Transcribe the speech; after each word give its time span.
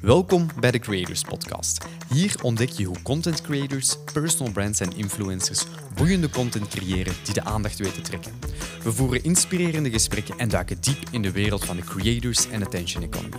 Welkom 0.00 0.46
bij 0.60 0.70
de 0.70 0.78
Creators 0.78 1.22
Podcast. 1.22 1.86
Hier 2.14 2.34
ontdek 2.42 2.68
je 2.68 2.84
hoe 2.84 3.02
content 3.02 3.40
creators, 3.40 3.96
personal 4.12 4.52
brands 4.52 4.80
en 4.80 4.96
influencers 4.96 5.64
boeiende 5.94 6.30
content 6.30 6.68
creëren 6.68 7.14
die 7.24 7.34
de 7.34 7.44
aandacht 7.44 7.78
weten 7.78 7.94
te 7.94 8.00
trekken. 8.00 8.32
We 8.82 8.92
voeren 8.92 9.24
inspirerende 9.24 9.90
gesprekken 9.90 10.38
en 10.38 10.48
duiken 10.48 10.80
diep 10.80 11.08
in 11.10 11.22
de 11.22 11.32
wereld 11.32 11.64
van 11.64 11.76
de 11.76 11.82
creators 11.82 12.48
en 12.48 12.62
attention 12.62 13.02
economy. 13.02 13.36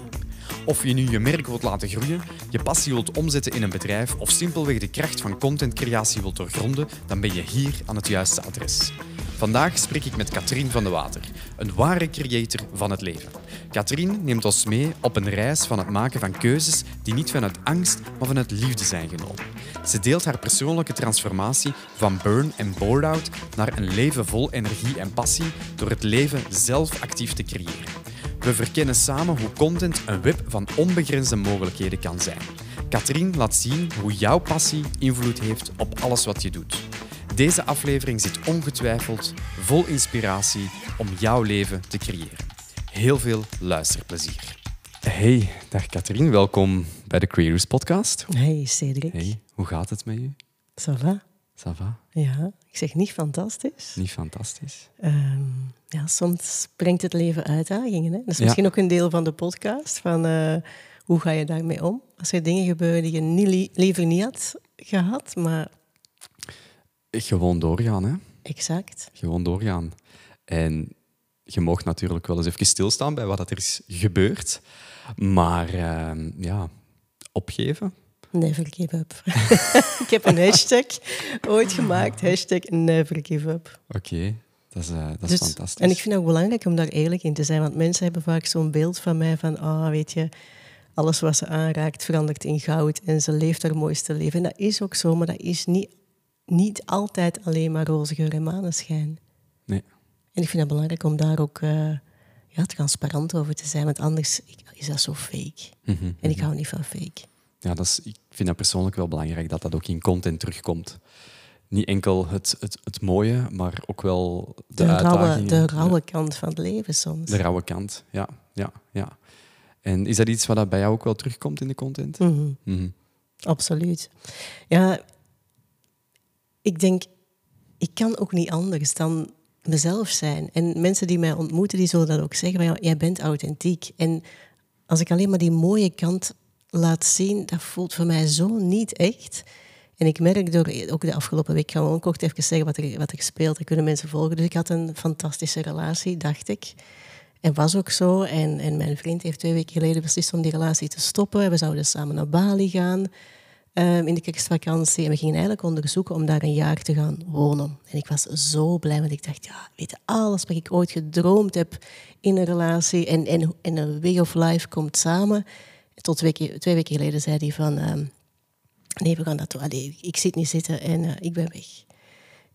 Of 0.66 0.84
je 0.84 0.94
nu 0.94 1.10
je 1.10 1.20
merk 1.20 1.48
wilt 1.48 1.64
laten 1.64 1.90
groeien, 1.90 2.22
je 2.50 2.64
passie 2.64 2.94
wilt 2.94 3.18
omzetten 3.18 3.52
in 3.52 3.64
een 3.64 3.70
bedrijf 3.70 4.16
of 4.16 4.30
simpelweg 4.30 4.78
de 4.78 4.90
kracht 4.90 5.22
van 5.22 5.40
contentcreatie 5.40 6.22
wilt 6.22 6.36
doorgronden, 6.36 6.88
dan 7.06 7.20
ben 7.20 7.34
je 7.34 7.42
hier 7.42 7.74
aan 7.86 7.96
het 7.96 8.08
juiste 8.08 8.42
adres. 8.42 8.92
Vandaag 9.38 9.78
spreek 9.78 10.06
ik 10.06 10.18
met 10.18 10.30
Katrien 10.30 10.72
van 10.72 10.84
de 10.84 10.90
Water, 10.90 11.22
een 11.58 11.74
ware 11.76 12.10
creator 12.10 12.68
van 12.74 12.92
het 12.92 13.02
leven. 13.02 13.30
Katrien 13.72 14.24
neemt 14.24 14.46
ons 14.46 14.66
mee 14.66 14.92
op 15.02 15.16
een 15.16 15.30
reis 15.30 15.66
van 15.66 15.78
het 15.78 15.90
maken 15.90 16.20
van 16.20 16.38
keuzes 16.38 16.84
die 17.04 17.14
niet 17.14 17.32
vanuit 17.32 17.58
angst, 17.64 18.00
maar 18.20 18.28
vanuit 18.28 18.52
liefde 18.52 18.84
zijn 18.84 19.10
genomen. 19.10 19.44
Ze 19.86 20.00
deelt 20.00 20.26
haar 20.26 20.40
persoonlijke 20.40 20.94
transformatie 20.94 21.74
van 21.96 22.20
burn 22.24 22.54
en 22.56 22.74
board-out 22.78 23.30
naar 23.56 23.78
een 23.78 23.94
leven 23.94 24.26
vol 24.26 24.52
energie 24.52 25.00
en 25.00 25.14
passie 25.14 25.52
door 25.76 25.90
het 25.90 26.04
leven 26.04 26.42
zelf 26.50 27.02
actief 27.02 27.34
te 27.34 27.44
creëren. 27.44 28.02
We 28.40 28.54
verkennen 28.54 28.96
samen 28.96 29.40
hoe 29.40 29.54
content 29.54 30.02
een 30.06 30.22
web 30.22 30.44
van 30.48 30.68
onbegrensde 30.76 31.36
mogelijkheden 31.36 32.00
kan 32.00 32.20
zijn. 32.20 32.42
Katrien 32.90 33.34
laat 33.38 33.56
zien 33.56 33.92
hoe 34.02 34.14
jouw 34.14 34.40
passie 34.40 34.84
invloed 35.00 35.40
heeft 35.40 35.72
op 35.78 36.00
alles 36.00 36.26
wat 36.26 36.42
je 36.42 36.50
doet. 36.50 36.76
Deze 37.36 37.64
aflevering 37.66 38.22
zit 38.22 38.48
ongetwijfeld 38.48 39.34
vol 39.60 39.86
inspiratie 39.86 40.70
om 40.98 41.08
jouw 41.20 41.42
leven 41.42 41.82
te 41.90 41.98
creëren. 41.98 42.38
Heel 42.92 43.20
veel 43.20 43.44
luisterplezier. 43.60 44.58
Hey, 45.00 45.50
dag 45.70 45.86
Katrien, 45.86 46.32
welkom 46.32 46.86
bij 47.08 47.20
de 47.20 47.28
Creators 47.28 47.66
Podcast. 47.66 48.26
Hey 48.36 48.66
Cedric. 48.66 49.12
Hey, 49.14 49.40
hoe 49.54 49.66
gaat 49.66 49.90
het 49.90 50.06
met 50.06 50.16
je? 50.20 50.30
Ça 50.82 50.98
va? 51.00 51.24
Ça 51.56 51.72
va? 51.76 52.00
Ja, 52.10 52.52
ik 52.72 52.78
zeg 52.78 52.94
niet 52.96 53.12
fantastisch. 53.12 53.96
Niet 53.96 54.12
fantastisch? 54.12 54.90
Ehm, 55.00 55.42
ja, 55.88 56.08
soms 56.08 56.68
brengt 56.76 57.02
het 57.02 57.14
leven 57.14 57.44
uitdagingen. 57.44 58.12
Hè? 58.14 58.18
Dat 58.18 58.28
is 58.28 58.38
Ja. 58.38 58.44
misschien 58.44 58.66
ook 58.66 58.78
een 58.78 58.88
deel 58.88 59.10
van 59.10 59.24
de 59.24 59.32
podcast. 59.32 59.98
Van, 60.00 60.26
eh, 60.26 60.56
hoe 61.06 61.20
ga 61.20 61.32
je 61.32 61.46
daarmee 61.46 61.84
om? 61.86 62.02
Als 62.18 62.32
er 62.32 62.44
dingen 62.44 62.66
gebeuren 62.66 63.02
die 63.04 63.12
je 63.12 63.22
niet, 63.22 63.48
li- 63.48 63.70
liever 63.74 64.06
niet 64.06 64.24
had 64.24 64.56
gehad, 64.76 65.36
maar 65.36 65.68
Gewoon 67.18 67.60
doorgaan, 67.60 68.04
hè? 68.04 68.14
exact. 68.42 69.10
Gewoon 69.14 69.44
doorgaan. 69.44 69.92
En 70.46 70.96
je 71.44 71.62
mag 71.62 71.84
natuurlijk 71.84 72.28
wel 72.28 72.38
eens 72.38 72.46
even 72.46 72.66
stilstaan 72.66 73.16
bij 73.16 73.26
wat 73.26 73.52
er 73.52 73.58
is 73.58 73.82
gebeurd. 73.88 74.62
Maar 75.16 75.74
ehm, 75.74 76.32
ja, 76.38 76.70
opgeven. 77.32 77.94
Never 78.32 78.68
give 78.70 78.98
up. 78.98 79.22
ik 80.06 80.10
heb 80.10 80.26
een 80.26 80.38
hashtag 80.38 80.86
ooit 81.48 81.74
gemaakt. 81.74 82.22
Hashtag 82.22 82.60
never 82.64 83.20
give 83.22 83.50
up. 83.50 83.80
Oké, 83.88 84.36
dat 84.70 84.84
is, 84.84 84.90
eh, 84.90 85.08
dat 85.20 85.30
is 85.32 85.40
Dus- 85.40 85.48
fantastisch. 85.48 85.86
En 85.86 85.90
ik 85.92 85.98
vind 85.98 86.10
het 86.14 86.24
ook 86.24 86.30
belangrijk 86.30 86.66
om 86.66 86.76
daar 86.76 86.88
eerlijk 86.88 87.24
in 87.24 87.34
te 87.34 87.44
zijn. 87.44 87.62
Want 87.62 87.76
mensen 87.76 88.04
hebben 88.04 88.22
vaak 88.22 88.46
zo'n 88.46 88.72
beeld 88.72 89.00
van 89.00 89.18
mij 89.18 89.38
van... 89.38 89.58
ah, 89.60 89.90
weet 89.90 90.12
je, 90.12 90.30
alles 90.94 91.20
wat 91.20 91.38
ze 91.38 91.48
aanraakt 91.48 92.04
verandert 92.04 92.44
in 92.44 92.60
goud. 92.60 93.02
En 93.06 93.22
ze 93.22 93.32
leeft 93.32 93.64
haar 93.64 93.76
mooiste 93.76 94.14
leven. 94.14 94.38
En 94.38 94.44
dat 94.44 94.58
is 94.60 94.82
ook 94.82 94.96
zo, 94.96 95.16
maar 95.16 95.28
dat 95.28 95.40
is 95.40 95.66
niet, 95.66 95.90
niet 96.46 96.86
altijd 96.86 97.46
alleen 97.46 97.72
maar 97.72 97.88
roze 97.88 98.16
geur 98.16 98.34
en 98.34 98.44
maneschijn. 98.44 99.20
Nee. 99.66 99.84
En 100.34 100.42
ik 100.42 100.50
vind 100.50 100.60
het 100.60 100.68
belangrijk 100.68 101.04
om 101.04 101.16
daar 101.16 101.40
ook 101.40 101.60
eh, 101.62 101.90
ja, 102.48 102.66
transparant 102.66 103.36
over 103.36 103.56
te 103.56 103.68
zijn. 103.68 103.86
Want 103.86 104.00
anders 104.00 104.42
is 104.74 104.88
dat 104.88 105.02
zo 105.02 105.14
fake. 105.14 105.62
Mhm. 105.84 106.12
En 106.20 106.30
ik 106.30 106.40
hou 106.40 106.56
niet 106.56 106.68
van 106.68 106.84
fake. 106.84 107.22
Ja, 107.60 107.74
dat 107.74 107.86
is, 107.86 108.00
ik 108.04 108.16
vind 108.30 108.48
dat 108.48 108.58
persoonlijk 108.58 108.96
wel 108.96 109.08
belangrijk 109.08 109.50
dat 109.50 109.62
dat 109.62 109.76
ook 109.76 109.88
in 109.88 110.02
content 110.02 110.40
terugkomt. 110.40 111.00
Niet 111.68 111.88
enkel 111.88 112.28
het, 112.28 112.56
het, 112.60 112.78
het 112.84 113.02
mooie, 113.02 113.48
maar 113.52 113.84
ook 113.86 114.02
wel 114.02 114.56
de, 114.68 114.86
De, 114.86 114.86
rauwe, 114.86 115.44
de 115.44 115.66
rauwe 115.66 116.02
kant 116.02 116.36
van 116.36 116.50
het 116.50 116.58
leven 116.58 116.96
soms. 116.96 117.30
De 117.30 117.38
rauwe 117.38 117.64
kant, 117.64 118.04
ja. 118.10 118.28
ja, 118.54 118.72
ja. 118.92 119.18
En 119.82 120.06
is 120.06 120.16
dat 120.16 120.30
iets 120.30 120.46
wat 120.46 120.56
dat 120.56 120.70
bij 120.70 120.80
jou 120.80 120.94
ook 120.94 121.04
wel 121.04 121.16
terugkomt 121.16 121.62
in 121.62 121.68
de 121.68 121.76
content? 121.76 122.20
Mhm. 122.20 122.52
Mhm. 122.64 122.88
Absoluut. 123.40 124.10
Ja, 124.68 125.00
ik 126.64 126.80
denk, 126.80 127.04
ik 127.78 127.90
kan 127.94 128.18
ook 128.18 128.32
niet 128.32 128.50
anders 128.50 128.94
dan 128.94 129.32
mezelf 129.64 130.10
zijn. 130.10 130.50
En 130.54 130.82
mensen 130.82 131.08
die 131.08 131.20
mij 131.20 131.34
ontmoeten, 131.34 131.78
die 131.78 131.88
zullen 131.88 132.08
dat 132.08 132.20
ook 132.20 132.34
zeggen. 132.34 132.64
Ja, 132.64 132.78
jij 132.80 132.98
bent 132.98 133.20
authentiek. 133.20 133.92
En 133.96 134.24
als 134.86 135.00
ik 135.00 135.12
alleen 135.12 135.30
maar 135.30 135.40
die 135.40 135.52
mooie 135.52 135.90
kant 135.90 136.34
laat 136.70 137.06
zien, 137.06 137.46
dat 137.46 137.62
voelt 137.62 137.94
voor 137.94 138.06
mij 138.06 138.28
zo 138.28 138.48
niet 138.48 138.94
echt. 138.98 139.44
En 139.98 140.08
ik 140.08 140.20
merk 140.20 140.52
door, 140.52 140.72
ook 140.90 141.02
de 141.02 141.16
afgelopen 141.16 141.54
week, 141.54 141.64
ik 141.64 141.72
ga 141.72 141.80
gewoon 141.80 142.00
kort 142.00 142.22
even 142.22 142.44
zeggen 142.44 142.66
wat 142.66 142.78
er, 142.78 142.98
wat 142.98 143.12
er 143.12 143.22
speelt. 143.22 143.56
Dan 143.56 143.66
kunnen 143.66 143.86
mensen 143.86 144.10
volgen. 144.10 144.36
Dus 144.36 144.46
ik 144.46 144.54
had 144.54 144.70
een 144.70 144.96
fantastische 144.96 145.62
relatie, 145.62 146.18
dacht 146.18 146.50
ik. 146.50 146.74
En 147.42 147.54
was 147.54 147.76
ook 147.76 147.90
zo. 147.90 148.22
En, 148.22 148.60
en 148.60 148.78
mijn 148.78 148.98
vriend 148.98 149.22
heeft 149.22 149.40
twee 149.40 149.54
weken 149.54 149.74
geleden 149.74 150.02
beslist 150.02 150.34
om 150.34 150.42
die 150.42 150.52
relatie 150.52 150.88
te 150.88 151.00
stoppen. 151.00 151.50
We 151.50 151.58
zouden 151.58 151.86
samen 151.86 152.16
naar 152.16 152.30
Bali 152.30 152.70
gaan 152.70 153.06
ehm, 153.74 154.08
in 154.08 154.14
de 154.14 154.22
kerstvakantie. 154.22 155.04
En 155.04 155.10
we 155.10 155.18
gingen 155.18 155.34
eigenlijk 155.34 155.64
onderzoeken 155.64 156.16
om 156.16 156.26
daar 156.26 156.44
een 156.44 156.54
jaar 156.54 156.82
te 156.82 156.94
gaan 156.94 157.18
wonen. 157.26 157.78
En 157.92 157.98
ik 157.98 158.08
was 158.08 158.22
zo 158.22 158.78
blij, 158.78 159.00
want 159.00 159.12
ik 159.12 159.26
dacht, 159.26 159.46
ja, 159.46 159.70
weet 159.76 159.90
je, 159.90 159.98
alles 160.06 160.44
wat 160.44 160.58
ik 160.58 160.74
ooit 160.74 160.92
gedroomd 160.92 161.56
heb 161.56 161.78
in 162.20 162.38
een 162.38 162.46
relatie 162.46 163.06
en, 163.06 163.26
en, 163.26 163.54
en 163.62 163.78
een 163.78 164.02
way 164.02 164.20
of 164.20 164.34
life 164.34 164.68
komt 164.68 164.98
samen. 164.98 165.46
Tot 165.96 166.18
twee 166.18 166.34
weken, 166.38 166.60
twee 166.60 166.76
weken 166.76 166.96
geleden 166.96 167.22
zei 167.22 167.38
hij 167.38 167.52
van, 167.52 167.78
ehm, 167.78 168.06
nee, 169.04 169.16
we 169.16 169.24
gaan 169.24 169.38
dat 169.38 169.52
doen. 169.52 169.62
Allee, 169.62 169.98
ik 170.02 170.18
zit 170.18 170.36
niet 170.36 170.50
zitten 170.50 170.82
en 170.82 171.04
eh, 171.04 171.12
ik 171.20 171.34
ben 171.34 171.50
weg. 171.54 171.84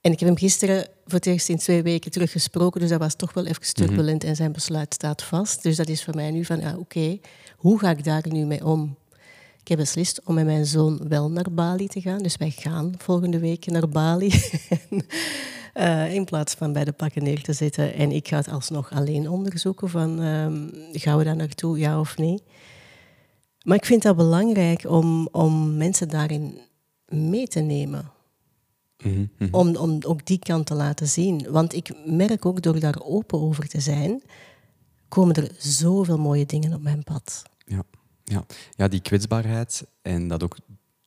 En 0.01 0.13
ik 0.13 0.21
heb 0.21 0.29
hem 0.29 0.39
gisteren 0.39 0.89
voor 1.05 1.19
het 1.19 1.27
eerst 1.27 1.49
in 1.49 1.57
twee 1.57 1.83
weken 1.83 2.11
teruggesproken, 2.11 2.81
dus 2.81 2.91
dat 2.91 2.99
was 2.99 3.15
toch 3.15 3.33
wel 3.33 3.47
even 3.47 3.75
turbulent 3.75 4.25
en 4.25 4.37
zijn 4.37 4.53
besluit 4.53 4.95
staat 4.95 5.23
vast. 5.23 5.63
Dus 5.63 5.77
dat 5.77 5.89
is 5.89 6.05
voor 6.05 6.15
mij 6.15 6.31
nu 6.31 6.45
van, 6.45 6.61
ja, 6.61 6.77
oké, 6.79 7.19
hoe 7.57 7.79
ga 7.79 7.91
ik 7.91 8.05
daar 8.05 8.25
nu 8.29 8.45
mee 8.45 8.65
om? 8.65 8.97
Ik 9.69 9.77
heb 9.77 9.85
beslist 9.85 10.21
om 10.25 10.35
met 10.35 10.45
mijn 10.45 10.67
zoon 10.67 11.09
wel 11.09 11.31
naar 11.31 11.53
Bali 11.53 11.87
te 11.87 12.01
gaan. 12.01 12.23
Dus 12.23 12.37
wij 12.37 12.51
gaan 12.51 12.95
volgende 12.99 13.39
week 13.39 13.67
naar 13.67 13.89
Bali. 13.89 14.33
Eh, 15.73 16.15
in 16.15 16.25
plaats 16.25 16.55
van 16.55 16.73
bij 16.73 16.85
de 16.85 16.93
pakken 16.93 17.23
neer 17.23 17.43
te 17.43 17.53
zitten. 17.53 17.95
En 17.95 18.13
ik 18.13 18.29
ga 18.29 18.37
het 18.37 18.49
alsnog 18.49 18.93
alleen 18.93 19.29
onderzoeken 19.29 19.89
van, 19.89 20.21
ehm, 20.23 20.69
gaan 20.93 21.19
we 21.19 21.25
daar 21.25 21.37
naartoe, 21.37 21.79
ja 21.79 22.01
of 22.01 22.17
nee? 22.17 22.43
Maar 23.63 23.77
ik 23.77 23.85
vind 23.85 24.03
dat 24.03 24.17
belangrijk 24.17 24.85
om, 24.89 25.29
om 25.33 25.77
mensen 25.77 26.09
daarin 26.09 26.59
mee 27.09 27.49
te 27.49 27.61
nemen 27.61 28.11
Mhm, 29.05 29.27
mhm. 29.39 29.55
om, 29.55 29.77
om 29.77 29.99
ook 30.07 30.27
die 30.27 30.39
kant 30.39 30.67
te 30.67 30.75
laten 30.75 31.09
zien. 31.09 31.47
Want 31.51 31.75
ik 31.75 31.91
merk 32.07 32.47
ook 32.47 32.63
door 32.63 32.81
daar 32.81 33.01
open 33.03 33.41
over 33.41 33.69
te 33.69 33.81
zijn, 33.81 34.23
komen 35.09 35.35
er 35.35 35.51
zoveel 35.59 36.19
mooie 36.19 36.47
dingen 36.47 36.75
op 36.75 36.83
mijn 36.83 37.05
pad. 37.05 37.43
Ja. 38.29 38.47
Ja. 38.77 38.89
die 38.89 39.01
kwetsbaarheid 39.01 39.87
en 40.03 40.29
dat 40.29 40.43
ook 40.43 40.57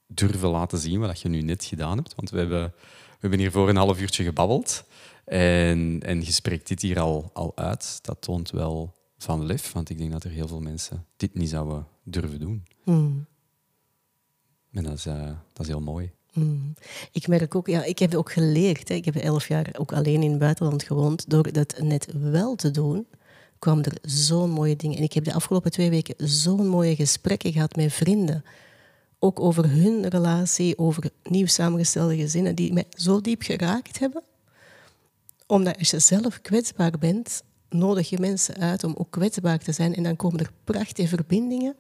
durven 0.08 0.50
laten 0.50 0.78
zien 0.78 1.00
wat 1.00 1.22
je 1.22 1.30
nu 1.30 1.42
net 1.42 1.64
gedaan 1.64 1.98
hebt. 1.98 2.16
Want 2.16 2.30
we 2.30 2.38
hebben, 2.38 2.64
we 2.78 3.18
hebben 3.20 3.40
hier 3.40 3.52
voor 3.52 3.70
een 3.70 3.76
half 3.76 4.00
uurtje 4.00 4.24
gebabbeld 4.24 4.84
en, 5.26 6.00
en 6.06 6.22
je 6.22 6.32
spreekt 6.32 6.68
dit 6.68 6.82
hier 6.82 7.00
al, 7.00 7.30
al 7.34 7.52
uit. 7.56 8.00
Dat 8.02 8.22
toont 8.22 8.52
wel 8.52 8.94
van 9.18 9.46
lef, 9.46 9.72
want 9.72 9.90
ik 9.90 9.98
denk 9.98 10.12
dat 10.12 10.24
er 10.24 10.32
heel 10.32 10.48
veel 10.48 10.62
mensen 10.62 11.06
dit 11.18 11.34
niet 11.34 11.50
zouden 11.50 11.88
durven 12.04 12.40
doen. 12.40 12.64
Hmm. 12.84 13.26
En 14.72 14.84
dat 14.84 14.94
is, 14.94 15.06
eh, 15.06 15.26
dat 15.26 15.66
is 15.66 15.68
heel 15.68 15.82
mooi. 15.82 16.12
Hmm. 16.32 16.74
Ik 17.12 17.28
merk 17.28 17.56
ook, 17.56 17.68
ja, 17.68 17.84
ik 17.84 18.00
heb 18.00 18.16
ook 18.16 18.32
geleerd, 18.32 18.90
hè, 18.90 18.96
ik 18.96 19.06
heb 19.06 19.16
elf 19.16 19.48
jaar 19.48 19.70
ook 19.78 19.94
alleen 19.94 20.24
in 20.24 20.30
het 20.30 20.40
buitenland 20.40 20.84
gewoond, 20.84 21.30
door 21.30 21.52
dat 21.52 21.80
net 21.80 22.08
wel 22.14 22.56
te 22.56 22.72
doen, 22.72 23.08
kwamen 23.62 23.84
er 23.84 23.98
zo'n 24.02 24.50
mooie 24.50 24.76
dingen. 24.76 24.98
En 24.98 25.04
ik 25.04 25.14
heb 25.14 25.24
de 25.24 25.34
afgelopen 25.34 25.72
twee 25.72 25.90
weken 25.90 26.16
zo'n 26.30 26.68
mooie 26.68 26.96
gesprekken 26.96 27.52
gehad 27.52 27.76
met 27.76 27.94
vrienden. 27.94 28.44
Ook 29.20 29.40
over 29.40 29.70
hun 29.70 30.10
relatie, 30.10 30.78
over 30.78 31.10
nieuw 31.24 31.46
samengestelde 31.46 32.16
gezinnen, 32.16 32.56
die 32.56 32.74
mij 32.74 32.86
zo 32.90 33.22
diep 33.22 33.42
geraakt 33.42 34.00
hebben. 34.00 34.24
Omdat 35.48 35.78
als 35.78 35.90
je 35.90 36.00
zelf 36.00 36.42
kwetsbaar 36.42 36.92
bent, 37.00 37.44
nodig 37.70 38.10
je 38.10 38.20
mensen 38.20 38.56
uit 38.56 38.84
om 38.84 38.96
ook 38.98 39.12
kwetsbaar 39.12 39.60
te 39.60 39.72
zijn. 39.72 39.96
En 39.96 40.04
dan 40.04 40.16
komen 40.16 40.40
er 40.40 40.52
prachtige 40.64 41.08
verbindingen. 41.08 41.76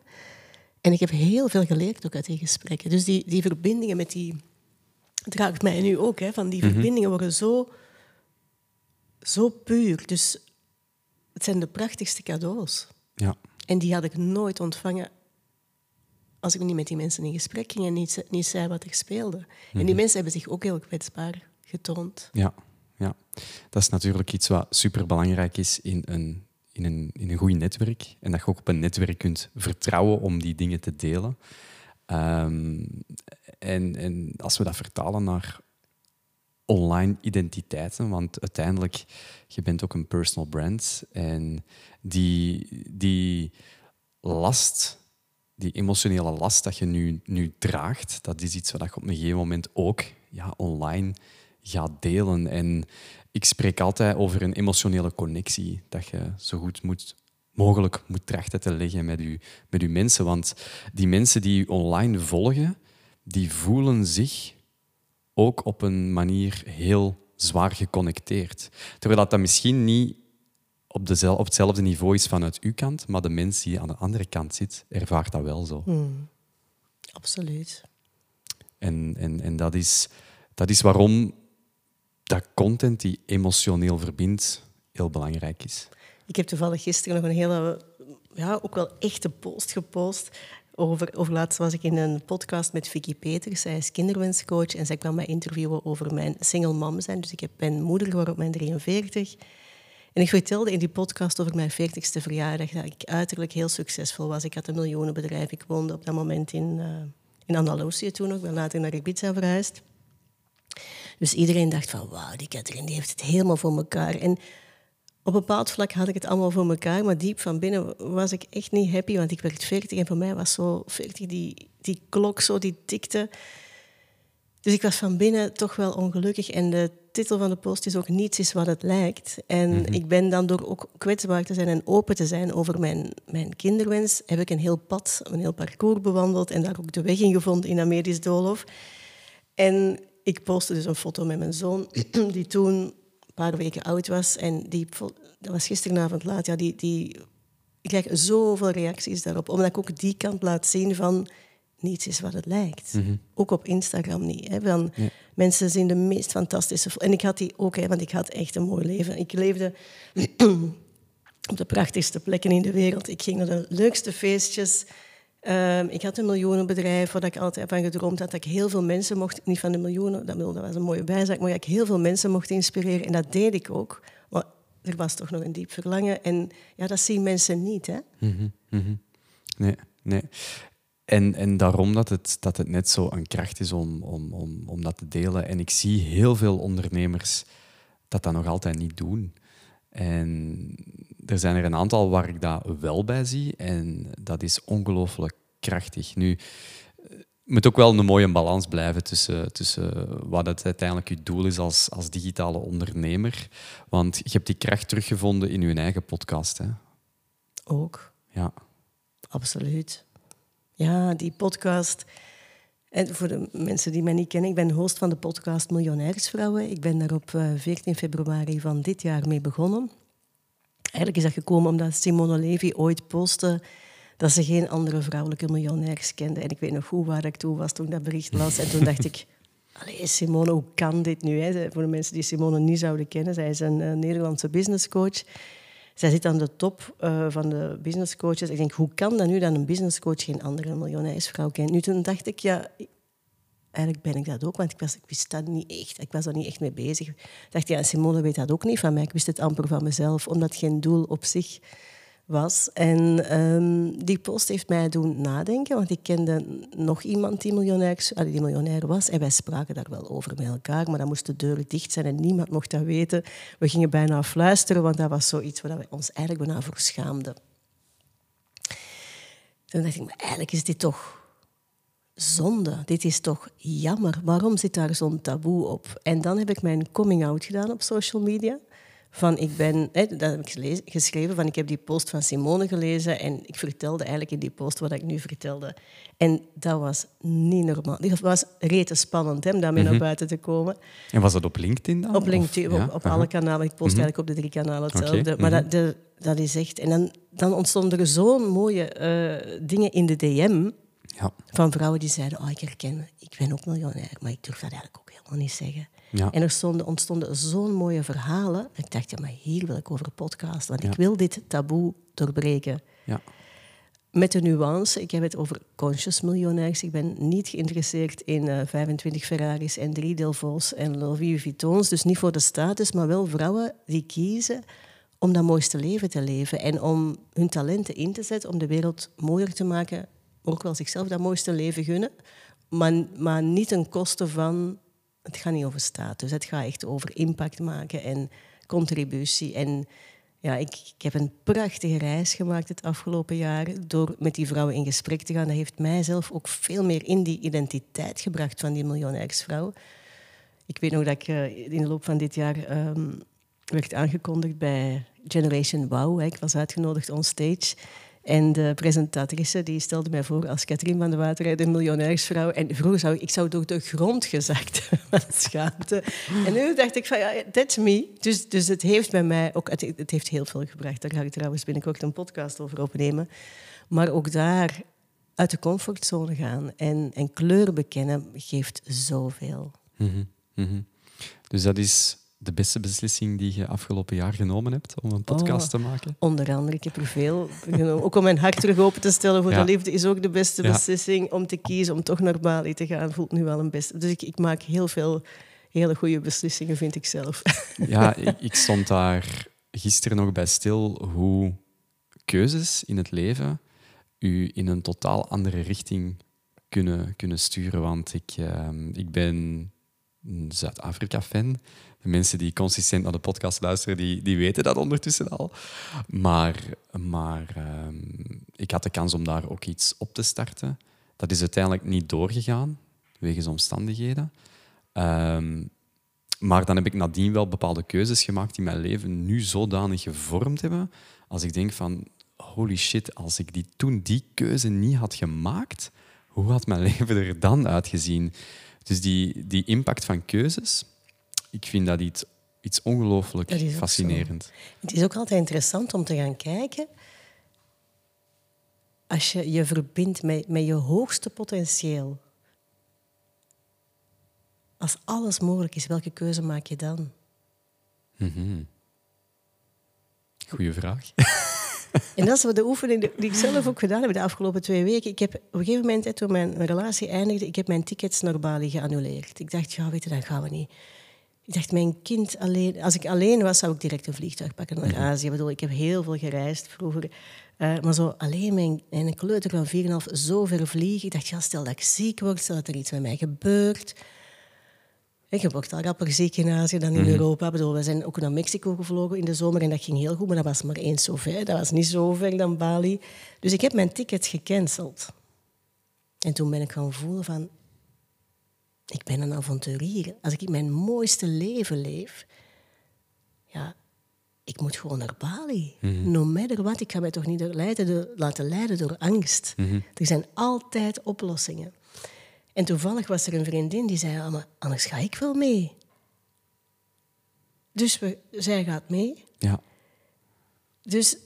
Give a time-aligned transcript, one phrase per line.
[0.81, 2.89] En ik heb heel veel geleerd ook uit die gesprekken.
[2.89, 4.35] Dus die, die verbindingen met die...
[5.23, 7.69] Het raakt mij nu ook, hè, van die verbindingen worden zo,
[9.21, 10.07] zo puur.
[10.07, 10.39] Dus
[11.33, 12.87] het zijn de prachtigste cadeaus.
[13.15, 13.35] Ja,
[13.65, 15.09] En die had ik nooit ontvangen
[16.41, 18.93] als ik niet met die mensen in gesprek ging en niet, niet zei wat er
[18.93, 19.45] speelde.
[19.73, 22.29] En die mensen hebben zich ook heel kwetsbaar getoond.
[22.31, 22.53] ja,
[22.97, 23.15] ja.
[23.69, 28.15] Dat is natuurlijk iets wat superbelangrijk is in een, in een, in een goed netwerk
[28.19, 31.37] en dat je ook op een netwerk kunt vertrouwen om die dingen te delen.
[32.05, 32.85] Ehm,
[33.59, 35.59] en, en als we dat vertalen naar
[36.71, 39.05] online identiteiten, want uiteindelijk,
[39.47, 41.63] je bent ook een personal brand en
[42.01, 43.51] die, die
[44.21, 44.99] last,
[45.55, 49.15] die emotionele last dat je nu, nu draagt, dat is iets wat je op een
[49.15, 51.13] gegeven moment ook ja, online
[51.61, 52.47] gaat delen.
[52.47, 52.83] En
[53.31, 56.81] ik spreek altijd over een emotionele connectie, dat je zo goed
[57.51, 59.39] mogelijk moet trachten te leggen met je,
[59.69, 60.25] met uw mensen.
[60.25, 60.55] Want
[60.93, 62.77] die mensen die je online volgen,
[63.23, 64.53] die voelen zich
[65.33, 68.69] ook op een manier heel zwaar geconnecteerd.
[68.99, 70.15] Terwijl dat, dat misschien niet
[70.87, 73.95] op, dezelfde, op hetzelfde niveau is vanuit uw kant, maar de mens die aan de
[73.95, 75.81] andere kant zit, ervaart dat wel zo.
[75.85, 76.27] Hmm.
[77.11, 77.81] Absoluut.
[78.77, 80.07] En, en, en dat, is,
[80.53, 81.33] dat is waarom
[82.23, 85.87] dat content die emotioneel verbindt heel belangrijk is.
[86.25, 87.81] Ik heb toevallig gisteren nog een hele,
[88.33, 90.37] ja, ook wel echte post gepost.
[90.75, 93.61] Over, laatst was ik in een podcast met Vicky Peters.
[93.61, 97.21] Zij is kinderwenscoach en zij kwam mij interviewen over mijn single mom zijn.
[97.21, 99.35] Dus ik ben moeder geworden op mijn 43.
[100.13, 104.27] En ik vertelde in die podcast over mijn 40ste verjaardag dat ik uiterlijk heel succesvol
[104.27, 104.43] was.
[104.43, 105.51] Ik had een miljoenenbedrijf.
[105.51, 106.85] Ik woonde op dat moment in, uh,
[107.45, 108.41] in Andalusië toen ook.
[108.41, 109.81] ben later naar Ibiza verhuisd.
[111.19, 114.15] Dus iedereen dacht van, wauw, die Catherine die heeft het helemaal voor elkaar.
[114.15, 114.37] En
[115.23, 118.31] op een bepaald vlak had ik het allemaal voor elkaar, maar diep van binnen was
[118.31, 121.69] ik echt niet happy, want ik werd 40 en voor mij was zo 40 die,
[121.81, 123.29] die klok zo, die tikte.
[124.61, 127.95] Dus ik was van binnen toch wel ongelukkig en de titel van de post is
[127.95, 129.37] ook Niets is wat het lijkt.
[129.47, 129.93] En mhm.
[129.93, 133.55] ik ben dan door ook kwetsbaar te zijn en open te zijn over mijn, mijn
[133.55, 137.19] kinderwens, heb ik een heel pad, een heel parcours bewandeld en daar ook de weg
[137.19, 138.63] in gevonden in dat medisch doolhof.
[139.55, 141.87] En ik postte dus een foto met mijn zoon,
[142.31, 142.93] die toen
[143.33, 144.37] paar weken oud was.
[144.37, 144.87] En die,
[145.39, 146.45] dat was gisteravond laat.
[146.45, 147.17] Ja, die, die,
[147.81, 151.27] ik krijg zoveel reacties daarop, omdat ik ook die kant laat zien van
[151.79, 152.93] niets is wat het lijkt.
[152.93, 153.15] Mhm.
[153.33, 154.47] Ook op Instagram niet.
[154.47, 154.93] Hè, van,
[155.33, 156.89] Mensen zien de meest fantastische...
[156.97, 159.17] En ik had die ook, hè, want ik had echt een mooi leven.
[159.17, 159.73] Ik leefde
[161.51, 163.09] op de prachtigste plekken in de wereld.
[163.09, 164.85] Ik ging naar de leukste feestjes.
[165.41, 168.83] Ehm, ik had een miljoenenbedrijf waar ik altijd van gedroomd had dat ik heel veel
[168.83, 171.85] mensen mocht, niet van de miljoenen, dat, was een mooie bijzaak, maar dat ik heel
[171.85, 173.05] veel mensen mocht inspireren.
[173.05, 174.03] En dat deed ik ook.
[174.29, 174.43] Maar
[174.81, 176.23] er was toch nog een diep verlangen.
[176.23, 177.87] En ja, dat zien mensen niet.
[177.87, 177.97] Hè?
[178.19, 178.95] Mhm, mhm.
[179.57, 180.23] Nee, nee.
[181.05, 184.63] En, en daarom dat het, dat het net zo een kracht is om, om, om,
[184.65, 185.47] om dat te delen.
[185.47, 187.43] En ik zie heel veel ondernemers
[188.07, 189.33] dat dat nog altijd niet doen.
[189.91, 190.75] En
[191.25, 195.33] er zijn er een aantal waar ik dat wel bij zie en dat is ongelooflijk
[195.59, 196.15] krachtig.
[196.15, 196.37] Nu,
[197.07, 201.45] het moet ook wel een mooie balans blijven tussen, tussen wat het uiteindelijk je doel
[201.45, 203.47] is als, als digitale ondernemer.
[203.89, 206.57] Want je hebt die kracht teruggevonden in je eigen podcast.
[206.57, 206.67] Hè?
[207.63, 208.13] Ook.
[208.29, 208.53] Ja.
[209.29, 210.05] Absoluut.
[210.73, 212.05] Ja, die podcast.
[212.91, 216.69] En voor de mensen die mij niet kennen, ik ben host van de podcast Miljonairsvrouwen.
[216.69, 219.91] Ik ben daar op 14 eh, februari van dit jaar mee begonnen.
[220.81, 223.61] Eigenlijk is dat gekomen omdat Simone Levy ooit postte
[224.17, 226.39] dat ze geen andere vrouwelijke miljonairs kende.
[226.39, 228.57] En ik weet nog goed waar ik toen was toen ik dat bericht las.
[228.57, 229.25] En toen dacht ik,
[229.81, 231.41] allee Simone, hoe kan dit nu?
[231.41, 231.71] Hè?
[231.71, 235.23] Voor de mensen die Simone niet zouden kennen, zij is een uh, Nederlandse businesscoach.
[236.01, 238.49] Zij zit aan de top uh, van de businesscoaches.
[238.49, 241.71] Ik denk, hoe kan dat nu dat een businesscoach geen andere miljonairsvrouw kent?
[241.71, 242.67] Nu toen dacht ik, ja,
[243.71, 246.01] eigenlijk ben ik dat ook, want ik, was, ik wist dat niet echt.
[246.01, 247.07] Ik was er niet echt mee bezig.
[247.07, 249.03] Ik dacht, ja, Simone weet dat ook niet van mij.
[249.03, 251.59] Ik wist het amper van mezelf, omdat geen doel op zich
[252.25, 252.69] was.
[252.73, 256.45] En ehm, die post heeft mij doen nadenken, want ik kende
[256.77, 259.09] nog iemand die miljonair, die miljonair was.
[259.09, 262.05] En wij spraken daar wel over met elkaar, maar dan moesten de deuren dicht zijn
[262.05, 263.23] en niemand mocht dat weten.
[263.59, 267.35] We gingen bijna fluisteren, want dat was zoiets waar we ons eigenlijk bijna voor schaamden.
[269.65, 271.21] Toen dacht ik, maar eigenlijk is dit toch
[272.13, 272.81] zonde.
[272.85, 274.21] Dit is toch jammer.
[274.23, 275.99] Waarom zit daar zo'n taboe op?
[276.03, 278.59] En dan heb ik mijn coming out gedaan op social media.
[279.13, 282.67] Van ik ben, hè, dat heb ik geschreven, van ik heb die post van Simone
[282.67, 285.75] gelezen en ik vertelde eigenlijk in die post wat ik nu vertelde.
[286.17, 287.97] En dat was niet normaal.
[287.99, 290.01] Dat was rete spannend hè, om daarmee naar mhm.
[290.01, 290.77] buiten te komen.
[291.11, 292.15] En was dat op LinkedIn dan?
[292.15, 293.65] Op LinkedIn, op, alle kanalen.
[293.65, 294.01] Ik post mhm.
[294.01, 295.37] eigenlijk op de drie kanalen hetzelfde.
[295.37, 295.69] Maar dat, mhm.
[295.69, 296.79] de, dat is echt...
[296.79, 298.95] En dan, dan ontstonden er zo'n mooie
[299.47, 300.69] uh, dingen in de DM
[301.01, 301.33] ja.
[301.45, 304.71] van vrouwen die zeiden, oh, ik herken, ik ben ook miljonair, maar ik durf dat
[304.71, 305.87] eigenlijk ook helemaal niet zeggen.
[306.11, 306.31] Ja.
[306.31, 308.67] En er stonden, ontstonden zo'n mooie verhalen.
[308.75, 312.81] Ik dacht, ja, maar hier wil ik over podcast, want ik wil dit taboe doorbreken.
[313.05, 313.21] Ja.
[314.11, 316.83] Met de nuance, ik heb het over conscious miljonairs.
[316.83, 321.89] Ik ben niet geïnteresseerd in uh, eh, 25 Ferraris en drie Delvaux en Louis Vuittons.
[321.89, 324.63] Dus niet voor de status, maar wel vrouwen die kiezen
[325.21, 328.67] om dat mooiste leven te leven en om hun talenten in te zetten om de
[328.67, 330.07] wereld mooier te maken,
[330.43, 332.09] ook wel zichzelf dat mooiste leven gunnen,
[332.69, 334.77] maar, maar niet ten koste van,
[335.21, 338.29] het gaat niet over status, het gaat echt over impact maken en
[338.67, 339.53] contributie.
[339.53, 339.87] En
[340.39, 344.75] ja, ik, ik heb een prachtige reis gemaakt het afgelopen jaar door met die vrouwen
[344.75, 345.47] in gesprek te gaan.
[345.47, 349.73] Dat heeft mijzelf ook veel meer in die identiteit gebracht van die miljonairsvrouw.
[350.65, 353.09] Ik weet nog dat ik eh, in de loop van dit jaar ehm,
[353.65, 356.21] werd aangekondigd bij Generation Wow.
[356.21, 357.75] Ik was uitgenodigd on stage.
[358.23, 362.49] En de presentatrice die stelde mij voor als Katrien van de Water, de miljonairsvrouw.
[362.49, 366.03] En vroeger zou ik, ik zou door de grond gezakt van schaamte.
[366.45, 368.07] En nu dacht ik van, ja, that's me.
[368.19, 369.69] Dus, dus het heeft bij mij ook...
[369.69, 371.01] Het, het heeft heel veel gebracht.
[371.01, 373.29] Daar ga ik trouwens binnenkort een podcast over opnemen.
[373.87, 374.81] Maar ook daar
[375.35, 379.71] uit de comfortzone gaan en, en kleur bekennen geeft zoveel.
[379.97, 380.85] Mm -hmm.
[381.47, 385.69] Dus dat is de beste beslissing die je afgelopen jaar genomen hebt om een podcast
[385.69, 386.15] te maken?
[386.19, 388.03] Onder andere, ik heb er veel genomen.
[388.03, 390.61] Ook om mijn hart terug open te stellen voor de liefde is ook de beste
[390.61, 391.31] beslissing.
[391.31, 393.97] Om te kiezen om toch naar Bali te gaan voelt nu wel een beste.
[393.97, 395.21] Dus ik, ik maak heel veel
[395.69, 397.41] hele goede beslissingen, vind ik zelf.
[397.75, 401.53] Ja, ik, ik stond daar gisteren nog bij stil hoe
[402.25, 403.59] keuzes in het leven
[404.19, 406.15] u in een totaal andere richting
[406.69, 407.81] kunnen, kunnen sturen.
[407.81, 409.71] Want ik, uh, ik ben
[410.49, 411.59] Zuid-Afrika-fan.
[412.01, 415.51] De mensen die consistent naar de podcast luisteren, die, die weten dat ondertussen al.
[416.07, 416.63] Maar,
[416.99, 417.95] maar ehm,
[418.55, 420.79] ik had de kans om daar ook iets op te starten.
[421.15, 422.79] Dat is uiteindelijk niet doorgegaan,
[423.19, 424.31] wegens omstandigheden.
[424.91, 425.63] Ehm,
[426.39, 430.61] maar dan heb ik nadien wel bepaalde keuzes gemaakt die mijn leven nu zodanig gevormd
[430.61, 430.91] hebben.
[431.27, 435.91] Als ik denk van, holy shit, als ik die, toen die keuze niet had gemaakt,
[436.27, 438.33] hoe had mijn leven er dan uitgezien?
[438.83, 440.85] Dus die, die impact van keuzes,
[441.51, 442.23] ik vind dat iets,
[442.61, 444.51] iets ongelooflijk fascinerend.
[444.79, 446.87] Het is ook altijd interessant om te gaan kijken.
[449.07, 452.19] Als je je verbindt met, met je hoogste potentieel.
[454.77, 457.11] Als alles mogelijk is, welke keuze maak je dan?
[458.17, 458.67] Mm
[460.47, 461.11] Goeie vraag.
[462.15, 465.11] En dat is de oefening die ik zelf ook gedaan heb de afgelopen twee weken.
[465.11, 468.39] Ik heb op een gegeven moment, toen mijn relatie eindigde, ik heb mijn tickets naar
[468.39, 469.39] Bali geannuleerd.
[469.39, 470.71] Ik dacht, ja, weet je, dat gaan we niet.
[471.45, 472.81] Ik dacht, mijn kind alleen...
[472.81, 475.25] Als ik alleen was, zou ik direct een vliegtuig pakken naar Azië.
[475.25, 477.11] Ik bedoel, ik heb heel veel gereisd vroeger.
[477.57, 481.05] Uh, maar zo alleen mijn, een kleuter van 4,5 zo ver vliegen.
[481.05, 483.95] Ik dacht, ja, stel dat ik ziek word, stel dat er iets met mij gebeurt.
[485.29, 487.11] Ik heb ook al rapper ziek in Azië dan in mhm.
[487.11, 487.45] Europa.
[487.45, 490.15] Ik bedoel, we zijn ook naar Mexico gevlogen in de zomer en dat ging heel
[490.15, 491.45] goed, maar dat was maar eens zo ver.
[491.45, 492.99] Dat was niet zo ver dan Bali.
[493.39, 495.07] Dus ik heb mijn tickets gecanceld.
[496.19, 497.49] En toen ben ik gaan voelen van,
[498.91, 500.15] ik ben een avonturier.
[500.21, 502.25] Als ik mijn mooiste leven leef,
[503.45, 503.75] ja,
[504.43, 505.75] ik moet gewoon naar Bali.
[505.81, 509.53] Mm No matter what, ik ga mij toch niet leiden laten leiden door angst.
[509.57, 509.79] Mhm.
[509.93, 511.73] Er zijn altijd oplossingen.
[512.53, 515.71] En toevallig was er een vriendin die zei, ah, maar anders ga ik wel mee.
[517.71, 519.25] Dus we, zij gaat mee.
[519.37, 519.61] Ja.
[520.81, 521.17] Dus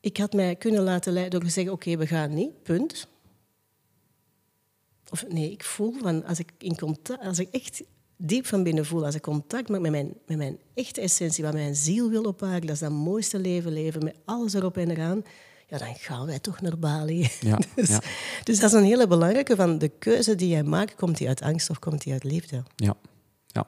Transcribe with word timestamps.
ik 0.00 0.16
had 0.16 0.32
mij 0.32 0.56
kunnen 0.56 0.82
laten 0.82 1.12
leiden 1.12 1.32
door 1.32 1.48
te 1.48 1.54
zeggen, 1.54 1.72
oké, 1.72 1.96
we 1.96 2.06
gaan 2.06 2.34
niet, 2.34 2.62
punt. 2.62 3.08
Of 5.10 5.24
nee, 5.28 5.50
ik 5.50 5.64
voel 5.64 5.94
van 6.02 6.24
als 6.24 6.38
ik, 6.38 6.52
in 6.58 6.76
contact, 6.76 7.24
als 7.24 7.38
ik 7.38 7.48
echt 7.50 7.82
diep 8.16 8.46
van 8.46 8.62
binnen 8.62 8.86
voel, 8.86 9.04
als 9.04 9.14
ik 9.14 9.22
contact 9.22 9.68
maak 9.68 9.80
met 9.80 9.90
mijn, 9.90 10.12
met 10.26 10.36
mijn 10.36 10.58
echte 10.74 11.00
essentie, 11.00 11.44
wat 11.44 11.52
mijn 11.52 11.74
ziel 11.74 12.10
wil 12.10 12.22
opwaken, 12.22 12.66
dat 12.66 12.70
is 12.70 12.78
dat 12.78 12.90
mooiste 12.90 13.38
leven 13.38 13.72
leven, 13.72 14.04
met 14.04 14.16
alles 14.24 14.54
erop 14.54 14.76
en 14.76 14.90
eraan, 14.90 15.22
ja, 15.66 15.78
dan 15.78 15.94
gaan 15.94 16.26
wij 16.26 16.38
toch 16.38 16.60
naar 16.60 16.78
Bali. 16.78 17.28
Ja, 17.40 17.58
dus, 17.74 17.88
ja. 17.88 18.00
dus 18.44 18.60
dat 18.60 18.72
is 18.72 18.78
een 18.78 18.84
hele 18.84 19.06
belangrijke 19.06 19.56
van 19.56 19.78
de 19.78 19.88
keuze 19.88 20.34
die 20.34 20.48
jij 20.48 20.62
maakt, 20.62 20.94
komt 20.94 21.18
die 21.18 21.28
uit 21.28 21.42
angst 21.42 21.70
of 21.70 21.78
komt 21.78 22.02
die 22.02 22.12
uit 22.12 22.24
liefde? 22.24 22.62
Ja, 22.76 22.94
ja. 23.46 23.66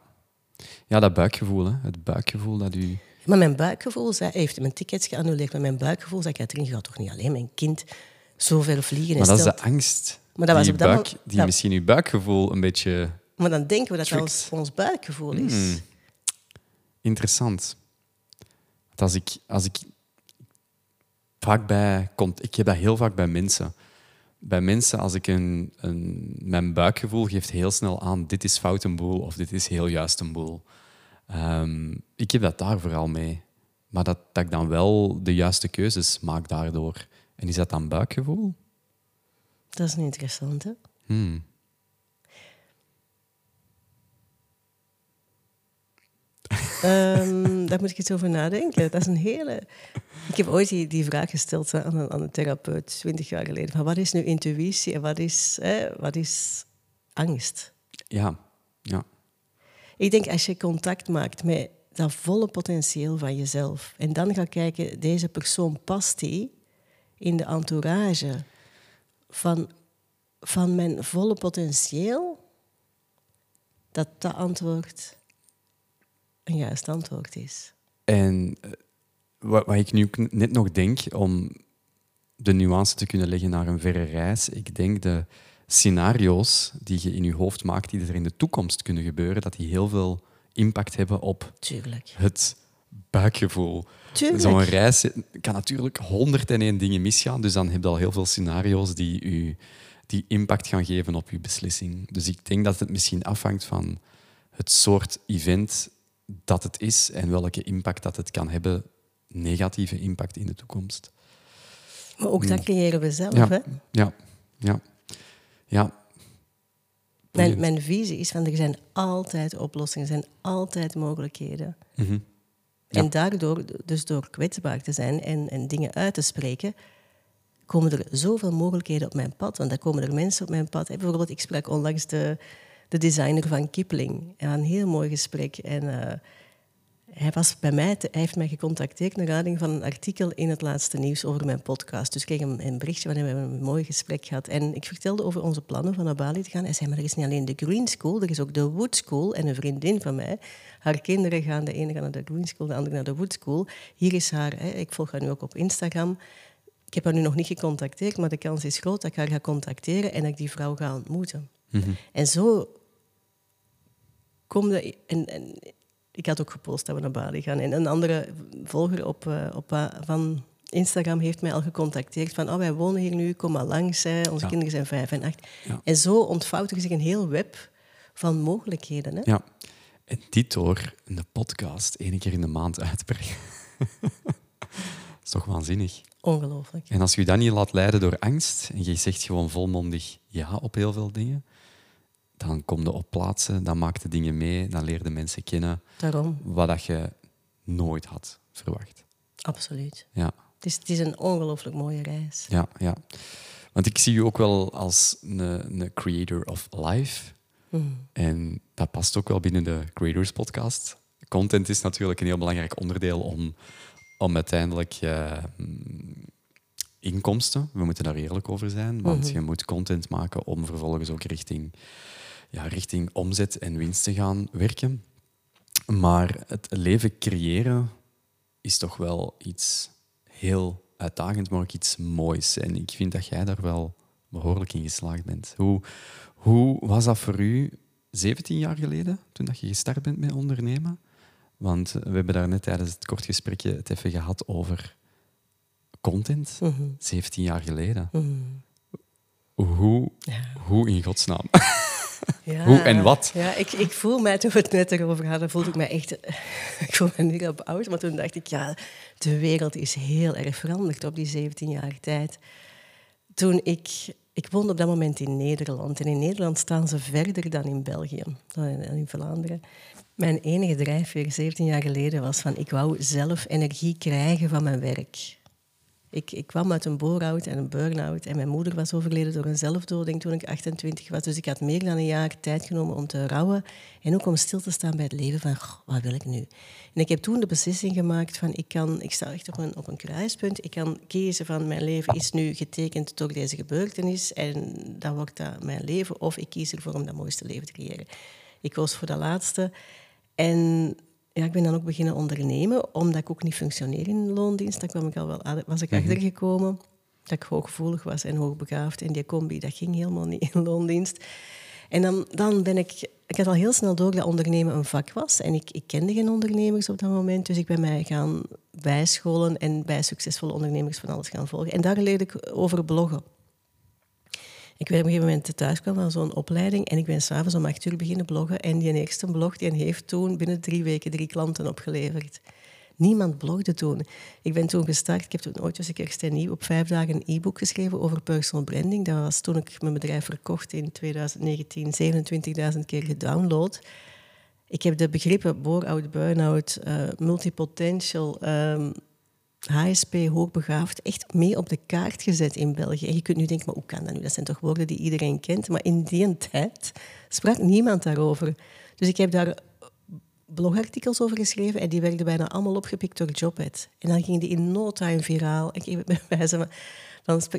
ja 0.86 1.00
dat 1.00 1.14
buikgevoel, 1.14 1.64
hè. 1.64 1.72
het 1.82 2.04
buikgevoel 2.04 2.58
dat 2.58 2.74
u... 2.74 2.98
Maar 3.24 3.38
mijn 3.38 3.56
buikgevoel 3.56 4.12
zei, 4.12 4.30
heeft 4.32 4.60
mijn 4.60 4.72
tickets 4.72 5.06
geannuleerd, 5.06 5.52
maar 5.52 5.60
mijn 5.60 5.78
buikgevoel 5.78 6.22
zei, 6.22 6.34
Katrien, 6.34 6.64
je 6.64 6.70
gaat 6.70 6.84
toch 6.84 6.98
niet 6.98 7.10
alleen 7.10 7.32
mijn 7.32 7.50
kind 7.54 7.84
zo 8.36 8.60
ver 8.60 8.82
vliegen. 8.82 9.18
Maar 9.18 9.26
dat 9.26 9.38
is 9.38 9.44
de 9.44 9.58
angst 9.58 10.19
maar 10.34 10.46
dat 10.46 10.56
was 10.56 10.66
die, 10.66 10.74
buik, 10.74 11.12
die 11.24 11.44
misschien 11.44 11.72
uw 11.72 11.84
buikgevoel 11.84 12.52
een 12.52 12.60
beetje... 12.60 13.10
Maar 13.36 13.50
dan 13.50 13.66
denken 13.66 13.92
we 13.92 13.98
dat 13.98 14.08
dat 14.08 14.20
ons, 14.20 14.48
ons 14.50 14.74
buikgevoel 14.74 15.32
is. 15.32 15.52
Hmm. 15.52 15.80
Interessant. 17.00 17.76
Want 18.88 19.00
als 19.00 19.14
ik, 19.14 19.36
als 19.46 19.64
ik 19.64 19.78
vaak 21.38 21.66
bij... 21.66 22.10
Ik 22.40 22.54
heb 22.54 22.66
dat 22.66 22.76
heel 22.76 22.96
vaak 22.96 23.14
bij 23.14 23.26
mensen. 23.26 23.72
Bij 24.38 24.60
mensen, 24.60 24.98
als 24.98 25.14
ik 25.14 25.26
een, 25.26 25.72
een, 25.76 26.34
mijn 26.38 26.72
buikgevoel 26.72 27.24
geeft 27.24 27.50
heel 27.50 27.70
snel 27.70 28.02
aan 28.02 28.26
dit 28.26 28.44
is 28.44 28.58
fout 28.58 28.84
een 28.84 28.96
boel 28.96 29.20
of 29.20 29.34
dit 29.34 29.52
is 29.52 29.68
heel 29.68 29.86
juist 29.86 30.20
een 30.20 30.32
boel. 30.32 30.62
Um, 31.34 32.02
ik 32.16 32.30
heb 32.30 32.42
dat 32.42 32.58
daar 32.58 32.80
vooral 32.80 33.08
mee. 33.08 33.42
Maar 33.88 34.04
dat, 34.04 34.18
dat 34.32 34.44
ik 34.44 34.50
dan 34.50 34.68
wel 34.68 35.20
de 35.22 35.34
juiste 35.34 35.68
keuzes 35.68 36.20
maak 36.20 36.48
daardoor. 36.48 37.06
En 37.34 37.48
is 37.48 37.54
dat 37.54 37.70
dan 37.70 37.88
buikgevoel? 37.88 38.54
Dat 39.70 39.86
is 39.86 39.94
een 39.94 40.04
interessante. 40.04 40.76
Hmm. 41.06 41.42
um, 46.84 47.66
daar 47.68 47.80
moet 47.80 47.90
ik 47.90 47.98
eens 47.98 48.10
over 48.10 48.30
nadenken. 48.30 48.90
Dat 48.90 49.00
is 49.00 49.06
een 49.06 49.16
hele... 49.16 49.62
Ik 50.28 50.36
heb 50.36 50.46
ooit 50.46 50.68
die, 50.68 50.86
die 50.86 51.04
vraag 51.04 51.30
gesteld 51.30 51.74
aan 51.74 51.96
een, 51.96 52.10
aan 52.10 52.22
een 52.22 52.30
therapeut, 52.30 52.86
twintig 52.86 53.28
jaar 53.28 53.46
geleden. 53.46 53.70
Van 53.70 53.84
wat 53.84 53.96
is 53.96 54.12
nu 54.12 54.24
intuïtie 54.24 54.94
en 54.94 55.00
wat 55.00 55.18
is, 55.18 55.58
hè, 55.62 55.88
wat 55.96 56.16
is 56.16 56.64
angst? 57.12 57.72
Ja, 57.90 58.38
ja. 58.82 59.04
Ik 59.96 60.10
denk 60.10 60.26
als 60.26 60.46
je 60.46 60.56
contact 60.56 61.08
maakt 61.08 61.44
met 61.44 61.70
dat 61.92 62.14
volle 62.14 62.48
potentieel 62.48 63.18
van 63.18 63.36
jezelf 63.36 63.94
en 63.96 64.12
dan 64.12 64.34
gaat 64.34 64.48
kijken, 64.48 65.00
deze 65.00 65.28
persoon 65.28 65.80
past 65.84 66.18
die 66.18 66.54
in 67.18 67.36
de 67.36 67.44
entourage 67.44 68.44
van, 69.30 69.70
van 70.40 70.74
mijn 70.74 71.04
volle 71.04 71.34
potentieel, 71.34 72.48
dat 73.92 74.08
dat 74.18 74.34
antwoord 74.34 75.18
een 76.44 76.56
juist 76.56 76.88
antwoord 76.88 77.36
is. 77.36 77.72
En 78.04 78.56
eh, 78.60 78.70
wat, 79.38 79.66
wat 79.66 79.76
ik 79.76 79.92
nu 79.92 80.10
net 80.30 80.52
nog 80.52 80.70
denk, 80.70 81.00
om 81.14 81.50
de 82.36 82.52
nuance 82.52 82.94
te 82.94 83.06
kunnen 83.06 83.28
leggen 83.28 83.50
naar 83.50 83.66
een 83.66 83.80
verre 83.80 84.02
reis, 84.02 84.48
ik 84.48 84.74
denk 84.74 85.02
de 85.02 85.24
scenario's 85.66 86.72
die 86.82 86.98
je 87.02 87.14
in 87.14 87.24
je 87.24 87.34
hoofd 87.34 87.64
maakt, 87.64 87.90
die 87.90 88.00
er 88.00 88.14
in 88.14 88.22
de 88.22 88.36
toekomst 88.36 88.82
kunnen 88.82 89.02
gebeuren, 89.02 89.42
dat 89.42 89.56
die 89.56 89.68
heel 89.68 89.88
veel 89.88 90.24
impact 90.52 90.96
hebben 90.96 91.20
op 91.20 91.52
Tuurlijk. 91.58 92.14
het 92.16 92.56
buikgevoel. 93.10 93.84
Zo'n 94.36 94.64
reis 94.64 95.04
kan 95.40 95.54
natuurlijk 95.54 95.96
honderd 95.96 96.50
en 96.50 96.60
één 96.60 96.78
dingen 96.78 97.02
misgaan, 97.02 97.40
dus 97.40 97.52
dan 97.52 97.68
heb 97.68 97.82
je 97.82 97.88
al 97.88 97.96
heel 97.96 98.12
veel 98.12 98.26
scenario's 98.26 98.94
die, 98.94 99.24
u, 99.24 99.56
die 100.06 100.24
impact 100.28 100.66
gaan 100.66 100.84
geven 100.84 101.14
op 101.14 101.30
je 101.30 101.38
beslissing. 101.40 102.12
Dus 102.12 102.28
ik 102.28 102.46
denk 102.46 102.64
dat 102.64 102.78
het 102.78 102.90
misschien 102.90 103.22
afhangt 103.22 103.64
van 103.64 103.98
het 104.50 104.70
soort 104.70 105.18
event 105.26 105.88
dat 106.44 106.62
het 106.62 106.80
is 106.80 107.10
en 107.10 107.30
welke 107.30 107.62
impact 107.62 108.02
dat 108.02 108.16
het 108.16 108.30
kan 108.30 108.48
hebben, 108.48 108.84
negatieve 109.28 109.98
impact 110.00 110.36
in 110.36 110.46
de 110.46 110.54
toekomst. 110.54 111.12
Maar 112.18 112.28
ook 112.28 112.48
dat 112.48 112.62
creëren 112.62 113.00
we 113.00 113.12
zelf. 113.12 113.34
Ja, 113.34 113.48
Hè? 113.48 113.58
ja, 113.90 114.12
ja. 114.58 114.80
ja. 115.66 115.98
Mijn, 117.32 117.60
mijn 117.60 117.82
visie 117.82 118.18
is 118.18 118.30
van 118.30 118.46
er 118.46 118.56
zijn 118.56 118.76
altijd 118.92 119.56
oplossingen, 119.56 120.08
er 120.08 120.14
zijn 120.14 120.32
altijd 120.40 120.94
mogelijkheden. 120.94 121.76
Mhm. 121.94 122.18
En 122.90 123.10
daardoor, 123.10 123.62
dus 123.84 124.04
door 124.04 124.30
kwetsbaar 124.30 124.82
te 124.82 124.92
zijn 124.92 125.22
en, 125.22 125.48
en 125.48 125.66
dingen 125.66 125.94
uit 125.94 126.14
te 126.14 126.20
spreken, 126.20 126.74
komen 127.66 127.92
er 127.92 128.06
zoveel 128.10 128.52
mogelijkheden 128.52 129.06
op 129.06 129.14
mijn 129.14 129.36
pad. 129.36 129.58
Want 129.58 129.70
dan 129.70 129.78
komen 129.78 130.02
er 130.02 130.14
mensen 130.14 130.42
op 130.42 130.50
mijn 130.50 130.68
pad. 130.68 130.88
Bijvoorbeeld, 130.88 131.30
ik 131.30 131.40
sprak 131.40 131.68
onlangs 131.68 132.06
de, 132.06 132.36
de 132.88 132.98
designer 132.98 133.48
van 133.48 133.70
Kipling. 133.70 134.34
Ja, 134.36 134.54
een 134.54 134.64
heel 134.64 134.86
mooi 134.86 135.08
gesprek. 135.08 135.56
En 135.56 136.02
eh, 136.02 136.18
hij, 137.12 137.30
was 137.30 137.58
bij 137.58 137.72
mij 137.72 137.96
te- 137.96 138.08
hij 138.10 138.20
heeft 138.20 138.36
mij 138.36 138.48
gecontacteerd 138.48 139.16
naar 139.16 139.26
aanleiding 139.26 139.58
van 139.58 139.70
een 139.70 139.82
artikel 139.82 140.30
in 140.30 140.48
het 140.48 140.60
laatste 140.62 140.98
nieuws 140.98 141.24
over 141.24 141.46
mijn 141.46 141.62
podcast. 141.62 142.12
Dus 142.12 142.20
ik 142.22 142.26
kreeg 142.26 142.40
een, 142.40 142.66
een 142.66 142.78
berichtje 142.78 143.12
hem, 143.12 143.24
we 143.24 143.30
een 143.30 143.62
mooi 143.62 143.84
gesprek 143.84 144.24
gehad. 144.24 144.48
En 144.48 144.74
ik 144.74 144.84
vertelde 144.84 145.24
over 145.24 145.42
onze 145.42 145.60
plannen 145.62 145.94
van 145.94 146.04
naar 146.04 146.14
Bali 146.14 146.42
te 146.42 146.50
gaan. 146.50 146.64
Hij 146.64 146.72
zei, 146.72 146.88
maar 146.88 146.98
er 146.98 147.04
is 147.04 147.14
niet 147.14 147.26
alleen 147.26 147.44
de 147.44 147.52
Green 147.56 147.88
School, 147.88 148.22
er 148.22 148.30
is 148.30 148.40
ook 148.40 148.54
de 148.54 148.64
Wood 148.64 148.96
School. 148.96 149.34
En 149.34 149.46
een 149.46 149.54
vriendin 149.54 150.00
van 150.00 150.14
mij, 150.14 150.38
haar 150.78 151.00
kinderen 151.00 151.42
gaan, 151.42 151.64
de 151.64 151.72
ene 151.72 151.92
gaat 151.92 152.02
naar 152.02 152.10
de 152.10 152.22
Green 152.24 152.46
School, 152.46 152.66
de 152.66 152.74
andere 152.74 152.94
naar 152.94 153.04
de 153.04 153.14
Wood 153.14 153.32
School. 153.32 153.66
Hier 153.96 154.12
is 154.14 154.30
haar, 154.30 154.52
hè, 154.56 154.68
ik 154.68 154.92
volg 154.92 155.10
haar 155.10 155.20
nu 155.22 155.30
ook 155.30 155.42
op 155.42 155.56
Instagram. 155.56 156.18
Ik 156.86 156.94
heb 156.94 157.04
haar 157.04 157.12
nu 157.14 157.20
nog 157.20 157.34
niet 157.34 157.46
gecontacteerd, 157.46 158.16
maar 158.16 158.28
de 158.28 158.36
kans 158.36 158.64
is 158.64 158.78
groot 158.78 159.02
dat 159.02 159.10
ik 159.10 159.16
haar 159.16 159.28
ga 159.28 159.40
contacteren 159.40 160.12
en 160.12 160.20
dat 160.22 160.30
ik 160.30 160.36
die 160.36 160.50
vrouw 160.50 160.76
ga 160.76 160.94
ontmoeten. 160.94 161.48
En 162.12 162.26
zo 162.26 162.68
kom. 164.46 164.72
En, 164.72 165.26
en 165.26 165.54
ik 166.12 166.26
had 166.26 166.40
ook 166.40 166.50
gepost 166.50 166.86
dat 166.86 166.94
we 166.94 167.00
naar 167.00 167.10
Bali 167.10 167.42
gaan. 167.42 167.58
En 167.58 167.72
een 167.72 167.86
andere 167.86 168.28
volger 168.64 169.06
op, 169.06 169.26
eh, 169.26 169.46
op, 169.54 169.72
eh, 169.72 169.86
van 170.04 170.42
Instagram 170.68 171.18
heeft 171.18 171.40
mij 171.42 171.52
al 171.54 171.62
gecontacteerd 171.62 172.34
van 172.34 172.48
oh, 172.50 172.56
wij 172.56 172.72
wonen 172.72 173.00
hier 173.00 173.14
nu, 173.14 173.32
kom 173.32 173.52
maar 173.52 173.64
langs. 173.64 174.02
Hè. 174.02 174.22
Onze 174.30 174.44
Ja. 174.44 174.48
kinderen 174.50 174.70
zijn 174.70 174.86
vijf 174.86 175.12
en 175.12 175.22
acht. 175.22 175.46
Ja. 175.64 175.80
En 175.84 175.96
zo 175.96 176.20
ontvouwt 176.20 176.70
er 176.70 176.80
zich 176.80 176.90
een 176.90 177.00
heel 177.00 177.28
web 177.28 177.70
van 178.14 178.40
mogelijkheden. 178.40 179.16
Hè. 179.16 179.22
Ja. 179.24 179.42
En 180.04 180.20
dit 180.30 180.52
door 180.52 180.94
een 181.04 181.24
podcast 181.32 181.94
één 181.94 182.18
keer 182.18 182.32
in 182.32 182.40
de 182.40 182.46
maand 182.46 182.80
uitbrengen. 182.80 183.36
dat 184.60 184.70
is 185.24 185.30
toch 185.30 185.44
waanzinnig. 185.44 186.00
Ongelooflijk. 186.20 186.88
En 186.88 187.00
als 187.00 187.14
je 187.14 187.20
je 187.20 187.26
dan 187.26 187.38
niet 187.38 187.50
laat 187.52 187.72
leiden 187.72 188.00
door 188.00 188.18
angst 188.18 188.70
en 188.74 188.84
je 188.84 188.94
zegt 188.94 189.22
gewoon 189.22 189.50
volmondig 189.50 190.18
ja 190.26 190.56
op 190.56 190.74
heel 190.74 190.92
veel 190.92 191.12
dingen, 191.12 191.44
dan 192.46 192.64
kom 192.64 192.80
je 192.82 192.90
op 192.90 193.10
plaatsen, 193.10 193.64
dan 193.64 193.78
maak 193.78 193.96
je 194.02 194.08
dingen 194.08 194.36
mee, 194.36 194.68
dan 194.68 194.84
leer 194.84 195.00
je 195.02 195.10
mensen 195.10 195.42
kennen 195.42 195.82
Daarom, 195.96 196.38
wat 196.42 196.68
dat 196.68 196.84
je 196.84 197.12
nooit 197.64 198.04
had 198.04 198.38
verwacht. 198.52 199.04
absoluut. 199.42 200.06
Ja, 200.12 200.32
Het 200.54 200.66
is, 200.66 200.74
het 200.74 200.88
is 200.88 200.98
een 200.98 201.18
ongelooflijk 201.18 201.76
mooie 201.76 202.02
reis. 202.02 202.46
ja, 202.48 202.68
ja. 202.78 202.94
Want 203.72 203.86
ik 203.86 203.98
zie 203.98 204.12
je 204.12 204.24
ook 204.24 204.38
wel 204.38 204.72
als 204.72 205.16
een, 205.20 205.38
een 205.38 205.92
creator 205.94 206.44
of 206.44 206.68
life. 206.70 207.32
En 208.12 208.60
dat 208.74 208.90
past 208.90 209.16
ook 209.16 209.28
wel 209.28 209.40
binnen 209.40 209.64
de 209.64 209.84
Creators 209.92 210.32
Podcast. 210.32 210.96
Content 211.28 211.68
is 211.68 211.80
natuurlijk 211.80 212.20
een 212.20 212.26
heel 212.26 212.38
belangrijk 212.38 212.80
onderdeel 212.80 213.20
om, 213.20 213.54
om 214.18 214.34
uiteindelijk 214.34 214.98
mm, 215.56 216.24
inkomsten, 217.00 217.70
we 217.72 217.84
moeten 217.84 218.04
daar 218.04 218.14
eerlijk 218.14 218.48
over 218.48 218.70
zijn, 218.70 219.02
want 219.02 219.30
je 219.30 219.40
moet 219.40 219.64
content 219.64 220.08
maken 220.08 220.46
om 220.46 220.66
vervolgens 220.66 221.10
ook 221.10 221.22
richting, 221.22 221.72
ja, 222.50 222.62
richting 222.62 223.10
omzet 223.12 223.58
en 223.58 223.76
winst 223.76 224.04
te 224.04 224.14
gaan 224.14 224.48
werken. 224.52 225.04
Maar 225.86 226.44
het 226.46 226.66
leven 226.70 227.18
creëren 227.18 227.90
is 228.60 228.78
toch 228.78 228.96
wel 228.96 229.34
iets 229.38 229.90
heel 230.22 230.84
uitdagend, 230.96 231.50
maar 231.50 231.60
ook 231.60 231.72
iets 231.72 231.96
moois. 231.96 232.58
En 232.58 232.76
ik 232.76 232.90
vind 232.90 233.12
dat 233.12 233.26
jij 233.26 233.44
daar 233.44 233.60
wel 233.60 233.94
behoorlijk 234.28 234.72
in 234.72 234.82
geslaagd 234.82 235.24
bent. 235.24 235.54
Hoe, 235.56 235.80
hoe 236.34 236.86
was 236.86 237.04
dat 237.04 237.18
voor 237.18 237.40
u 237.40 237.70
17 238.10 238.58
jaar 238.58 238.76
geleden, 238.76 239.18
toen 239.32 239.46
dat 239.46 239.58
je 239.58 239.66
gestart 239.66 240.02
bent 240.02 240.18
met 240.18 240.32
ondernemen? 240.32 240.98
Want 241.56 241.92
we 241.92 242.10
hebben 242.10 242.34
daar 242.34 242.48
net 242.48 242.62
tijdens 242.62 242.90
het 242.90 243.06
kort 243.06 243.24
gesprekje 243.24 243.74
het 243.74 243.90
even 243.90 244.10
gehad 244.10 244.48
over 244.48 244.96
content. 246.00 246.60
17 246.98 247.42
jaar 247.42 247.60
geleden. 247.60 248.10
Hoe, 249.54 250.10
hoe 250.66 250.90
in 250.90 251.02
godsnaam? 251.02 251.44
Ja, 252.42 252.64
Hoe 252.64 252.78
en 252.78 253.02
wat? 253.02 253.30
Ja, 253.34 253.54
ik, 253.54 253.72
ik 253.72 253.92
voel 253.92 254.18
mij, 254.18 254.38
toen 254.38 254.50
we 254.50 254.58
het 254.58 254.72
net 254.72 254.92
erover 254.92 255.26
hadden, 255.26 255.50
voelde 255.50 255.68
ik 255.68 255.76
mij 255.76 255.90
echt... 255.90 256.12
Ik 256.86 256.96
voel 256.96 257.08
me 257.16 257.22
nu 257.22 257.46
op 257.46 257.60
oud, 257.60 257.88
maar 257.88 257.98
toen 257.98 258.16
dacht 258.16 258.34
ik, 258.34 258.46
ja, 258.46 258.76
de 259.18 259.38
wereld 259.38 259.76
is 259.76 259.94
heel 259.94 260.36
erg 260.36 260.56
veranderd 260.56 261.04
op 261.04 261.14
die 261.14 261.26
17 261.26 261.70
jaar 261.70 261.98
tijd. 262.00 262.38
Toen 263.34 263.60
ik... 263.62 263.88
Ik 264.32 264.50
woonde 264.50 264.72
op 264.72 264.78
dat 264.78 264.86
moment 264.86 265.20
in 265.20 265.36
Nederland. 265.36 266.00
En 266.00 266.06
in 266.06 266.18
Nederland 266.18 266.58
staan 266.58 266.88
ze 266.88 266.98
verder 266.98 267.50
dan 267.50 267.64
in 267.64 267.82
België, 267.82 268.22
dan 268.54 268.66
in 268.66 269.08
Vlaanderen. 269.08 269.62
Mijn 270.14 270.38
enige 270.38 270.74
drijfveer 270.74 271.32
17 271.32 271.64
jaar 271.64 271.82
geleden 271.82 272.22
was 272.22 272.40
van... 272.40 272.56
Ik 272.56 272.70
wou 272.70 273.02
zelf 273.02 273.44
energie 273.48 273.98
krijgen 273.98 274.48
van 274.48 274.62
mijn 274.62 274.80
werk. 274.80 275.38
Ik, 276.10 276.32
ik 276.32 276.46
kwam 276.46 276.72
uit 276.72 276.84
een 276.84 276.96
bore-out 276.96 277.46
en 277.46 277.58
een 277.58 277.68
burn-out. 277.68 278.26
En 278.26 278.36
mijn 278.36 278.48
moeder 278.48 278.74
was 278.74 278.94
overleden 278.94 279.32
door 279.32 279.44
een 279.44 279.58
zelfdoding 279.58 280.20
toen 280.20 280.32
ik 280.32 280.44
28 280.44 281.08
was. 281.08 281.22
Dus 281.22 281.36
ik 281.36 281.44
had 281.44 281.60
meer 281.60 281.84
dan 281.84 281.96
een 281.96 282.06
jaar 282.06 282.40
tijd 282.40 282.64
genomen 282.66 282.96
om 282.96 283.06
te 283.06 283.26
rouwen. 283.26 283.64
En 284.02 284.14
ook 284.14 284.26
om 284.26 284.36
stil 284.36 284.60
te 284.60 284.70
staan 284.70 284.96
bij 284.96 285.04
het 285.04 285.12
leven 285.12 285.40
van, 285.40 285.56
"Goh, 285.56 285.80
wat 285.86 286.02
wil 286.02 286.14
ik 286.14 286.24
nu? 286.24 286.46
En 286.94 287.00
ik 287.00 287.08
heb 287.08 287.18
toen 287.18 287.40
de 287.40 287.46
beslissing 287.46 287.94
gemaakt 287.94 288.38
van, 288.38 288.52
ik, 288.52 288.68
kan, 288.68 289.02
ik 289.02 289.12
sta 289.12 289.32
echt 289.32 289.48
op 289.48 289.58
een, 289.58 289.76
op 289.76 289.88
een 289.88 289.96
kruispunt. 289.96 290.64
Ik 290.64 290.70
kan 290.70 290.98
kiezen 291.06 291.46
van, 291.46 291.68
mijn 291.68 291.84
leven 291.84 292.14
is 292.14 292.30
nu 292.30 292.54
getekend 292.54 293.16
door 293.16 293.32
deze 293.32 293.56
gebeurtenis. 293.56 294.32
En 294.32 294.74
dan 294.98 295.14
wordt 295.14 295.36
dat 295.36 295.62
mijn 295.62 295.84
leven. 295.84 296.20
Of 296.20 296.36
ik 296.36 296.50
kies 296.50 296.72
ervoor 296.72 296.94
om 296.94 297.06
dat 297.06 297.14
mooiste 297.14 297.44
leven 297.44 297.66
te 297.66 297.72
creëren. 297.72 298.06
Ik 298.60 298.72
koos 298.72 298.94
voor 298.94 299.06
dat 299.06 299.18
laatste. 299.18 299.72
En 300.34 300.96
ja, 301.40 301.46
ik 301.46 301.52
ben 301.52 301.62
dan 301.62 301.74
ook 301.74 301.84
beginnen 301.84 302.14
ondernemen, 302.14 302.94
omdat 302.94 303.20
ik 303.20 303.30
ook 303.30 303.42
niet 303.42 303.54
functioneer 303.54 304.08
in 304.08 304.32
loondienst. 304.32 304.80
Daar 304.80 304.88
kwam 304.88 305.06
ik 305.06 305.16
al 305.16 305.26
wel, 305.26 305.40
was 305.66 305.82
ik 305.82 305.92
achtergekomen 305.92 306.78
dat 307.22 307.32
ik 307.32 307.42
hooggevoelig 307.42 308.02
was 308.02 308.24
en 308.24 308.36
hoogbegaafd. 308.36 309.02
En 309.02 309.12
die 309.12 309.26
combi, 309.26 309.58
dat 309.58 309.74
ging 309.74 309.94
helemaal 309.94 310.26
niet 310.26 310.50
in 310.52 310.62
loondienst. 310.62 311.24
En 311.88 312.02
dan, 312.02 312.26
dan 312.30 312.62
ben 312.62 312.78
ik... 312.78 313.08
Ik 313.26 313.36
had 313.36 313.46
al 313.46 313.52
heel 313.52 313.72
snel 313.72 313.94
door 313.94 314.10
dat 314.10 314.24
ondernemen 314.24 314.74
een 314.74 314.84
vak 314.84 315.12
was. 315.12 315.40
En 315.40 315.54
ik, 315.54 315.70
ik 315.70 315.82
kende 315.86 316.12
geen 316.12 316.30
ondernemers 316.30 316.88
op 316.88 316.98
dat 316.98 317.10
moment. 317.10 317.46
Dus 317.46 317.56
ik 317.56 317.66
ben 317.66 317.80
mij 317.80 318.04
gaan 318.04 318.42
bijscholen 318.70 319.58
en 319.58 319.84
bij 319.84 320.02
succesvolle 320.02 320.52
ondernemers 320.52 320.98
van 320.98 321.08
alles 321.08 321.28
gaan 321.28 321.48
volgen. 321.48 321.72
En 321.72 321.80
daar 321.80 321.96
leerde 321.96 322.24
ik 322.24 322.50
over 322.52 322.84
bloggen. 322.84 323.22
Ik 324.80 324.88
werd 324.88 325.00
op 325.00 325.06
een 325.06 325.14
gegeven 325.14 325.34
moment 325.34 325.56
thuis 325.56 325.80
van 325.84 326.10
zo'n 326.10 326.34
opleiding 326.34 326.88
en 326.88 326.98
ik 326.98 327.04
ben 327.04 327.22
s'avonds 327.22 327.54
om 327.54 327.66
acht 327.66 327.84
uur 327.84 327.96
beginnen 327.96 328.26
bloggen. 328.26 328.60
En 328.60 328.78
die 328.78 328.92
eerste 328.92 329.26
blog 329.26 329.56
die 329.56 329.72
heeft 329.72 330.06
toen 330.06 330.36
binnen 330.36 330.60
drie 330.60 330.84
weken 330.84 331.10
drie 331.10 331.26
klanten 331.26 331.66
opgeleverd. 331.66 332.40
Niemand 332.96 333.38
blogde 333.38 333.74
toen. 333.74 334.00
Ik 334.42 334.52
ben 334.52 334.66
toen 334.66 334.84
gestart, 334.84 335.24
ik 335.24 335.32
heb 335.32 335.40
toen 335.40 335.60
ooit 335.60 335.78
eens 335.78 335.88
een 335.88 335.94
keer 335.94 336.50
op 336.50 336.64
vijf 336.64 336.88
dagen 336.88 337.14
een 337.14 337.22
e-book 337.26 337.58
geschreven 337.58 338.00
over 338.00 338.22
personal 338.22 338.64
branding. 338.64 339.04
Dat 339.04 339.18
was 339.18 339.40
toen 339.40 339.56
ik 339.56 339.80
mijn 339.80 339.92
bedrijf 339.92 340.24
verkocht 340.24 340.72
in 340.72 340.92
2019 340.92 341.92
27.000 342.74 342.78
keer 342.86 343.02
gedownload. 343.02 343.80
Ik 344.66 344.82
heb 344.82 344.96
de 344.96 345.08
begrippen 345.08 345.62
bore-out, 345.62 346.10
burn-out, 346.10 346.78
eh, 346.82 347.08
multipotential, 347.18 348.40
ehm, 348.40 348.90
HSP, 349.66 350.14
hoogbegaafd, 350.14 351.02
echt 351.02 351.34
mee 351.34 351.56
op 351.56 351.68
de 351.68 351.78
kaart 351.86 352.22
gezet 352.22 352.56
in 352.56 352.74
België. 352.74 353.06
En 353.06 353.14
je 353.14 353.22
kunt 353.22 353.36
nu 353.36 353.46
denken, 353.46 353.66
maar 353.66 353.74
hoe 353.74 353.86
kan 353.86 354.04
dat 354.04 354.14
nu? 354.14 354.20
Dat 354.20 354.32
zijn 354.32 354.46
toch 354.46 354.60
woorden 354.60 354.86
die 354.86 354.98
iedereen 354.98 355.40
kent? 355.40 355.68
Maar 355.68 355.84
in 355.84 356.02
die 356.02 356.36
tijd 356.36 356.92
sprak 357.28 357.58
niemand 357.58 358.02
daarover. 358.02 358.54
Dus 358.96 359.08
ik 359.08 359.16
heb 359.16 359.30
daar 359.30 359.58
blogartikels 360.54 361.20
over 361.20 361.36
geschreven 361.36 361.80
en 361.80 361.88
die 361.88 362.00
werden 362.00 362.24
bijna 362.24 362.48
allemaal 362.48 362.74
opgepikt 362.74 363.18
door 363.18 363.30
Jobhead. 363.30 363.88
En 363.98 364.08
dan 364.08 364.22
ging 364.22 364.40
die 364.40 364.48
in 364.48 364.72
no 364.72 364.90
time 364.90 365.22
viraal. 365.22 365.70
Ik, 365.72 365.84
heb 365.84 366.06
bij 366.06 366.20
wijze 366.28 366.56
van, 366.56 366.68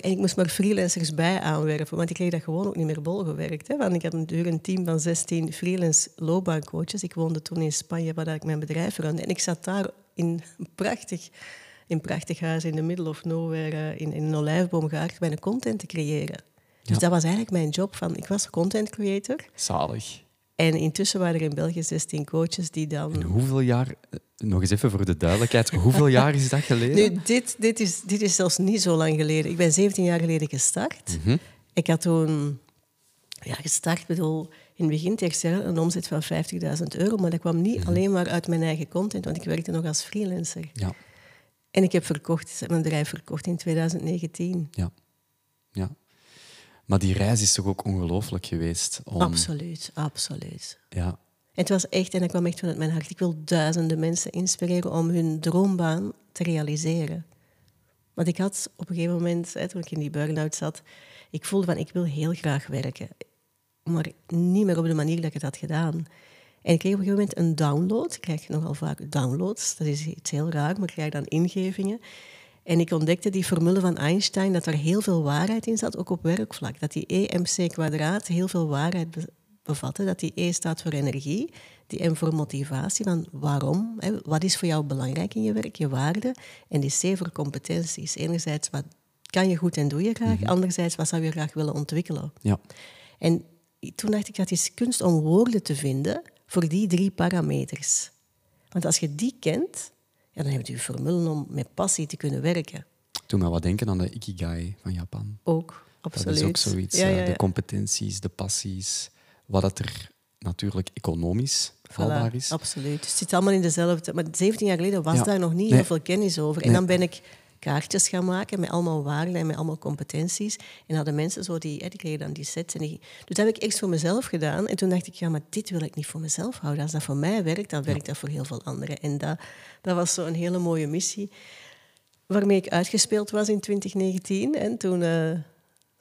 en 0.02 0.12
ik 0.12 0.18
moest 0.18 0.36
maar 0.36 0.50
freelancers 0.50 1.14
bij 1.14 1.40
aanwerven, 1.40 1.98
want 1.98 2.10
ik 2.10 2.16
kreeg 2.16 2.32
dat 2.32 2.44
gewoon 2.44 2.68
ook 2.68 2.76
niet 2.76 2.86
meer 2.86 3.02
bolgewerkt. 3.02 3.68
Hè? 3.68 3.78
Want 3.78 3.94
ik 3.94 4.04
had 4.04 4.14
natuurlijk 4.14 4.50
een 4.50 4.62
team 4.62 4.86
van 4.86 5.00
16 5.00 5.54
freelance 5.54 6.10
loopbaancoaches. 6.16 7.04
Ik 7.04 7.14
woonde 7.14 7.42
toen 7.42 7.62
in 7.62 7.74
Spanje, 7.74 8.14
waar 8.14 8.28
ik 8.28 8.44
mijn 8.44 8.60
bedrijf 8.60 8.98
runde. 8.98 9.22
En 9.22 9.30
ik 9.30 9.40
zat 9.40 9.64
daar 9.64 9.90
in 10.14 10.42
een 10.58 10.68
prachtig 10.76 11.30
in 11.92 11.98
een 11.98 12.02
prachtig 12.02 12.40
huis 12.40 12.66
in 12.66 12.76
de 12.76 12.82
middle 12.82 13.10
of 13.10 13.24
nowhere 13.24 13.92
eh, 13.92 14.00
in, 14.00 14.14
in 14.14 14.24
een 14.24 14.36
olijfboomgaard 14.36 15.20
mijn 15.20 15.40
content 15.40 15.80
te 15.80 15.86
creëren. 15.86 16.44
Dus 16.84 16.96
Ja. 16.96 16.98
dat 16.98 17.10
was 17.10 17.22
eigenlijk 17.24 17.52
mijn 17.52 17.70
job. 17.70 17.96
Van, 17.96 18.16
ik 18.16 18.28
was 18.28 18.50
content 18.50 18.90
creator. 18.90 19.36
Zalig. 19.56 20.22
En 20.56 20.74
intussen 20.76 21.20
waren 21.20 21.36
er 21.36 21.42
in 21.42 21.54
België 21.54 21.84
16 21.84 22.26
coaches 22.26 22.72
die 22.72 22.88
dan... 22.88 23.14
En 23.14 23.22
hoeveel 23.22 23.60
jaar, 23.60 23.88
eh, 23.88 24.20
nog 24.38 24.62
eens 24.62 24.70
even 24.70 24.92
voor 24.92 25.06
de 25.06 25.18
duidelijkheid, 25.18 25.70
hoeveel 25.86 26.08
jaar 26.08 26.36
is 26.36 26.50
dat 26.50 26.60
geleden? 26.60 26.96
Nu, 26.96 27.20
dit, 27.24 27.56
dit, 27.60 27.80
is, 27.80 28.02
dit 28.02 28.22
is 28.22 28.36
zelfs 28.36 28.58
niet 28.58 28.82
zo 28.82 28.96
lang 28.96 29.16
geleden. 29.16 29.52
Ik 29.52 29.58
ben 29.58 29.74
17 29.74 30.04
jaar 30.04 30.20
geleden 30.20 30.50
gestart. 30.50 31.18
Mhm. 31.24 31.38
Ik 31.74 31.88
had 31.88 32.02
toen 32.02 32.60
ja, 33.42 33.54
gestart, 33.54 34.06
bedoel, 34.08 34.50
in 34.76 34.90
het 34.90 35.02
begin 35.02 35.18
jaar 35.42 35.66
een 35.66 35.80
omzet 35.80 36.08
van 36.08 36.22
50.000 36.24 36.84
euro. 36.98 37.18
Maar 37.18 37.30
dat 37.30 37.40
kwam 37.40 37.62
niet 37.62 37.86
alleen 37.86 38.12
maar 38.12 38.30
uit 38.30 38.48
mijn 38.48 38.64
eigen 38.64 38.88
content, 38.88 39.26
want 39.26 39.38
ik 39.38 39.44
werkte 39.44 39.72
nog 39.72 39.86
als 39.86 40.02
freelancer. 40.02 40.70
Ja, 40.74 40.94
En 41.72 41.84
ik 41.84 41.92
heb 41.92 42.06
verkocht, 42.06 42.64
mijn 42.68 42.82
bedrijf 42.82 43.10
verkocht 43.10 43.48
in 43.48 43.58
2019. 43.58 44.68
ja, 44.72 44.92
ja. 45.72 45.90
Maar 46.86 47.00
die 47.00 47.14
reis 47.14 47.42
is 47.42 47.54
toch 47.54 47.66
ook 47.66 47.86
ongelooflijk 47.86 48.46
geweest? 48.46 49.02
Om, 49.04 49.22
Absoluut, 49.22 49.92
absoluut. 49.94 50.80
Ja, 50.90 51.06
En 51.08 51.18
het 51.52 51.70
was 51.70 51.90
echt, 51.90 52.14
en 52.14 52.20
dat 52.20 52.30
kwam 52.30 52.46
echt 52.46 52.60
vanuit 52.60 52.78
mijn 52.78 52.92
hart. 52.92 53.10
Ik 53.10 53.20
wil 53.20 53.36
duizenden 53.44 54.00
mensen 54.00 54.32
inspireren 54.32 54.92
om 54.92 55.10
hun 55.10 55.40
droombaan 55.40 56.12
te 56.32 56.44
realiseren. 56.44 57.26
Want 58.14 58.28
ik 58.28 58.38
had 58.38 58.70
op 58.76 58.90
een 58.90 58.96
gegeven 58.96 59.16
moment, 59.16 59.54
hè, 59.54 59.68
toen 59.68 59.82
ik 59.82 59.92
in 59.92 60.00
die 60.00 60.10
burn-out 60.10 60.56
zat, 60.56 60.82
ik 61.30 61.46
voelde 61.46 61.66
van, 61.66 61.78
ik 61.78 61.90
wil 61.94 62.04
heel 62.04 62.34
graag 62.34 62.68
werken. 62.68 63.08
Maar 63.84 64.12
niet 64.28 64.66
meer 64.66 64.78
op 64.78 64.86
de 64.86 64.94
manier 64.94 65.16
dat 65.16 65.26
ik 65.26 65.34
het 65.34 65.42
had 65.42 65.58
gedaan. 65.58 66.06
En 66.64 66.74
ik 66.74 66.80
kreeg 66.80 66.94
op 66.94 67.00
een 67.00 67.06
gegeven 67.06 67.28
moment 67.28 67.38
een 67.38 67.56
download. 67.56 68.14
Ik 68.14 68.22
krijg 68.22 68.50
nogal 68.50 68.74
vaak 68.74 69.12
downloads. 69.12 69.78
Dat 69.78 69.88
is 69.88 70.06
iets 70.08 70.32
heel 70.32 70.50
raar, 70.50 70.74
maar 70.80 70.88
ik 70.88 70.94
krijg 70.94 71.12
dan 71.12 71.26
ingevingen. 71.26 72.00
En 72.64 72.80
ik 72.80 72.92
ontdekte 72.92 73.30
die 73.30 73.44
formule 73.44 73.80
van 73.80 73.98
Einstein, 73.98 74.54
dat 74.54 74.66
er 74.66 74.74
heel 74.76 75.02
veel 75.02 75.24
waarheid 75.24 75.68
in 75.68 75.78
zat, 75.78 75.98
ook 75.98 76.10
op 76.10 76.24
werkvlak. 76.24 76.80
Dat 76.80 76.92
die 76.92 77.06
EMC 77.06 77.70
kwadraat 77.72 78.28
heel 78.28 78.48
veel 78.48 78.68
waarheid 78.68 79.12
be- 79.12 79.28
bevatte. 79.64 80.06
Dat 80.06 80.20
die 80.20 80.32
E 80.36 80.52
staat 80.52 80.82
voor 80.82 80.92
energie, 80.92 81.54
die 81.88 82.10
M 82.10 82.16
voor 82.16 82.34
motivatie, 82.36 83.06
van 83.06 83.28
waarom, 83.32 83.96
hè, 84.00 84.12
wat 84.24 84.44
is 84.44 84.58
voor 84.58 84.68
jou 84.68 84.84
belangrijk 84.84 85.34
in 85.36 85.44
je 85.44 85.54
werk, 85.54 85.76
je 85.76 85.90
waarde. 85.90 86.36
En 86.70 86.80
die 86.80 86.90
C 87.00 87.18
voor 87.18 87.32
competenties. 87.32 88.16
Enerzijds, 88.16 88.70
wat 88.70 88.84
kan 89.30 89.50
je 89.50 89.56
goed 89.56 89.78
en 89.78 89.88
doe 89.88 90.04
je 90.04 90.14
graag. 90.14 90.44
Anderzijds, 90.44 90.96
wat 90.96 91.08
zou 91.08 91.24
je 91.24 91.32
graag 91.32 91.54
willen 91.54 91.74
ontwikkelen. 91.74 92.34
ja, 92.42 92.60
En 93.20 93.44
toen 93.96 94.12
dacht 94.12 94.28
ik, 94.28 94.36
dat 94.36 94.52
is 94.52 94.74
kunst 94.74 95.02
om 95.02 95.20
woorden 95.20 95.64
te 95.64 95.76
vinden 95.76 96.22
voor 96.52 96.68
die 96.68 96.88
drie 96.88 97.12
parameters. 97.12 98.12
Want 98.70 98.86
als 98.86 98.98
je 98.98 99.16
die 99.16 99.36
kent, 99.40 99.92
ja, 100.32 100.44
dan 100.44 100.52
heb 100.52 100.68
je 100.68 100.74
je 100.74 100.80
formule 100.80 101.30
om 101.30 101.46
met 101.50 101.74
passie 101.74 102.08
te 102.08 102.18
kunnen 102.18 102.42
werken. 102.42 102.86
Doe 103.26 103.40
me 103.40 103.50
wat 103.50 103.62
denken 103.62 103.90
aan 103.90 103.98
de 103.98 104.10
Ikigai 104.10 104.76
van 104.82 104.94
Japan. 104.94 105.38
Ook, 105.44 105.86
absoluut. 106.02 106.28
Dat 106.28 106.36
is 106.44 106.44
ook 106.50 106.58
zoiets. 106.58 106.98
Ja, 106.98 107.06
eh, 107.06 107.12
ja, 107.12 107.20
ja. 107.20 107.26
De 107.26 107.36
competenties, 107.36 108.20
de 108.20 108.30
passies, 108.30 109.10
wat 109.46 109.64
het 109.64 109.80
er 109.80 110.10
natuurlijk 110.40 110.90
economisch 110.94 111.74
haalbaar 111.92 112.32
Voilà, 112.32 112.36
is. 112.36 112.52
Absoluut. 112.52 113.00
Dus 113.02 113.10
het 113.10 113.18
zit 113.18 113.34
allemaal 113.34 113.54
in 113.54 113.62
dezelfde... 113.62 114.14
Maar 114.14 114.26
17 114.32 114.68
jaar 114.68 114.78
geleden 114.78 115.04
was 115.04 115.24
daar 115.24 115.40
nog 115.40 115.54
niet 115.54 115.72
heel 115.72 115.84
veel 115.84 116.02
kennis 116.02 116.40
over. 116.40 116.62
En 116.62 116.68
Nee. 116.68 116.78
dan 116.78 116.86
ben 116.86 117.02
ik 117.02 117.22
kaartjes 117.62 118.08
gaan 118.08 118.26
maken 118.26 118.60
met 118.60 118.70
allemaal 118.70 119.04
waarden 119.04 119.36
en 119.36 119.46
met 119.46 119.56
allemaal 119.56 119.78
competenties. 119.78 120.56
En 120.88 120.96
hadden 120.96 121.16
mensen 121.16 121.44
zo 121.44 121.58
die... 121.58 121.90
Die 121.90 122.00
kregen 122.00 122.20
dan 122.20 122.34
die 122.34 122.44
sets. 122.44 122.74
En 122.74 122.80
die, 122.80 123.00
dus 123.00 123.36
dat 123.36 123.38
heb 123.38 123.48
ik 123.48 123.58
echt 123.58 123.80
voor 123.80 123.90
mezelf 123.90 124.26
gedaan. 124.26 124.68
En 124.68 124.76
toen 124.76 124.90
dacht 124.90 125.08
ik, 125.08 125.14
ja, 125.14 125.30
maar 125.30 125.42
dit 125.50 125.70
wil 125.70 125.82
ik 125.82 125.96
niet 125.96 126.06
voor 126.06 126.20
mezelf 126.20 126.58
houden. 126.58 126.84
Als 126.84 126.92
dat 126.92 127.04
voor 127.04 127.16
mij 127.16 127.44
werkt, 127.44 127.70
dan 127.70 127.84
werkt 127.84 128.06
dat 128.06 128.18
voor 128.18 128.30
heel 128.30 128.46
veel 128.46 128.64
anderen. 128.64 128.98
En 128.98 129.18
dat, 129.18 129.40
dat 129.82 129.96
was 129.96 130.14
zo 130.14 130.26
een 130.26 130.36
hele 130.36 130.58
mooie 130.58 130.88
missie. 130.88 131.32
Waarmee 132.26 132.58
ik 132.58 132.68
uitgespeeld 132.68 133.30
was 133.30 133.50
in 133.50 133.60
2019. 133.60 134.56
En 134.56 134.78
toen... 134.78 135.00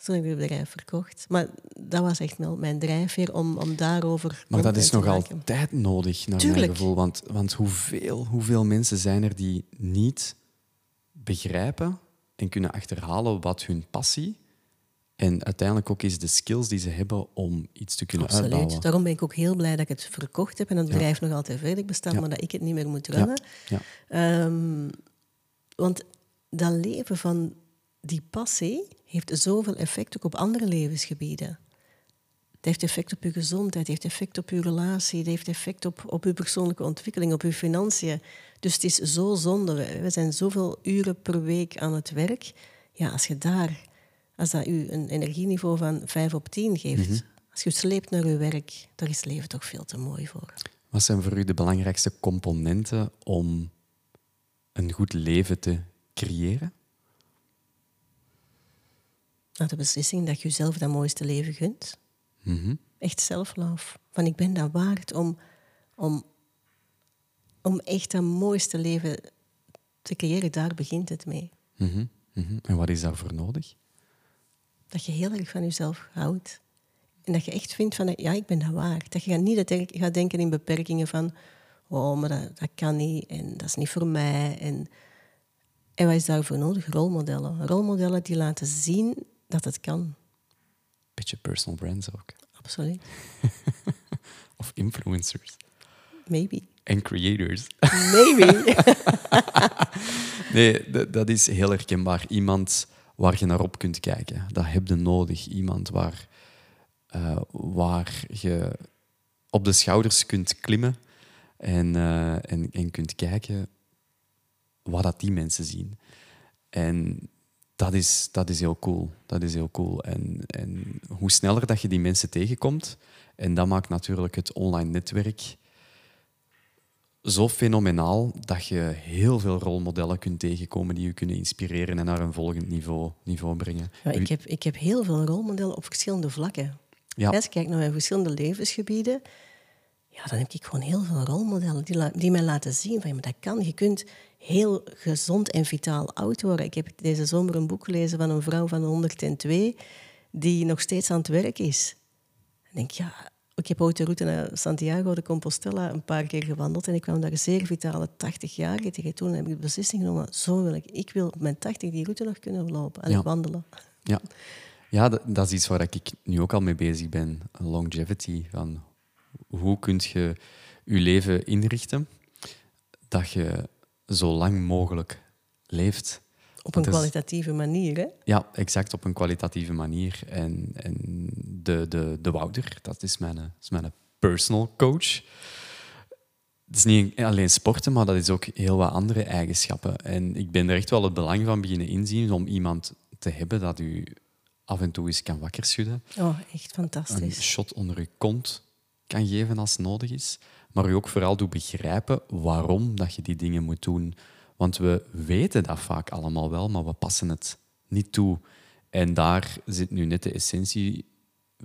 toen 0.05 0.15
heb 0.15 0.25
ik 0.25 0.31
het 0.31 0.39
bedrijf 0.39 0.71
verkocht. 0.71 1.25
Maar 1.29 1.47
dat 1.81 2.01
was 2.01 2.21
echt 2.21 2.39
wel 2.39 2.57
mijn 2.57 2.79
drijfveer 2.79 3.35
om, 3.35 3.59
om 3.59 3.77
daarover 3.77 4.45
Maar 4.49 4.63
dat 4.63 4.77
is 4.77 4.91
nog 4.91 5.07
altijd 5.07 5.73
nodig, 5.73 6.27
naar 6.27 6.39
Tuurlijk. 6.39 6.67
mijn 6.67 6.77
gevoel. 6.77 6.95
Want, 6.95 7.23
want 7.27 7.53
hoeveel, 7.53 8.27
hoeveel 8.27 8.65
mensen 8.65 8.99
zijn 8.99 9.23
er 9.23 9.37
die 9.37 9.65
niet 9.77 10.35
begrijpen 11.35 11.99
en 12.37 12.49
kunnen 12.49 12.71
achterhalen 12.71 13.41
wat 13.41 13.65
hun 13.65 13.85
passie 13.91 14.39
en 15.17 15.45
uiteindelijk 15.45 15.91
ook 15.91 16.03
eens 16.03 16.19
de 16.19 16.27
skills 16.27 16.69
die 16.69 16.79
ze 16.79 16.89
hebben 16.89 17.27
om 17.35 17.67
iets 17.73 17.95
te 17.97 18.07
kunnen 18.07 18.27
Absoluut. 18.27 18.51
uitbouwen. 18.53 18.81
Daarom 18.81 19.03
ben 19.03 19.13
ik 19.13 19.23
ook 19.23 19.35
heel 19.35 19.55
blij 19.57 19.71
dat 19.71 19.81
ik 19.81 19.89
het 19.89 20.05
verkocht 20.11 20.59
heb 20.59 20.71
en 20.71 20.77
het 20.77 20.87
bedrijf 20.89 21.21
nog 21.21 21.33
altijd 21.33 21.59
verder 21.59 21.85
bestaat, 21.85 22.13
Ja. 22.13 22.21
maar 22.21 22.29
dat 22.29 22.43
ik 22.43 22.51
het 22.53 22.61
niet 22.61 22.75
meer 22.75 22.89
moet 22.89 23.09
runnen. 23.09 23.43
ja, 23.69 23.81
Ehm, 24.09 24.89
want 25.77 26.03
dat 26.51 26.73
leven 26.73 27.17
van 27.17 27.55
die 28.01 28.23
passie 28.31 28.89
heeft 29.05 29.39
zoveel 29.39 29.75
effect 29.77 30.17
ook 30.17 30.25
op 30.25 30.35
andere 30.35 30.67
levensgebieden. 30.67 31.59
Het 32.61 32.69
heeft 32.69 32.83
effect 32.83 33.13
op 33.13 33.23
uw 33.23 33.33
gezondheid, 33.33 33.77
het 33.77 33.89
heeft 33.89 34.05
effect 34.05 34.39
op 34.39 34.49
uw 34.49 34.61
relatie, 34.63 35.19
het 35.19 35.29
heeft 35.29 35.49
effect 35.49 35.85
op, 35.85 36.03
op 36.07 36.25
uw 36.25 36.33
persoonlijke 36.33 36.83
ontwikkeling, 36.83 37.33
op 37.33 37.43
uw 37.43 37.53
financiën. 37.53 38.23
Dus 38.61 38.75
het 38.75 38.85
is 38.85 38.95
zo 38.95 39.35
zonde. 39.35 39.75
We 39.75 40.01
we 40.01 40.11
zijn 40.11 40.33
zoveel 40.33 40.79
uren 40.83 41.23
per 41.23 41.43
week 41.43 41.77
aan 41.79 41.93
het 41.95 42.11
werk. 42.11 42.53
Ja, 42.93 43.09
als 43.11 43.27
je 43.27 43.39
daar, 43.39 43.81
als 44.37 44.51
dat 44.51 44.67
u 44.67 44.91
een 44.91 45.09
energieniveau 45.09 45.77
van 45.79 46.03
5 46.05 46.35
op 46.35 46.49
10 46.49 46.79
geeft, 46.79 47.09
Mhm. 47.09 47.21
als 47.51 47.63
je 47.63 47.71
sleept 47.71 48.11
naar 48.11 48.25
uw 48.25 48.39
werk, 48.39 48.89
daar 48.95 49.09
is 49.09 49.17
het 49.17 49.25
leven 49.25 49.49
toch 49.49 49.65
veel 49.65 49.85
te 49.85 49.99
mooi 49.99 50.27
voor. 50.27 50.55
Wat 50.89 51.03
zijn 51.03 51.23
voor 51.23 51.39
u 51.39 51.45
de 51.45 51.55
belangrijkste 51.55 52.13
componenten 52.21 53.13
om 53.25 53.71
een 54.73 54.93
goed 54.93 55.13
leven 55.13 55.59
te 55.59 55.81
creëren? 56.15 56.73
Nou, 59.55 59.71
de 59.71 59.77
beslissing 59.77 60.27
dat 60.27 60.41
je 60.41 60.49
jezelf 60.49 60.79
dat 60.79 60.89
mooiste 60.91 61.25
leven 61.25 61.53
gunt. 61.55 61.99
Mhm. 62.43 62.75
Echt 62.99 63.21
self-love. 63.21 63.99
Van 64.11 64.27
ik 64.27 64.37
ben 64.37 64.55
dat 64.55 64.71
waard 64.73 65.15
om, 65.15 65.39
om, 65.95 66.25
om 67.63 67.79
echt 67.79 68.11
dat 68.11 68.23
mooiste 68.23 68.79
leven 68.79 69.21
te 70.03 70.15
creëren. 70.15 70.53
Daar 70.53 70.75
begint 70.75 71.09
het 71.09 71.27
mee. 71.27 71.51
Mhm. 71.77 72.05
Mhm. 72.33 72.59
En 72.63 72.77
wat 72.77 72.89
is 72.89 73.01
daarvoor 73.01 73.35
nodig? 73.35 73.75
Dat 74.89 75.05
je 75.05 75.13
heel 75.13 75.33
erg 75.33 75.51
van 75.51 75.63
jezelf 75.63 76.09
houdt. 76.13 76.61
En 77.25 77.33
dat 77.33 77.45
je 77.45 77.53
echt 77.53 77.75
vindt 77.75 77.95
van, 77.95 78.13
ja, 78.17 78.33
ik 78.33 78.47
ben 78.47 78.59
dat 78.59 78.71
waard. 78.71 79.13
Dat 79.13 79.25
je 79.25 79.37
niet 79.37 79.69
dat 79.69 79.83
gaat 79.87 80.15
denken 80.15 80.39
in 80.39 80.51
beperkingen 80.51 81.09
van, 81.09 81.35
oh, 81.89 82.21
maar 82.21 82.29
dat, 82.29 82.59
dat 82.59 82.69
kan 82.75 82.97
niet 82.97 83.27
en 83.27 83.57
dat 83.57 83.67
is 83.67 83.75
niet 83.75 83.89
voor 83.89 84.07
mij. 84.07 84.59
En, 84.59 84.87
en 85.95 86.07
wat 86.07 86.15
is 86.15 86.25
daarvoor 86.25 86.59
nodig? 86.59 86.93
Rolmodellen. 86.93 87.67
Rolmodellen 87.67 88.23
die 88.23 88.37
laten 88.37 88.67
zien 88.67 89.27
dat 89.47 89.65
het 89.65 89.81
kan. 89.81 90.15
Beetje 91.21 91.37
personal 91.37 91.79
brands 91.79 92.13
ook. 92.13 92.33
Absoluut. 92.53 93.03
Of 94.61 94.71
influencers. 94.75 95.57
Maybe. 96.27 96.61
En 96.83 97.03
creators. 97.03 97.67
Maybe. 98.13 98.75
Nee, 100.53 100.91
dat 101.11 101.29
is 101.29 101.47
heel 101.47 101.71
herkenbaar. 101.71 102.25
Iemand 102.29 102.87
waar 103.15 103.37
je 103.39 103.47
naar 103.47 103.61
op 103.61 103.79
kunt 103.79 104.01
kijken. 104.01 104.47
Dat 104.53 104.65
heb 104.67 104.87
je 104.87 104.95
nodig. 104.95 105.47
Iemand 105.47 105.89
waar, 105.89 106.29
eh, 107.07 107.41
waar 107.51 108.25
je 108.29 108.79
op 109.51 109.65
de 109.65 109.73
schouders 109.73 110.27
kunt 110.27 110.61
klimmen 110.61 110.97
en, 111.57 111.97
eh, 111.97 112.53
en, 112.53 112.71
en 112.71 112.91
kunt 112.91 113.15
kijken 113.15 113.69
wat 114.83 115.03
dat 115.03 115.21
die 115.21 115.33
mensen 115.33 115.65
zien. 115.65 115.99
En 116.71 117.29
dat 117.81 117.95
is, 117.95 118.29
dat 118.33 118.51
is 118.51 118.61
heel 118.61 118.77
cool. 118.79 119.11
Dat 119.27 119.43
is 119.43 119.55
heel 119.55 119.71
cool. 119.71 120.03
En, 120.03 120.41
en 120.47 121.01
hoe 121.09 121.31
sneller 121.31 121.67
dat 121.67 121.81
je 121.81 121.89
die 121.89 122.01
mensen 122.01 122.31
tegenkomt, 122.31 122.97
en 123.35 123.55
dat 123.55 123.67
maakt 123.67 123.89
natuurlijk 123.89 124.35
het 124.35 124.53
online 124.53 124.91
netwerk 124.91 125.57
zo 127.23 127.49
fenomenaal 127.49 128.33
dat 128.41 128.67
je 128.67 128.93
heel 128.95 129.39
veel 129.39 129.59
rolmodellen 129.59 130.19
kunt 130.19 130.41
tegenkomen 130.41 130.95
die 130.95 131.07
je 131.07 131.13
kunnen 131.13 131.37
inspireren 131.37 131.99
en 131.99 132.05
naar 132.05 132.21
een 132.21 132.33
volgend 132.33 132.69
niveau, 132.69 133.11
niveau 133.25 133.57
brengen. 133.57 133.93
Ja, 134.05 134.11
ik, 134.11 134.29
heb, 134.29 134.47
ik 134.47 134.63
heb 134.63 134.77
heel 134.77 135.05
veel 135.05 135.25
rolmodellen 135.25 135.77
op 135.77 135.85
verschillende 135.85 136.31
vlakken. 136.31 136.79
Ja. 137.09 137.31
Als 137.31 137.45
ik 137.45 137.51
kijk 137.51 137.69
naar 137.69 137.79
mijn 137.79 137.93
verschillende 137.93 138.31
levensgebieden, 138.31 139.23
ja, 140.09 140.25
dan 140.25 140.39
heb 140.39 140.53
ik 140.53 140.65
gewoon 140.65 140.85
heel 140.85 141.03
veel 141.03 141.25
rolmodellen 141.25 141.85
die, 141.85 142.11
die 142.13 142.31
mij 142.31 142.43
laten 142.43 142.73
zien 142.73 143.01
van 143.01 143.09
ja, 143.09 143.15
maar 143.15 143.25
dat 143.25 143.41
kan. 143.41 143.65
Je 143.65 143.73
kunt 143.73 144.05
heel 144.41 144.83
gezond 144.85 145.51
en 145.51 145.65
vitaal 145.65 146.15
oud 146.15 146.43
worden. 146.43 146.67
Ik 146.67 146.75
heb 146.75 146.89
deze 146.97 147.27
zomer 147.27 147.55
een 147.55 147.67
boek 147.67 147.85
gelezen 147.85 148.19
van 148.19 148.31
een 148.31 148.43
vrouw 148.43 148.69
van 148.69 148.83
102 148.85 149.77
die 150.31 150.65
nog 150.65 150.81
steeds 150.81 151.11
aan 151.11 151.19
het 151.19 151.29
werk 151.29 151.59
is. 151.59 151.97
Ik 152.65 152.71
denk, 152.77 152.91
ja, 152.91 153.31
ik 153.55 153.67
heb 153.67 153.81
ooit 153.81 153.97
de 153.97 154.05
route 154.05 154.25
naar 154.25 154.51
Santiago 154.53 155.15
de 155.15 155.23
Compostela 155.23 155.91
een 155.91 156.05
paar 156.05 156.25
keer 156.25 156.45
gewandeld 156.45 156.89
en 156.89 156.95
ik 156.95 157.01
kwam 157.01 157.21
daar 157.21 157.37
zeer 157.37 157.67
vitale 157.67 158.09
80 158.17 158.57
jaar 158.57 158.79
tegen. 158.79 159.15
Toen 159.15 159.33
heb 159.33 159.45
ik 159.47 159.51
de 159.53 159.57
beslissing 159.57 160.03
genomen, 160.03 160.27
zo 160.35 160.63
wil 160.63 160.75
ik. 160.75 160.85
Ik 160.87 161.11
wil 161.11 161.27
op 161.27 161.41
mijn 161.41 161.59
80 161.59 161.91
die 161.91 162.03
route 162.05 162.25
nog 162.25 162.39
kunnen 162.39 162.71
lopen 162.71 163.03
en 163.03 163.11
Ja. 163.11 163.23
wandelen. 163.23 163.65
Ja, 164.03 164.21
ja 164.91 165.09
dat, 165.09 165.23
dat 165.27 165.47
is 165.47 165.53
iets 165.53 165.67
waar 165.67 165.81
ik 165.81 166.11
nu 166.25 166.41
ook 166.41 166.53
al 166.53 166.61
mee 166.61 166.75
bezig 166.75 167.09
ben. 167.09 167.41
Longevity. 167.59 168.45
Van 168.51 168.83
hoe 169.49 169.79
kun 169.79 170.01
je 170.03 170.35
je 170.85 170.99
leven 170.99 171.45
inrichten 171.47 172.09
dat 173.09 173.31
je 173.31 173.69
zo 174.11 174.33
lang 174.33 174.61
mogelijk 174.67 175.23
leeft. 175.67 176.21
Op 176.63 176.77
een 176.77 176.83
Dus- 176.83 176.93
kwalitatieve 176.93 177.53
manier, 177.53 177.97
hè? 177.97 178.07
Ja, 178.25 178.49
exact 178.53 178.93
op 178.95 179.05
een 179.05 179.13
kwalitatieve 179.13 179.73
manier. 179.73 180.21
En, 180.29 180.71
en 180.75 180.97
de, 181.45 181.89
de, 181.89 182.19
de 182.21 182.31
Wouter, 182.31 182.79
dat 182.83 183.03
is 183.03 183.19
mijn, 183.19 183.35
dat 183.35 183.51
is 183.61 183.71
mijn 183.71 183.93
personal 184.19 184.73
coach. 184.77 185.23
Het 186.67 186.77
is 186.79 186.85
niet 186.85 187.21
alleen 187.21 187.51
sporten, 187.51 187.93
maar 187.93 188.07
dat 188.07 188.17
is 188.17 188.31
ook 188.31 188.45
heel 188.45 188.77
wat 188.77 188.91
andere 188.93 189.23
eigenschappen. 189.23 189.97
En 189.97 190.37
ik 190.37 190.51
ben 190.51 190.69
er 190.69 190.77
echt 190.77 190.91
wel 190.91 191.03
het 191.05 191.15
belang 191.15 191.45
van 191.45 191.61
beginnen 191.61 191.87
inzien 191.89 192.33
om 192.33 192.47
iemand 192.47 192.93
te 193.19 193.31
hebben 193.31 193.61
dat 193.61 193.79
u 193.79 194.05
af 194.65 194.81
en 194.81 194.91
toe 194.91 195.07
eens 195.07 195.23
kan 195.23 195.39
wakker 195.39 195.65
schudden. 195.65 196.03
Oh, 196.19 196.39
echt 196.53 196.65
Een 196.65 196.71
fantastisch. 196.75 197.41
shot 197.43 197.73
onder 197.73 197.99
uw 197.99 198.07
kont 198.19 198.63
kan 199.07 199.27
geven 199.27 199.59
als 199.59 199.77
nodig 199.77 200.11
is. 200.11 200.39
Maar 200.73 200.89
u 200.89 200.95
ook 200.95 201.09
vooral 201.09 201.37
doet 201.37 201.51
begrijpen 201.51 202.23
waarom 202.29 202.97
dat 202.97 203.15
je 203.15 203.23
die 203.23 203.37
dingen 203.37 203.63
moet 203.63 203.83
doen. 203.83 204.15
Want 204.57 204.77
we 204.77 205.03
weten 205.11 205.63
dat 205.63 205.81
vaak 205.81 206.11
allemaal 206.11 206.51
wel, 206.51 206.69
maar 206.69 206.85
we 206.85 206.93
passen 206.93 207.29
het 207.29 207.59
niet 207.89 208.13
toe. 208.13 208.39
En 208.91 209.15
daar 209.15 209.57
zit 209.65 209.91
nu 209.91 210.05
net 210.05 210.23
de 210.23 210.33
essentie 210.33 211.05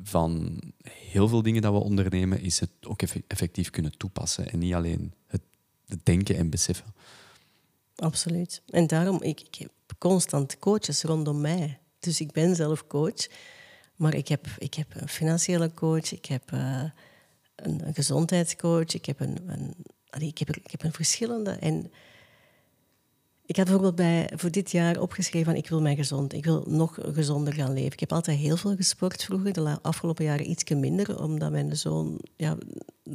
van 0.03 0.59
heel 0.89 1.27
veel 1.27 1.41
dingen 1.41 1.61
dat 1.61 1.73
we 1.73 1.79
ondernemen, 1.79 2.41
is 2.41 2.59
het 2.59 2.69
ook 2.81 3.01
effe- 3.01 3.23
effectief 3.27 3.69
kunnen 3.69 3.97
toepassen. 3.97 4.51
En 4.51 4.59
niet 4.59 4.73
alleen 4.73 5.13
het, 5.27 5.41
het 5.85 6.05
denken 6.05 6.35
en 6.37 6.49
beseffen. 6.49 6.93
Absoluut. 7.95 8.61
En 8.67 8.87
daarom, 8.87 9.21
ik, 9.21 9.41
ik 9.41 9.55
heb 9.55 9.71
constant 9.97 10.59
coaches 10.59 11.03
rondom 11.03 11.41
mij. 11.41 11.79
Dus 11.99 12.19
ik 12.19 12.31
ben 12.31 12.55
zelf 12.55 12.87
coach. 12.87 13.27
Maar 13.95 14.13
ik 14.13 14.27
heb, 14.27 14.47
ik 14.57 14.73
heb 14.73 14.87
een 14.95 15.09
financiële 15.09 15.73
coach, 15.73 16.11
ik 16.11 16.25
heb 16.25 16.51
eh, 16.51 16.83
een, 17.55 17.81
gezondheidscoach, 17.93 18.93
ik 18.93 19.05
heb 19.05 19.19
een, 19.19 19.37
ik 20.19 20.37
heb, 20.37 20.49
ik 20.49 20.71
heb 20.71 20.83
een 20.83 20.93
verschillende. 20.93 21.51
En 21.51 21.91
ik 23.45 23.55
had 23.55 23.65
bijvoorbeeld 23.65 23.95
bij, 23.95 24.29
voor 24.35 24.51
dit 24.51 24.71
jaar 24.71 24.99
opgeschreven 24.99 25.45
van 25.45 25.55
ik 25.55 25.69
wil 25.69 25.81
mij 25.81 25.95
gezond, 25.95 26.33
ik 26.33 26.45
wil 26.45 26.63
nog 26.67 26.97
gezonder 27.13 27.53
gaan 27.53 27.73
leven. 27.73 27.91
Ik 27.91 27.99
heb 27.99 28.13
altijd 28.13 28.37
heel 28.37 28.57
veel 28.57 28.75
gesport 28.75 29.23
vroeger, 29.23 29.53
de 29.53 29.77
afgelopen 29.81 30.25
jaren 30.25 30.49
iets 30.49 30.63
minder, 30.69 31.21
omdat 31.21 31.51
mijn 31.51 31.77
zoon 31.77 32.19
ja, 32.35 32.57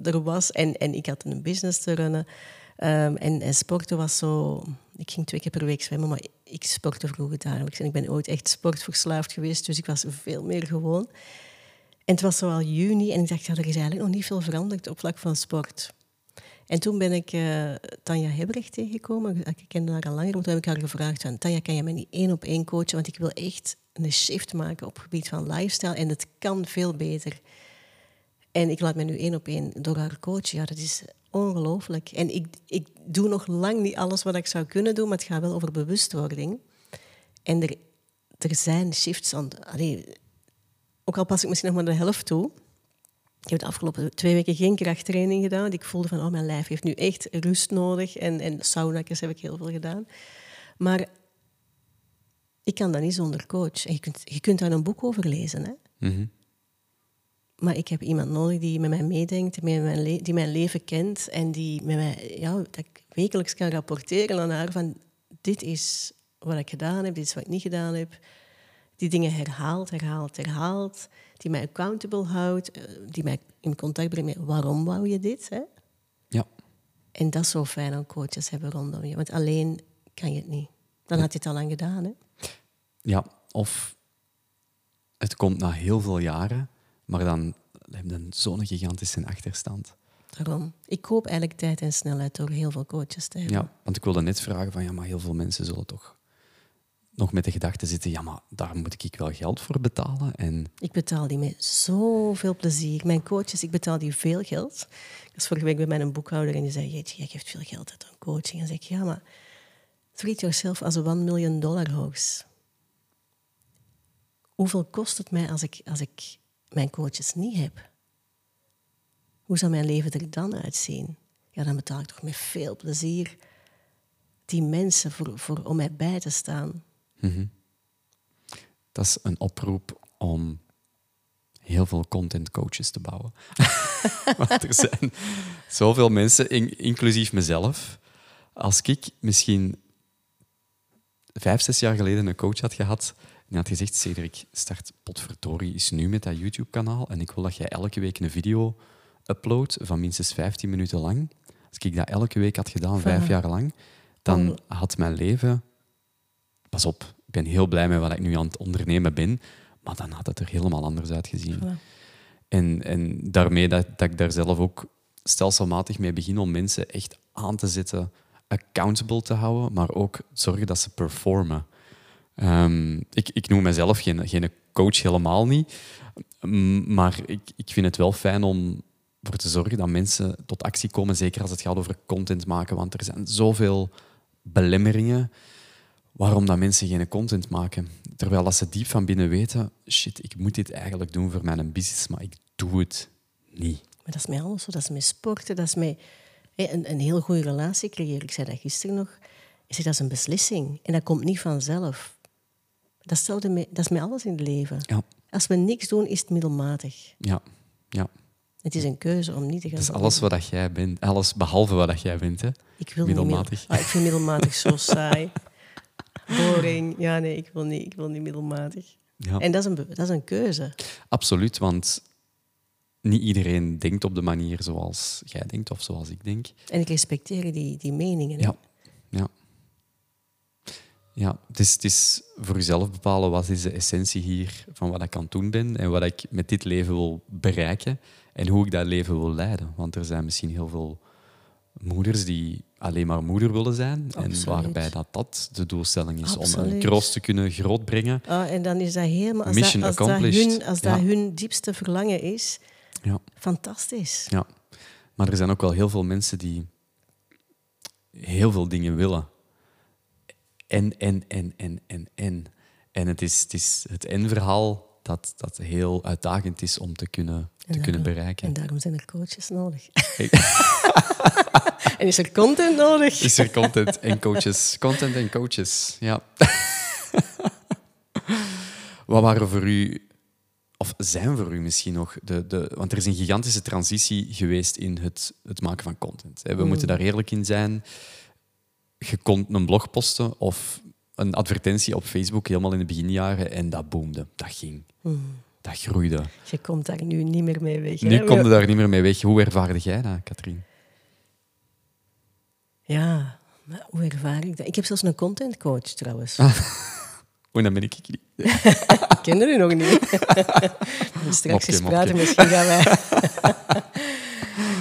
er 0.02 0.22
was 0.22 0.50
en, 0.50 0.76
en 0.76 0.94
ik 0.94 1.06
had 1.06 1.24
een 1.24 1.42
business 1.42 1.80
te 1.80 1.92
runnen. 1.92 2.26
Ehm, 2.76 3.16
en, 3.16 3.40
en 3.40 3.54
sporten 3.54 3.96
was 3.96 4.18
zo... 4.18 4.64
Ik 4.96 5.10
ging 5.10 5.26
twee 5.26 5.40
keer 5.40 5.50
per 5.50 5.64
week 5.64 5.82
zwemmen, 5.82 6.08
maar 6.08 6.22
ik 6.44 6.64
sportte 6.64 7.08
vroeger 7.08 7.38
dagelijks. 7.38 7.80
En 7.80 7.86
ik 7.86 7.92
ben 7.92 8.10
ooit 8.10 8.28
echt 8.28 8.48
sportverslaafd 8.48 9.32
geweest, 9.32 9.66
dus 9.66 9.78
ik 9.78 9.86
was 9.86 10.04
veel 10.08 10.42
meer 10.42 10.66
gewoon. 10.66 11.08
En 12.10 12.16
het 12.16 12.24
was 12.24 12.36
zo 12.36 12.50
al 12.50 12.62
juni 12.62 13.12
en 13.12 13.20
ik 13.20 13.28
dacht, 13.28 13.46
ja, 13.46 13.52
er 13.52 13.66
is 13.66 13.76
eigenlijk 13.76 14.00
nog 14.00 14.14
niet 14.14 14.24
veel 14.24 14.40
veranderd 14.40 14.86
op 14.86 14.98
vlak 14.98 15.18
van 15.18 15.36
sport. 15.36 15.92
En 16.66 16.80
toen 16.80 16.98
ben 16.98 17.12
ik 17.12 17.32
eh, 17.32 17.74
Tanja 18.02 18.28
Hebrecht 18.28 18.72
tegengekomen. 18.72 19.36
Ik 19.36 19.64
kende 19.68 19.92
haar 19.92 20.02
al 20.02 20.14
langer, 20.14 20.32
maar 20.32 20.42
toen 20.42 20.52
heb 20.52 20.62
ik 20.62 20.68
haar 20.68 20.80
gevraagd 20.80 21.22
van... 21.22 21.38
Tanja, 21.38 21.60
kan 21.60 21.74
je 21.74 21.82
mij 21.82 21.92
niet 21.92 22.06
één 22.10 22.32
op 22.32 22.44
één 22.44 22.64
coachen? 22.64 22.94
Want 22.94 23.06
ik 23.06 23.18
wil 23.18 23.30
echt 23.30 23.76
een 23.92 24.12
shift 24.12 24.52
maken 24.52 24.86
op 24.86 24.94
het 24.94 25.02
gebied 25.02 25.28
van 25.28 25.52
lifestyle. 25.52 25.94
En 25.94 26.08
het 26.08 26.26
kan 26.38 26.66
veel 26.66 26.94
beter. 26.94 27.40
En 28.52 28.70
ik 28.70 28.80
laat 28.80 28.94
me 28.94 29.02
nu 29.02 29.18
één 29.18 29.34
op 29.34 29.46
één 29.46 29.72
door 29.74 29.96
haar 29.96 30.18
coachen. 30.20 30.58
Ja, 30.58 30.64
dat 30.64 30.78
is 30.78 31.02
ongelooflijk. 31.30 32.08
En 32.08 32.34
ik, 32.34 32.46
ik 32.66 32.88
doe 33.04 33.28
nog 33.28 33.46
lang 33.46 33.80
niet 33.80 33.96
alles 33.96 34.22
wat 34.22 34.34
ik 34.34 34.46
zou 34.46 34.64
kunnen 34.64 34.94
doen, 34.94 35.08
maar 35.08 35.18
het 35.18 35.26
gaat 35.26 35.40
wel 35.40 35.54
over 35.54 35.70
bewustwording. 35.70 36.60
En 37.42 37.62
er, 37.62 37.76
er 38.38 38.54
zijn 38.54 38.94
shifts 38.94 39.34
aan... 39.34 39.48
ook 41.04 41.18
al 41.18 41.26
pas 41.26 41.42
ik 41.42 41.48
misschien 41.48 41.72
nog 41.72 41.84
maar 41.84 41.94
de 41.94 42.00
helft 42.00 42.26
toe. 42.26 42.50
Ik 43.40 43.50
heb 43.50 43.58
de 43.58 43.66
afgelopen 43.66 44.14
twee 44.14 44.34
weken 44.34 44.54
geen 44.54 44.76
krachttraining 44.76 45.42
gedaan. 45.42 45.72
Ik 45.72 45.84
voelde 45.84 46.08
van, 46.08 46.18
oh, 46.18 46.30
mijn 46.30 46.46
lijf 46.46 46.66
heeft 46.66 46.84
nu 46.84 46.92
echt 46.92 47.28
rust 47.30 47.70
nodig. 47.70 48.16
En, 48.16 48.40
en 48.40 48.60
saunakjes 48.60 49.20
heb 49.20 49.30
ik 49.30 49.40
heel 49.40 49.56
veel 49.56 49.70
gedaan. 49.70 50.06
Maar 50.76 51.08
ik 52.64 52.74
kan 52.74 52.92
dat 52.92 53.00
niet 53.00 53.14
zonder 53.14 53.46
coach. 53.46 53.86
En 53.86 53.92
je, 53.92 54.00
kunt, 54.00 54.20
je 54.24 54.40
kunt 54.40 54.58
daar 54.58 54.72
een 54.72 54.82
boek 54.82 55.04
over 55.04 55.26
lezen, 55.26 55.64
hè. 55.64 55.72
Mhm. 56.08 56.24
Maar 57.56 57.76
ik 57.76 57.88
heb 57.88 58.02
iemand 58.02 58.30
nodig 58.30 58.58
die 58.58 58.80
met 58.80 58.90
mij 58.90 59.02
meedenkt, 59.02 59.54
die 59.54 59.80
mijn, 59.80 60.22
die 60.22 60.34
mijn 60.34 60.52
leven 60.52 60.84
kent 60.84 61.28
en 61.28 61.52
die 61.52 61.82
met 61.82 61.96
mij, 61.96 62.36
ja, 62.38 62.54
dat 62.56 62.76
ik 62.76 63.04
wekelijks 63.08 63.54
kan 63.54 63.68
rapporteren 63.68 64.40
aan 64.40 64.50
haar 64.50 64.72
van 64.72 64.96
dit 65.40 65.62
is 65.62 66.12
wat 66.38 66.58
ik 66.58 66.70
gedaan 66.70 67.04
heb, 67.04 67.14
dit 67.14 67.24
is 67.24 67.34
wat 67.34 67.42
ik 67.42 67.48
niet 67.48 67.62
gedaan 67.62 67.94
heb. 67.94 68.18
Die 69.00 69.08
dingen 69.08 69.32
herhaalt, 69.32 69.90
herhaalt, 69.90 70.36
herhaalt. 70.36 71.08
Die 71.36 71.50
mij 71.50 71.62
accountable 71.62 72.24
houdt, 72.24 72.70
eh, 72.70 72.82
die 73.06 73.24
mij 73.24 73.38
in 73.60 73.76
contact 73.76 74.08
brengt 74.08 74.36
met 74.36 74.46
waarom 74.46 74.84
wou 74.84 75.08
je 75.08 75.18
dit. 75.18 75.48
Hè? 75.48 75.60
Ja, 76.28 76.46
En 77.12 77.30
dat 77.30 77.42
is 77.42 77.50
zo 77.50 77.64
fijn 77.64 77.92
aan 77.92 78.06
coaches 78.06 78.50
hebben 78.50 78.70
rondom 78.70 79.04
je. 79.04 79.16
Want 79.16 79.30
alleen 79.30 79.80
kan 80.14 80.32
je 80.32 80.40
het 80.40 80.48
niet. 80.48 80.68
Dan 81.06 81.20
had 81.20 81.32
je 81.32 81.38
het 81.38 81.46
al 81.46 81.52
lang 81.52 81.70
gedaan. 81.70 82.04
Hè? 82.04 82.10
ja. 83.02 83.24
Of 83.50 83.96
het 85.18 85.36
komt 85.36 85.58
na 85.58 85.70
heel 85.70 86.00
veel 86.00 86.18
jaren, 86.18 86.68
maar 87.04 87.24
dan 87.24 87.54
heb 87.90 88.04
je 88.04 88.26
zo'n 88.30 88.66
gigantische 88.66 89.26
achterstand. 89.26 89.94
Daarom. 90.30 90.72
Ik 90.86 91.00
koop 91.00 91.26
eigenlijk 91.26 91.58
tijd 91.58 91.80
en 91.80 91.92
snelheid 91.92 92.36
door 92.36 92.50
heel 92.50 92.70
veel 92.70 92.86
coaches 92.86 93.28
te 93.28 93.38
hebben. 93.38 93.56
Ja, 93.56 93.72
want 93.84 93.96
ik 93.96 94.04
wilde 94.04 94.22
net 94.22 94.40
vragen 94.40 94.72
van 94.72 94.82
ja, 94.82 94.92
maar 94.92 95.06
heel 95.06 95.20
veel 95.20 95.34
mensen 95.34 95.64
zullen 95.64 95.86
toch 95.86 96.18
nog 97.10 97.32
met 97.32 97.44
de 97.44 97.50
gedachte 97.50 97.86
zitten, 97.86 98.10
ja, 98.10 98.22
maar 98.22 98.40
daar 98.48 98.76
moet 98.76 99.04
ik 99.04 99.16
wel 99.16 99.32
geld 99.32 99.60
voor 99.60 99.80
betalen. 99.80 100.34
En 100.34 100.66
Ik 100.78 100.92
betaal 100.92 101.26
die 101.26 101.38
met 101.38 101.64
zoveel 101.64 102.56
plezier. 102.56 103.06
Mijn 103.06 103.22
coaches, 103.22 103.62
ik 103.62 103.70
betaal 103.70 103.98
die 103.98 104.14
veel 104.14 104.42
geld. 104.42 104.86
Ik 105.24 105.32
was 105.34 105.46
vorige 105.46 105.66
week 105.66 105.76
bij 105.76 105.86
mijn 105.86 106.12
boekhouder 106.12 106.54
en 106.54 106.62
die 106.62 106.70
zei, 106.70 106.90
jeetje, 106.90 107.16
jij 107.16 107.26
geeft 107.26 107.50
veel 107.50 107.60
geld 107.60 107.90
uit 107.90 108.04
aan 108.04 108.18
coaching. 108.18 108.52
En 108.52 108.58
dan 108.58 108.66
zeg 108.66 108.76
ik, 108.76 108.82
ja, 108.82 109.04
maar 109.04 109.22
treat 110.12 110.40
yourself 110.40 110.82
as 110.82 110.96
a 110.96 111.00
one 111.00 111.22
million 111.22 111.60
dollar 111.60 111.90
house. 111.90 112.44
Hoeveel 114.48 114.84
kost 114.84 115.18
het 115.18 115.30
mij 115.30 115.50
als 115.50 115.62
ik, 115.62 115.80
als 115.84 116.00
ik 116.00 116.38
mijn 116.68 116.90
coaches 116.90 117.34
niet 117.34 117.56
heb? 117.56 117.90
Hoe 119.42 119.58
zou 119.58 119.70
mijn 119.70 119.86
leven 119.86 120.10
er 120.10 120.30
dan 120.30 120.54
uitzien? 120.54 121.16
Ja, 121.50 121.64
dan 121.64 121.76
betaal 121.76 122.00
ik 122.00 122.06
toch 122.06 122.22
met 122.22 122.36
veel 122.36 122.76
plezier 122.76 123.36
die 124.44 124.62
mensen 124.62 125.10
voor, 125.10 125.38
voor, 125.38 125.62
om 125.62 125.76
mij 125.76 125.92
bij 125.92 126.20
te 126.20 126.30
staan. 126.30 126.84
Dat 128.92 129.04
is 129.04 129.18
een 129.22 129.40
oproep 129.40 130.08
om 130.18 130.60
heel 131.60 131.86
veel 131.86 132.08
content 132.08 132.50
coaches 132.50 132.90
te 132.90 133.00
bouwen. 133.00 133.32
Want 134.48 134.62
er 134.64 134.74
zijn 134.74 135.12
zoveel 135.68 136.08
mensen, 136.08 136.48
in- 136.48 136.78
inclusief 136.78 137.32
mezelf. 137.32 137.98
Als 138.52 138.80
ik 138.80 139.08
misschien 139.20 139.82
vijf, 141.32 141.60
zes 141.60 141.78
jaar 141.80 141.96
geleden 141.96 142.26
een 142.26 142.34
coach 142.34 142.60
had 142.60 142.74
gehad 142.74 143.14
en 143.48 143.56
had 143.56 143.68
gezegd, 143.68 143.94
Cedric, 143.94 144.44
start 144.52 144.92
potverdorie 145.02 145.74
is 145.74 145.90
nu 145.90 146.08
met 146.08 146.22
dat 146.22 146.38
YouTube-kanaal 146.38 147.08
en 147.08 147.20
ik 147.20 147.30
wil 147.30 147.44
dat 147.44 147.56
jij 147.56 147.68
elke 147.68 148.00
week 148.00 148.18
een 148.18 148.30
video 148.30 148.76
uploadt 149.26 149.76
van 149.80 150.00
minstens 150.00 150.32
15 150.32 150.70
minuten 150.70 150.98
lang. 150.98 151.30
Als 151.68 151.78
ik 151.78 151.96
dat 151.96 152.08
elke 152.08 152.38
week 152.38 152.56
had 152.56 152.68
gedaan, 152.68 153.00
vijf 153.00 153.28
jaar 153.28 153.46
lang, 153.46 153.74
dan 154.22 154.58
had 154.66 154.96
mijn 154.96 155.14
leven... 155.14 155.62
Pas 156.70 156.84
op, 156.84 157.02
ik 157.02 157.32
ben 157.32 157.44
heel 157.44 157.66
blij 157.66 157.88
met 157.88 158.00
wat 158.00 158.12
ik 158.12 158.20
nu 158.20 158.36
aan 158.36 158.46
het 158.46 158.56
ondernemen 158.56 159.14
ben, 159.14 159.40
maar 159.82 159.96
dan 159.96 160.10
had 160.10 160.26
het 160.26 160.38
er 160.38 160.48
helemaal 160.48 160.84
anders 160.84 161.10
uitgezien. 161.10 161.58
Voilà. 161.58 161.90
En, 162.48 162.82
en 162.82 163.18
daarmee 163.30 163.68
dat, 163.68 163.86
dat 163.96 164.10
ik 164.10 164.18
daar 164.18 164.32
zelf 164.32 164.58
ook 164.58 164.84
stelselmatig 165.24 165.98
mee 165.98 166.12
begin 166.12 166.38
om 166.38 166.50
mensen 166.50 166.90
echt 166.90 167.18
aan 167.32 167.56
te 167.56 167.66
zetten, 167.66 168.12
accountable 168.48 169.22
te 169.22 169.34
houden, 169.34 169.72
maar 169.72 169.90
ook 169.90 170.18
zorgen 170.32 170.66
dat 170.66 170.78
ze 170.78 170.90
performen. 170.90 171.66
Ehm, 172.34 172.96
ik, 172.96 173.30
ik 173.32 173.48
noem 173.48 173.62
mezelf 173.62 173.98
geen, 173.98 174.28
geen 174.28 174.50
coach 174.72 175.02
helemaal 175.02 175.46
niet, 175.46 175.74
maar 176.86 177.18
ik, 177.26 177.40
ik 177.56 177.68
vind 177.68 177.86
het 177.86 177.96
wel 177.96 178.12
fijn 178.12 178.42
om 178.42 178.82
ervoor 179.22 179.38
te 179.38 179.48
zorgen 179.48 179.78
dat 179.78 179.88
mensen 179.88 180.36
tot 180.46 180.62
actie 180.62 180.90
komen, 180.90 181.16
zeker 181.16 181.42
als 181.42 181.50
het 181.50 181.60
gaat 181.60 181.76
over 181.76 181.96
content 182.06 182.46
maken, 182.46 182.76
want 182.76 182.94
er 182.94 183.04
zijn 183.04 183.26
zoveel 183.26 183.90
belemmeringen 184.42 185.30
waarom 186.12 186.46
dat 186.46 186.58
mensen 186.58 186.88
geen 186.88 187.08
content 187.08 187.48
maken. 187.48 187.88
Terwijl 188.16 188.44
dat 188.44 188.54
ze 188.54 188.68
diep 188.68 188.86
van 188.86 189.04
binnen 189.04 189.28
weten, 189.28 189.70
shit, 189.88 190.24
ik 190.24 190.36
moet 190.36 190.54
dit 190.54 190.70
eigenlijk 190.70 191.12
doen 191.12 191.30
voor 191.30 191.44
mijn 191.44 191.72
business, 191.72 192.08
maar 192.08 192.22
ik 192.22 192.34
doe 192.56 192.78
het 192.78 193.08
niet. 193.50 193.80
Maar 193.82 194.04
dat 194.04 194.14
is 194.14 194.26
met 194.26 194.40
alles 194.40 194.62
zo. 194.62 194.70
Dat 194.72 194.82
is 194.82 194.88
met 194.88 195.04
sporten, 195.04 195.56
dat 195.56 195.66
is 195.66 195.74
met 195.74 195.98
een, 196.54 196.90
een 196.90 197.00
heel 197.00 197.20
goede 197.20 197.40
relatie 197.42 197.88
creëren. 197.88 198.22
Ik 198.22 198.30
zei 198.30 198.50
dat 198.50 198.58
gisteren 198.58 198.96
nog. 198.96 199.18
Ik 199.66 199.74
zeg, 199.74 199.84
dat 199.84 199.94
is 199.94 200.00
een 200.00 200.08
beslissing. 200.08 200.78
En 200.82 200.92
dat 200.92 201.02
komt 201.02 201.24
niet 201.24 201.40
vanzelf. 201.40 202.18
Dat 203.02 203.12
is, 203.12 203.18
hetzelfde 203.18 203.48
met, 203.48 203.66
dat 203.70 203.78
is 203.84 203.88
met 203.90 204.02
alles 204.02 204.24
in 204.24 204.32
het 204.32 204.40
leven. 204.40 204.78
Ja, 204.80 205.02
Als 205.30 205.46
we 205.46 205.54
niks 205.56 205.88
doen, 205.88 206.06
is 206.06 206.20
het 206.20 206.30
middelmatig. 206.30 207.14
ja, 207.18 207.42
ja. 207.88 208.08
Het 208.62 208.74
is 208.74 208.84
een 208.84 208.98
keuze 208.98 209.34
om 209.34 209.46
niet 209.46 209.60
te 209.60 209.68
gaan 209.68 209.78
Dat 209.78 209.88
is 209.88 209.94
alles 209.94 210.18
wat 210.18 210.30
dat 210.30 210.46
jij 210.46 210.72
bent. 210.72 211.00
Alles 211.00 211.34
behalve 211.34 211.74
wat 211.74 211.88
dat 211.88 212.00
jij 212.00 212.18
bent. 212.18 212.40
Hè. 212.40 212.48
Ik 212.76 212.92
wil 212.94 213.06
niet 213.06 213.14
middelmatig. 213.16 213.50
middel- 213.58 213.76
Ah, 213.76 213.80
ik 213.82 213.86
vind 213.86 214.02
middelmatig 214.02 214.54
zo 214.54 214.76
saai. 214.92 215.30
Boring. 216.36 216.94
Ja, 216.98 217.18
nee, 217.18 217.36
ik 217.36 217.50
wil 217.52 217.64
niet, 217.64 217.86
ik 217.86 217.94
wil 217.94 218.08
niet 218.08 218.22
middelmatig. 218.22 218.96
Ja. 219.16 219.38
En 219.38 219.52
dat 219.52 219.64
is, 219.64 219.70
een, 219.70 219.74
dat 219.74 219.98
is 219.98 220.08
een 220.08 220.24
keuze. 220.24 220.74
Absoluut, 221.08 221.58
want 221.58 222.02
niet 223.00 223.22
iedereen 223.22 223.78
denkt 223.78 224.04
op 224.04 224.14
de 224.14 224.22
manier 224.22 224.62
zoals 224.62 225.22
jij 225.24 225.42
denkt 225.46 225.70
of 225.70 225.82
zoals 225.82 226.08
ik 226.10 226.24
denk. 226.24 226.46
En 226.68 226.80
ik 226.80 226.88
respecteer 226.88 227.52
die, 227.52 227.76
die 227.76 227.92
meningen. 227.92 228.38
hè. 228.38 228.44
Ja, 228.44 228.56
ja. 229.08 229.28
Ja, 231.14 231.38
het 231.46 231.58
is, 231.58 231.72
het 231.72 231.84
is 231.84 232.22
voor 232.36 232.54
jezelf 232.54 232.90
bepalen 232.90 233.30
wat 233.30 233.48
is 233.48 233.62
de 233.62 233.70
essentie 233.70 234.22
hier 234.22 234.64
van 234.72 234.90
wat 234.90 235.02
ik 235.02 235.16
aan 235.16 235.22
het 235.22 235.30
doen 235.30 235.50
ben 235.50 235.76
en 235.76 235.90
wat 235.90 236.02
ik 236.02 236.24
met 236.30 236.48
dit 236.48 236.64
leven 236.64 236.94
wil 236.94 237.22
bereiken 237.26 238.00
en 238.32 238.48
hoe 238.48 238.64
ik 238.64 238.70
dat 238.70 238.86
leven 238.86 239.18
wil 239.18 239.34
leiden. 239.34 239.72
Want 239.76 239.94
er 239.94 240.04
zijn 240.04 240.24
misschien 240.24 240.50
heel 240.50 240.68
veel 240.68 240.98
moeders 241.82 242.24
die 242.24 242.64
alleen 242.80 243.06
maar 243.06 243.22
moeder 243.24 243.52
willen 243.52 243.74
zijn 243.74 244.10
en 244.16 244.44
waarbij 244.44 244.90
dat, 244.90 245.06
dat 245.10 245.48
de 245.52 245.66
doelstelling 245.66 246.22
is 246.24 246.36
om 246.36 246.52
een 246.64 246.78
kroost 246.78 247.12
te 247.12 247.20
kunnen 247.20 247.50
grootbrengen. 247.50 248.22
Ah, 248.26 248.50
en 248.52 248.62
dan 248.62 248.76
is 248.80 248.92
dat 248.92 249.04
helemaal... 249.04 249.44
Als, 249.46 249.54
Mission 249.54 249.80
dat, 249.80 249.88
als, 249.88 249.96
dat, 249.98 250.08
accomplished. 250.08 250.50
hun, 250.50 250.64
als 250.68 250.80
dat 250.80 250.98
hun 251.00 251.34
diepste 251.34 251.74
verlangen 251.74 252.20
is, 252.22 252.58
Ja. 253.02 253.18
fantastisch. 253.38 254.26
Ja, 254.30 254.46
maar 255.14 255.28
er 255.28 255.36
zijn 255.36 255.50
ook 255.50 255.60
wel 255.60 255.70
heel 255.70 255.88
veel 255.88 256.02
mensen 256.04 256.38
die 256.38 256.66
heel 258.16 258.52
veel 258.52 258.68
dingen 258.68 258.96
willen. 258.96 259.28
En, 260.66 260.98
en, 260.98 261.24
en, 261.28 261.52
en, 261.56 261.80
en, 261.86 262.08
en. 262.14 262.44
En 262.92 263.06
het 263.06 263.22
is 263.22 263.40
het, 263.40 263.54
is 263.54 263.84
het 263.90 264.04
en-verhaal 264.04 264.98
dat, 265.02 265.32
dat 265.36 265.56
heel 265.56 266.04
uitdagend 266.04 266.62
is 266.62 266.78
om 266.78 266.94
te 266.94 267.08
kunnen, 267.08 267.50
te 267.56 267.64
daarom- 267.66 267.82
kunnen 267.84 268.02
bereiken. 268.02 268.46
En 268.46 268.52
daarom 268.52 268.78
zijn 268.78 268.94
er 268.94 269.04
coaches 269.04 269.48
nodig. 269.48 269.88
en 271.98 272.06
is 272.06 272.18
er 272.18 272.32
content 272.32 272.76
nodig? 272.76 273.20
Is 273.20 273.38
er 273.38 273.50
content 273.50 273.98
en 273.98 274.18
coaches? 274.18 274.76
Content 274.78 275.14
en 275.14 275.30
coaches, 275.30 275.96
ja. 276.00 276.22
Wat 279.06 279.22
waren 279.22 279.48
voor 279.48 279.62
u, 279.62 280.06
of 280.76 280.94
zijn 280.96 281.36
voor 281.36 281.54
u 281.54 281.60
misschien 281.60 281.92
nog, 281.92 282.16
de, 282.22 282.46
de, 282.46 282.70
want 282.74 282.92
er 282.92 282.98
is 282.98 283.06
een 283.06 283.14
gigantische 283.14 283.62
transitie 283.62 284.26
geweest 284.30 284.76
in 284.76 284.98
het, 284.98 285.32
het 285.42 285.60
maken 285.60 285.84
van 285.84 285.98
content. 285.98 286.42
We 286.42 286.64
moeten 286.64 286.86
daar 286.86 286.98
eerlijk 286.98 287.30
in 287.30 287.44
zijn. 287.44 287.84
Je 288.98 289.16
kon 289.16 289.46
een 289.48 289.66
blog 289.66 289.90
posten 289.90 290.40
of 290.40 290.80
een 291.14 291.34
advertentie 291.34 291.96
op 291.96 292.04
Facebook 292.04 292.48
helemaal 292.48 292.72
in 292.72 292.78
de 292.78 292.84
beginjaren 292.84 293.50
en 293.50 293.70
dat 293.70 293.88
boomde. 293.88 294.26
Dat 294.36 294.52
ging. 294.52 294.82
Dat 295.60 295.78
groeide. 295.78 296.22
Je 296.50 296.58
komt 296.58 296.86
daar 296.86 297.04
nu 297.04 297.22
niet 297.22 297.44
meer 297.44 297.62
mee 297.62 297.80
weg. 297.80 298.00
Nu 298.00 298.14
hè? 298.14 298.24
kom 298.24 298.42
je 298.42 298.48
daar 298.48 298.66
niet 298.66 298.76
meer 298.76 298.88
mee 298.88 299.02
weg. 299.02 299.20
Hoe 299.20 299.40
ervaarde 299.40 299.78
jij 299.78 300.02
dat, 300.02 300.22
Katrien? 300.24 300.62
Ja, 302.90 303.38
maar 303.64 303.86
hoe 303.90 304.04
ervaar 304.04 304.44
ik 304.44 304.56
dat? 304.56 304.66
Ik 304.66 304.74
heb 304.74 304.84
zelfs 304.84 305.02
een 305.02 305.14
content 305.14 305.56
coach 305.56 305.80
trouwens. 305.80 306.38
Oei, 307.56 307.64
dan 307.64 307.72
ben 307.72 307.82
ik 307.82 307.96
niet. 308.08 308.20
Ik 309.10 309.18
ken 309.22 309.40
u 309.40 309.56
nog 309.56 309.74
niet. 309.74 309.98
straks 311.30 311.66
eens 311.66 311.80
praten, 311.80 312.16
misschien 312.16 312.46
gaan 312.46 312.66
wij. 312.66 312.96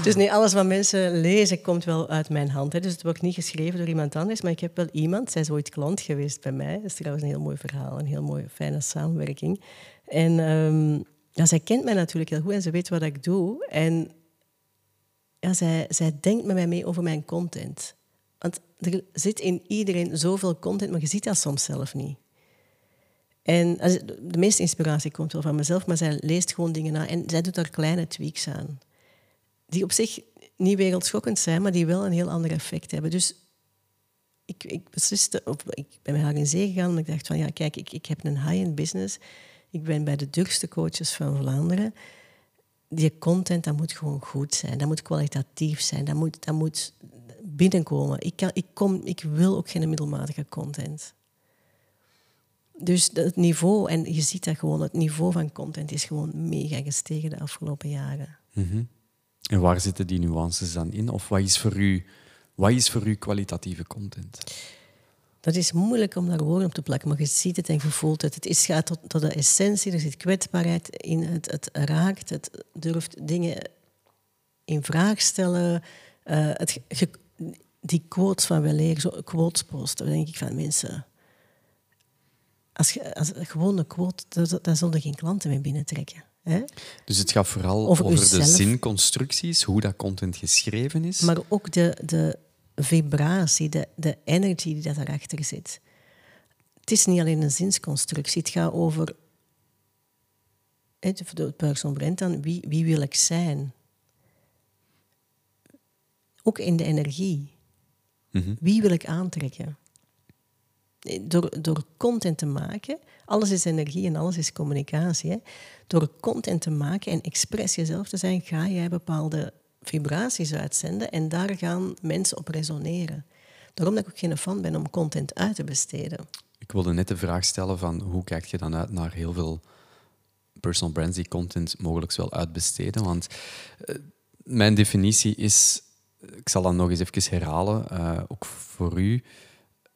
dus 0.03 0.15
nee, 0.15 0.33
alles 0.33 0.53
wat 0.53 0.65
mensen 0.65 1.21
lezen 1.21 1.61
komt 1.61 1.83
wel 1.83 2.09
uit 2.09 2.29
mijn 2.29 2.49
hand. 2.49 2.73
Hè. 2.73 2.79
Dus 2.79 2.91
het 2.91 3.03
wordt 3.03 3.21
niet 3.21 3.33
geschreven 3.33 3.77
door 3.77 3.87
iemand 3.87 4.15
anders, 4.15 4.41
maar 4.41 4.51
ik 4.51 4.59
heb 4.59 4.75
wel 4.75 4.87
iemand. 4.91 5.31
Zij 5.31 5.41
is 5.41 5.49
ooit 5.49 5.69
klant 5.69 6.01
geweest 6.01 6.41
bij 6.41 6.51
mij. 6.51 6.75
Dat 6.75 6.85
is 6.85 6.93
trouwens 6.93 7.23
een 7.23 7.29
heel 7.29 7.41
mooi 7.41 7.57
verhaal, 7.57 7.99
een 7.99 8.05
heel 8.05 8.23
mooie, 8.23 8.49
fijne 8.53 8.81
samenwerking. 8.81 9.63
En 10.05 10.39
ehm, 10.39 10.93
ja, 11.31 11.45
zij 11.45 11.59
kent 11.59 11.83
mij 11.83 11.93
natuurlijk 11.93 12.29
heel 12.29 12.41
goed 12.41 12.53
en 12.53 12.61
ze 12.61 12.71
weet 12.71 12.89
wat 12.89 13.01
ik 13.01 13.23
doe. 13.23 13.65
En 13.67 14.11
ja, 15.39 15.53
zij, 15.53 15.85
zij 15.89 16.17
denkt 16.21 16.45
met 16.45 16.55
mij 16.55 16.67
mee 16.67 16.85
over 16.85 17.03
mijn 17.03 17.25
content. 17.25 17.97
Want 18.39 18.59
er 18.79 19.03
zit 19.13 19.39
in 19.39 19.61
iedereen 19.67 20.17
zoveel 20.17 20.59
content, 20.59 20.91
maar 20.91 20.99
je 20.99 21.07
ziet 21.07 21.23
dat 21.23 21.37
soms 21.37 21.63
zelf 21.63 21.93
niet. 21.93 22.17
En 23.41 23.77
de 24.21 24.37
meeste 24.37 24.61
inspiratie 24.61 25.11
komt 25.11 25.33
wel 25.33 25.41
van 25.41 25.55
mezelf, 25.55 25.85
maar 25.85 25.97
zij 25.97 26.17
leest 26.21 26.53
gewoon 26.53 26.71
dingen 26.71 26.93
na 26.93 27.07
en 27.07 27.23
zij 27.29 27.41
doet 27.41 27.55
daar 27.55 27.69
kleine 27.69 28.07
tweaks 28.07 28.47
aan. 28.47 28.79
Die 29.65 29.83
op 29.83 29.91
zich 29.91 30.19
niet 30.55 30.77
wereldschokkend 30.77 31.39
zijn, 31.39 31.61
maar 31.61 31.71
die 31.71 31.85
wel 31.85 32.05
een 32.05 32.11
heel 32.11 32.29
ander 32.29 32.51
effect 32.51 32.91
hebben. 32.91 33.11
Dus 33.11 33.35
ik, 34.45 34.63
ik 34.63 34.89
besliste, 34.89 35.41
of 35.45 35.55
ik 35.69 35.87
ben 36.01 36.13
met 36.13 36.23
haar 36.23 36.35
in 36.35 36.47
zee 36.47 36.67
gegaan 36.67 36.89
omdat 36.89 37.07
ik 37.07 37.11
dacht 37.13 37.27
van 37.27 37.37
ja, 37.37 37.47
kijk, 37.53 37.75
ik, 37.75 37.91
ik 37.91 38.05
heb 38.05 38.25
een 38.25 38.41
high-end 38.41 38.75
business. 38.75 39.17
Ik 39.69 39.83
ben 39.83 40.03
bij 40.03 40.15
de 40.15 40.29
duurste 40.29 40.67
coaches 40.67 41.13
van 41.13 41.37
Vlaanderen. 41.37 41.93
Die 42.87 43.17
content, 43.17 43.63
dat 43.63 43.77
moet 43.77 43.91
gewoon 43.91 44.21
goed 44.21 44.55
zijn. 44.55 44.77
Dat 44.77 44.87
moet 44.87 45.01
kwalitatief 45.01 45.81
zijn. 45.81 46.05
Dat 46.05 46.15
moet, 46.15 46.45
dat 46.45 46.55
moet 46.55 46.93
binnenkomen. 47.55 48.21
Ik, 48.21 48.35
kan, 48.35 48.49
ik, 48.53 48.65
kom, 48.73 49.01
ik 49.03 49.21
wil 49.21 49.57
ook 49.57 49.69
geen 49.69 49.89
middelmatige 49.89 50.45
content. 50.49 51.13
Dus 52.77 53.09
het 53.13 53.35
niveau, 53.35 53.89
en 53.89 54.13
je 54.13 54.21
ziet 54.21 54.43
dat 54.43 54.57
gewoon, 54.57 54.81
het 54.81 54.93
niveau 54.93 55.31
van 55.31 55.51
content 55.51 55.91
is 55.91 56.03
gewoon 56.03 56.49
mega 56.49 56.81
gestegen 56.81 57.29
de 57.29 57.39
afgelopen 57.39 57.89
jaren. 57.89 58.37
En 59.49 59.59
waar 59.59 59.81
zitten 59.81 60.07
die 60.07 60.19
nuances 60.19 60.73
dan 60.73 60.91
in? 60.91 61.09
Of 61.09 61.29
wat 61.29 61.39
is 61.39 61.57
voor 61.57 61.77
u, 61.77 62.05
wat 62.55 62.71
is 62.71 62.89
voor 62.89 63.07
u 63.07 63.15
kwalitatieve 63.15 63.87
content? 63.87 64.37
Dat 65.39 65.55
is 65.55 65.71
moeilijk 65.71 66.15
om 66.15 66.27
daar 66.27 66.43
woorden 66.43 66.67
op 66.67 66.73
te 66.73 66.81
plakken, 66.81 67.09
maar 67.09 67.19
je 67.19 67.25
ziet 67.25 67.55
het 67.55 67.69
en 67.69 67.73
je 67.73 67.79
voelt 67.79 68.21
het. 68.21 68.35
Het 68.35 68.45
is, 68.45 68.65
gaat 68.65 68.85
tot, 68.85 68.99
tot 69.07 69.21
de 69.21 69.33
essentie, 69.33 69.91
er 69.91 69.99
zit 69.99 70.17
kwetsbaarheid 70.17 70.89
in, 70.89 71.23
het, 71.23 71.51
het 71.51 71.69
raakt, 71.71 72.29
het 72.29 72.65
durft 72.73 73.27
dingen 73.27 73.69
in 74.65 74.83
vraag 74.83 75.21
stellen. 75.21 75.83
Eh, 76.23 76.49
het, 76.53 76.79
die 77.81 78.05
quotes 78.07 78.45
van 78.45 78.61
wel 78.61 78.73
leren, 78.73 79.01
zo 79.01 79.09
quotes 79.23 79.63
posten, 79.63 80.05
dan 80.05 80.15
denk 80.15 80.27
ik 80.27 80.37
van 80.37 80.55
mensen... 80.55 81.05
Als 82.73 82.91
je 82.91 83.15
als 83.15 83.31
gewoon 83.35 83.77
een 83.77 83.87
quote, 83.87 84.23
daar, 84.29 84.61
daar 84.61 84.75
zullen 84.75 85.01
geen 85.01 85.15
klanten 85.15 85.49
mee 85.49 85.59
binnentrekken. 85.59 86.23
Hè? 86.43 86.61
Dus 87.05 87.17
het 87.17 87.31
gaat 87.31 87.47
vooral 87.47 87.87
Over 87.87 88.05
over, 88.05 88.29
de 88.29 88.43
zinconstructies, 88.45 89.63
hoe 89.63 89.81
dat 89.81 89.95
content 89.95 90.35
geschreven 90.35 91.05
is. 91.05 91.21
Maar 91.21 91.37
ook 91.47 91.71
de, 91.71 91.97
de 92.05 92.39
vibratie, 92.75 93.69
de, 93.69 93.87
de 93.95 94.17
energy 94.23 94.73
die 94.73 94.81
dat 94.83 94.95
daarachter 94.95 95.43
zit. 95.43 95.81
Het 96.79 96.91
is 96.91 97.05
niet 97.05 97.19
alleen 97.19 97.41
een 97.41 97.51
zinsconstructie, 97.51 98.41
het 98.41 98.51
gaat 98.51 98.73
over 98.73 99.15
hè, 100.99 101.11
de- 101.11 101.23
de 101.33 101.51
personal 101.51 101.97
brand 101.97 102.17
dan, 102.17 102.41
wie, 102.41 102.65
wie 102.67 102.85
wil 102.85 103.01
ik 103.01 103.15
zijn? 103.15 103.73
Ook 106.43 106.59
in 106.59 106.77
de 106.77 106.83
energie. 106.83 107.57
Wie 108.59 108.81
wil 108.81 108.91
ik 108.91 109.05
aantrekken? 109.05 109.77
Door, 111.21 111.61
door 111.61 111.83
content 111.97 112.37
te 112.37 112.45
maken, 112.45 112.99
alles 113.25 113.49
is 113.49 113.65
energie 113.65 114.07
en 114.07 114.15
alles 114.15 114.37
is 114.37 114.51
communicatie. 114.51 115.31
Hè? 115.31 115.37
Door 115.87 116.11
content 116.19 116.61
te 116.61 116.69
maken 116.69 117.11
en 117.11 117.21
expres 117.21 117.75
jezelf 117.75 118.09
te 118.09 118.17
zijn, 118.17 118.41
ga 118.41 118.67
jij 118.67 118.89
bepaalde 118.89 119.53
vibraties 119.81 120.53
uitzenden 120.53 121.11
en 121.11 121.29
daar 121.29 121.57
gaan 121.57 121.93
mensen 122.01 122.37
op 122.37 122.47
resoneren. 122.47 123.25
Daarom 123.73 123.95
dat 123.95 124.03
ik 124.03 124.09
ook 124.09 124.19
geen 124.19 124.37
fan 124.37 124.61
ben 124.61 124.75
om 124.75 124.89
content 124.89 125.35
uit 125.35 125.55
te 125.55 125.63
besteden. 125.63 126.27
Ik 126.57 126.71
wilde 126.71 126.93
net 126.93 127.07
de 127.07 127.17
vraag 127.17 127.43
stellen 127.45 127.77
van 127.77 128.01
hoe 128.01 128.23
kijk 128.23 128.45
je 128.45 128.57
dan 128.57 128.75
uit 128.75 128.91
naar 128.91 129.13
heel 129.13 129.33
veel 129.33 129.61
personal 130.59 130.93
brands 130.93 131.15
die 131.15 131.27
content 131.27 131.81
mogelijk 131.81 132.15
wel 132.15 132.33
uitbesteden? 132.33 133.03
Want 133.03 133.27
eh, 133.85 133.95
mijn 134.37 134.75
definitie 134.75 135.35
is, 135.35 135.81
ik 136.19 136.49
zal 136.49 136.61
dat 136.61 136.73
nog 136.73 136.89
eens 136.89 136.99
even 136.99 137.31
herhalen, 137.37 137.89
eh, 137.89 138.21
ook 138.27 138.45
voor 138.45 138.99
u. 138.99 139.23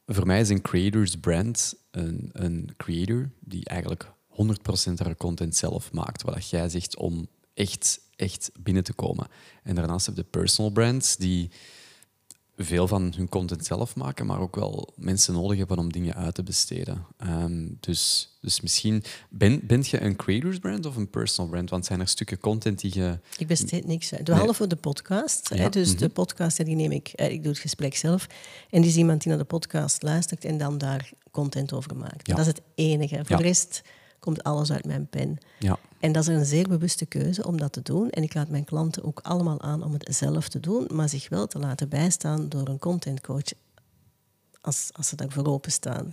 Voor 0.05 0.25
mij 0.25 0.39
is 0.39 0.49
een 0.49 0.61
creators 0.61 1.15
brand 1.15 1.73
een, 1.91 2.29
een 2.33 2.69
creator 2.77 3.29
die 3.39 3.65
eigenlijk 3.65 4.11
100% 4.27 4.99
haar 4.99 5.15
content 5.15 5.55
zelf 5.55 5.91
maakt. 5.91 6.21
Wat 6.21 6.49
jij 6.49 6.69
zegt 6.69 6.97
om 6.97 7.27
echt, 7.53 7.99
echt 8.15 8.51
binnen 8.59 8.83
te 8.83 8.93
komen. 8.93 9.27
En 9.63 9.75
daarnaast 9.75 10.05
heb 10.05 10.15
je 10.15 10.21
de 10.21 10.27
personal 10.29 10.71
brands 10.71 11.17
die 11.17 11.51
veel 12.57 12.87
van 12.87 13.13
hun 13.15 13.29
content 13.29 13.65
zelf 13.65 13.95
maken, 13.95 14.25
maar 14.25 14.39
ook 14.39 14.55
wel 14.55 14.93
mensen 14.95 15.33
nodig 15.33 15.57
hebben 15.57 15.77
om 15.77 15.91
dingen 15.91 16.15
uit 16.15 16.35
te 16.35 16.43
besteden. 16.43 17.05
Ehm, 17.17 17.67
dus, 17.79 18.29
dus 18.41 18.61
misschien, 18.61 19.03
ben, 19.29 19.67
bent 19.67 19.87
je 19.87 20.01
een 20.01 20.15
creators 20.15 20.59
brand 20.59 20.85
of 20.85 20.95
een 20.95 21.09
personal 21.09 21.49
brand? 21.51 21.69
Want 21.69 21.85
zijn 21.85 21.99
er 21.99 22.07
stukken 22.07 22.39
content 22.39 22.79
die 22.79 22.91
je... 22.93 23.19
Ik 23.37 23.47
besteed 23.47 23.85
niks 23.85 24.13
uit. 24.13 24.23
Behalve 24.23 24.53
voor 24.53 24.67
de 24.67 24.75
podcast. 24.75 25.49
Ja, 25.49 25.55
Hè, 25.55 25.69
dus 25.69 25.89
mhm. 25.89 25.97
de 25.97 26.09
podcast 26.09 26.65
die 26.65 26.75
neem 26.75 26.91
ik, 26.91 27.11
ik 27.11 27.43
doe 27.43 27.51
het 27.51 27.61
gesprek 27.61 27.95
zelf. 27.95 28.27
En 28.69 28.81
die 28.81 28.89
is 28.89 28.97
iemand 28.97 29.21
die 29.21 29.29
naar 29.29 29.41
de 29.41 29.45
podcast 29.45 30.01
luistert 30.01 30.45
en 30.45 30.57
dan 30.57 30.77
daar 30.77 31.11
content 31.31 31.73
over 31.73 31.95
maakt. 31.95 32.27
Ja. 32.27 32.35
Dat 32.35 32.45
is 32.45 32.51
het 32.51 32.61
enige. 32.75 33.15
Voor 33.15 33.25
Ja. 33.27 33.37
de 33.37 33.43
rest 33.43 33.81
komt 34.23 34.43
alles 34.43 34.71
uit 34.71 34.85
mijn 34.85 35.07
pen. 35.07 35.37
Ja, 35.59 35.77
En 35.99 36.11
dat 36.11 36.27
is 36.27 36.35
een 36.35 36.45
zeer 36.45 36.67
bewuste 36.67 37.05
keuze 37.05 37.47
om 37.47 37.57
dat 37.57 37.73
te 37.73 37.81
doen. 37.81 38.09
En 38.09 38.23
ik 38.23 38.33
laat 38.33 38.49
mijn 38.49 38.65
klanten 38.65 39.03
ook 39.03 39.19
allemaal 39.23 39.61
aan 39.61 39.83
om 39.83 39.93
het 39.93 40.15
zelf 40.15 40.49
te 40.49 40.59
doen, 40.59 40.87
maar 40.93 41.09
zich 41.09 41.29
wel 41.29 41.47
te 41.47 41.59
laten 41.59 41.89
bijstaan 41.89 42.49
door 42.49 42.67
een 42.67 42.79
contentcoach 42.79 43.51
als, 44.61 44.89
als 44.91 45.07
ze 45.07 45.15
daarvoor 45.15 45.45
openstaan. 45.45 46.09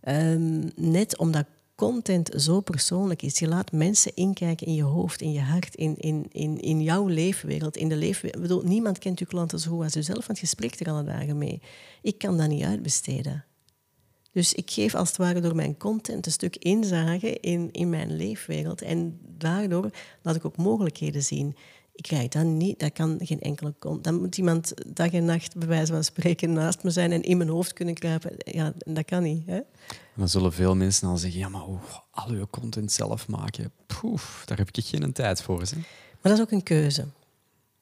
Ehm, 0.00 0.68
net 0.76 1.18
omdat 1.18 1.46
content 1.74 2.30
zo 2.36 2.60
persoonlijk 2.60 3.22
is. 3.22 3.38
Je 3.38 3.48
laat 3.48 3.72
mensen 3.72 4.14
inkijken 4.14 4.66
in 4.66 4.74
je 4.74 4.82
hoofd, 4.82 5.20
in 5.20 5.32
je 5.32 5.40
hart, 5.40 5.74
in, 5.74 5.96
in, 5.96 6.26
in, 6.32 6.60
in 6.60 6.82
jouw 6.82 7.06
leefwereld. 7.06 7.76
In 7.76 7.88
de 7.88 7.96
leefwereld. 7.96 8.42
Ik 8.42 8.48
bedoel, 8.48 8.62
niemand 8.62 8.98
kent 8.98 9.20
uw 9.20 9.26
klanten 9.26 9.58
zo 9.58 9.70
goed 9.70 9.84
als 9.84 9.96
uzelf, 9.96 10.26
want 10.26 10.38
je 10.38 10.46
spreekt 10.46 10.80
er 10.80 10.90
alle 10.90 11.04
dagen 11.04 11.38
mee. 11.38 11.62
Ik 12.02 12.18
kan 12.18 12.36
dat 12.36 12.48
niet 12.48 12.64
uitbesteden. 12.64 13.44
Dus 14.34 14.52
ik 14.52 14.70
geef 14.70 14.94
als 14.94 15.08
het 15.08 15.16
ware 15.16 15.40
door 15.40 15.54
mijn 15.54 15.76
content 15.76 16.26
een 16.26 16.32
stuk 16.32 16.56
inzage 16.56 17.40
in, 17.40 17.68
in 17.72 17.88
mijn 17.88 18.16
leefwereld. 18.16 18.82
En 18.82 19.18
daardoor 19.38 19.90
laat 20.22 20.36
ik 20.36 20.44
ook 20.44 20.56
mogelijkheden 20.56 21.22
zien. 21.22 21.56
Ik 21.92 22.02
krijg 22.02 22.28
dat 22.28 22.44
niet, 22.44 22.78
dat 22.78 22.92
kan 22.92 23.20
geen 23.22 23.40
enkele 23.40 23.74
kont. 23.78 24.04
Dan 24.04 24.20
moet 24.20 24.38
iemand 24.38 24.74
dag 24.86 25.12
en 25.12 25.24
nacht, 25.24 25.56
bij 25.56 25.68
wijze 25.68 25.92
van 25.92 26.04
spreken, 26.04 26.52
naast 26.52 26.82
me 26.82 26.90
zijn 26.90 27.12
en 27.12 27.22
in 27.22 27.36
mijn 27.36 27.48
hoofd 27.48 27.72
kunnen 27.72 27.94
kruipen. 27.94 28.32
Ja, 28.36 28.72
dat 28.78 29.04
kan 29.04 29.22
niet. 29.22 29.46
Hè? 29.46 29.60
Dan 30.14 30.28
zullen 30.28 30.52
veel 30.52 30.74
mensen 30.74 31.08
al 31.08 31.16
zeggen, 31.16 31.40
ja, 31.40 31.48
maar 31.48 31.66
oh, 31.66 31.82
al 32.10 32.28
uw 32.28 32.46
content 32.50 32.92
zelf 32.92 33.28
maken, 33.28 33.72
poef, 33.86 34.42
daar 34.46 34.58
heb 34.58 34.68
ik 34.72 34.84
geen 34.84 35.12
tijd 35.12 35.42
voor. 35.42 35.60
Hè? 35.60 35.76
Maar 35.76 36.32
dat 36.32 36.32
is 36.32 36.40
ook 36.40 36.50
een 36.50 36.62
keuze. 36.62 37.06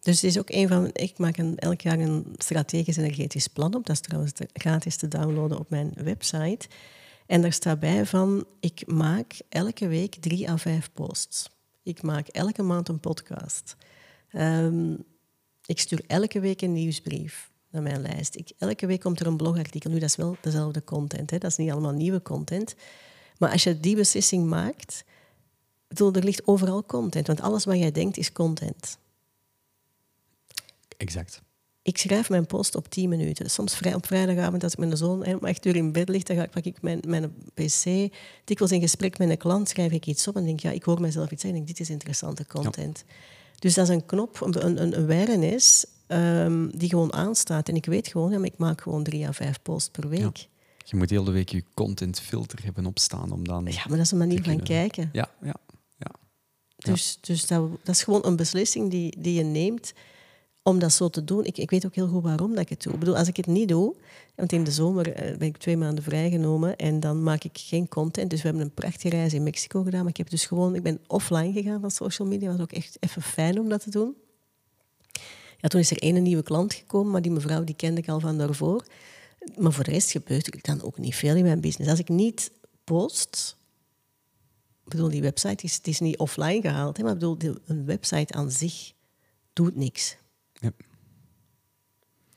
Dus 0.03 0.20
het 0.20 0.24
is 0.24 0.38
ook 0.38 0.50
een 0.50 0.68
van. 0.68 0.90
Ik 0.92 1.18
maak 1.18 1.36
een, 1.36 1.59
elk 1.59 1.80
jaar 1.80 1.98
een 1.98 2.34
strategisch 2.36 2.96
energetisch 2.96 3.48
plan 3.48 3.74
op. 3.74 3.86
Dat 3.86 3.96
is 3.96 4.00
trouwens 4.00 4.32
gratis 4.53 4.96
te 4.96 5.09
downloaden 5.09 5.59
op 5.59 5.70
mijn 5.70 5.92
website. 5.94 6.68
En 7.26 7.42
daar 7.42 7.53
staat 7.53 7.80
bij 7.80 8.07
van: 8.07 8.46
ik 8.61 8.86
maak 8.86 9.40
elke 9.48 9.88
week 9.88 10.14
drie 10.14 10.50
à 10.50 10.57
vijf 10.57 10.90
posts. 10.92 11.50
Ik 11.82 12.03
maak 12.03 12.28
elke 12.28 12.62
maand 12.62 12.88
een 12.88 13.00
podcast. 13.00 13.76
Ehm, 14.30 14.92
ik 15.66 15.78
stuur 15.78 16.05
elke 16.07 16.40
week 16.40 16.62
een 16.62 16.72
nieuwsbrief 16.72 17.50
naar 17.70 17.82
mijn 17.82 18.00
lijst. 18.00 18.53
Elke 18.59 18.86
week 18.86 19.00
komt 19.00 19.20
er 19.20 19.26
een 19.26 19.36
blogartikel. 19.36 19.90
Nu, 19.90 19.98
dat 19.98 20.09
is 20.09 20.16
wel 20.16 20.36
dezelfde 20.40 20.84
content. 20.84 21.30
Hè? 21.30 21.38
Dat 21.38 21.50
is 21.50 21.57
niet 21.57 21.70
allemaal 21.70 21.92
nieuwe 21.92 22.22
content. 22.22 22.74
Maar 23.38 23.50
als 23.50 23.62
je 23.62 23.80
die 23.80 23.96
beslissing 23.96 24.48
maakt, 24.48 25.05
er 25.88 26.24
ligt 26.24 26.46
overal 26.46 26.84
content. 26.84 27.26
Want 27.26 27.40
alles 27.40 27.64
wat 27.64 27.78
jij 27.78 27.92
denkt 27.92 28.16
is 28.16 28.32
content. 28.32 28.98
Exact. 31.03 31.42
Ik 31.82 31.98
schrijf 31.98 32.28
mijn 32.28 32.46
post 32.46 32.74
op 32.74 32.88
10 32.88 33.09
minuten. 33.09 33.50
Soms 33.50 33.76
vrij, 33.76 33.94
op 33.94 34.07
vrijdagavond, 34.07 34.62
als 34.62 34.72
ik 34.72 34.78
met 34.78 34.86
mijn 34.86 35.00
zoon 35.00 35.26
om 35.26 35.44
echt 35.44 35.66
uur 35.66 35.76
in 35.76 35.92
bed 35.92 36.09
ligt, 36.09 36.26
dan 36.26 36.36
ga 36.36 36.42
ik, 36.42 36.50
pak 36.50 36.64
ik 36.64 36.82
mijn, 36.82 37.00
mijn 37.07 37.34
pc. 37.55 37.84
Dikwijls 38.44 38.72
in 38.74 38.80
gesprek 38.80 39.18
met 39.18 39.30
een 39.30 39.36
klant 39.36 39.68
schrijf 39.68 39.92
ik 39.92 40.07
iets 40.07 40.28
op 40.28 40.36
en 40.36 40.44
denk, 40.44 40.61
ja, 40.61 40.70
ik 40.70 40.82
hoor 40.82 41.00
mezelf 41.00 41.30
iets 41.30 41.42
zeggen. 41.42 41.64
Dit 41.64 41.80
is 41.80 41.90
interessante 41.90 42.46
content. 42.46 43.05
Dus 43.59 43.74
dat 43.74 43.88
is 43.88 43.94
een 43.94 44.07
knop, 44.07 44.40
een, 44.40 44.82
een 44.82 44.94
awareness 44.94 45.86
um, 46.09 46.78
die 46.78 46.88
gewoon 46.88 47.12
aanstaat. 47.12 47.68
En 47.68 47.76
ik 47.76 47.86
weet 47.86 48.09
gewoon, 48.09 48.30
ja, 48.30 48.44
ik 48.44 48.59
maak 48.59 48.80
gewoon 48.80 49.03
drie 49.03 49.26
à 49.26 49.32
vijf 49.32 49.62
posts 49.62 49.90
per 49.90 50.09
week. 50.09 50.46
Je 50.84 50.96
moet 50.96 51.11
heel 51.11 51.24
de 51.24 51.30
week 51.30 51.48
je 51.48 51.64
contentfilter 51.74 52.64
hebben 52.64 52.86
opstaan 52.86 53.32
om 53.32 53.48
dan... 53.48 53.64
Ja, 53.64 53.84
maar 53.88 53.96
dat 53.96 54.07
is 54.07 54.11
een 54.11 54.18
manier 54.18 54.42
van 54.42 54.62
kijken. 54.62 55.11
Ja, 55.12 55.30
ja, 55.42 55.55
ja. 55.96 56.11
Dus, 56.76 57.18
dus 57.20 57.46
dat, 57.46 57.70
dat 57.82 57.94
is 57.94 58.03
gewoon 58.03 58.26
een 58.26 58.36
beslissing 58.36 58.90
die, 58.90 59.20
die 59.20 59.34
je 59.34 59.42
neemt 59.42 59.92
om 60.62 60.78
dat 60.78 60.92
zo 60.92 61.08
te 61.08 61.24
doen. 61.24 61.44
Ik, 61.44 61.58
ik 61.58 61.70
weet 61.70 61.86
ook 61.86 61.94
heel 61.94 62.08
goed 62.08 62.22
waarom 62.22 62.50
dat 62.50 62.60
ik 62.60 62.68
het 62.68 62.82
doe. 62.82 62.92
Ik 62.92 62.98
bedoel, 62.98 63.16
als 63.16 63.28
ik 63.28 63.36
het 63.36 63.46
niet 63.46 63.68
doe, 63.68 63.94
want 64.34 64.52
in 64.52 64.64
de 64.64 64.70
zomer 64.70 65.12
eh, 65.12 65.36
ben 65.36 65.48
ik 65.48 65.56
twee 65.56 65.76
maanden 65.76 66.04
vrijgenomen 66.04 66.76
en 66.76 67.00
dan 67.00 67.22
maak 67.22 67.44
ik 67.44 67.58
geen 67.58 67.88
content. 67.88 68.30
Dus 68.30 68.42
we 68.42 68.48
hebben 68.48 68.64
een 68.64 68.74
prachtige 68.74 69.16
reis 69.16 69.34
in 69.34 69.42
Mexico 69.42 69.82
gedaan, 69.82 70.00
maar 70.00 70.10
ik 70.10 70.16
heb 70.16 70.30
dus 70.30 70.46
gewoon, 70.46 70.74
ik 70.74 70.82
ben 70.82 71.00
offline 71.06 71.52
gegaan 71.52 71.80
van 71.80 71.90
social 71.90 72.28
media. 72.28 72.50
Was 72.50 72.60
ook 72.60 72.72
echt 72.72 72.96
even 73.00 73.22
fijn 73.22 73.60
om 73.60 73.68
dat 73.68 73.82
te 73.82 73.90
doen. 73.90 74.14
Ja, 75.58 75.68
toen 75.68 75.80
is 75.80 75.90
er 75.90 75.98
één 75.98 76.22
nieuwe 76.22 76.42
klant 76.42 76.74
gekomen, 76.74 77.12
maar 77.12 77.22
die 77.22 77.32
mevrouw 77.32 77.64
die 77.64 77.74
kende 77.74 78.00
ik 78.00 78.08
al 78.08 78.20
van 78.20 78.38
daarvoor. 78.38 78.84
Maar 79.58 79.72
voor 79.72 79.84
de 79.84 79.90
rest 79.90 80.10
gebeurt 80.10 80.46
er 80.46 80.58
dan 80.62 80.82
ook 80.82 80.98
niet 80.98 81.14
veel 81.14 81.36
in 81.36 81.44
mijn 81.44 81.60
business. 81.60 81.90
Als 81.90 81.98
ik 81.98 82.08
niet 82.08 82.50
post, 82.84 83.56
ik 84.84 84.90
bedoel, 84.90 85.08
die 85.08 85.22
website 85.22 85.64
is, 85.64 85.78
is 85.82 86.00
niet 86.00 86.18
offline 86.18 86.60
gehaald, 86.60 86.96
hè, 86.96 87.02
maar 87.02 87.12
ik 87.12 87.18
bedoel, 87.18 87.54
een 87.66 87.84
website 87.84 88.34
aan 88.34 88.50
zich 88.50 88.92
doet 89.52 89.76
niks. 89.76 90.16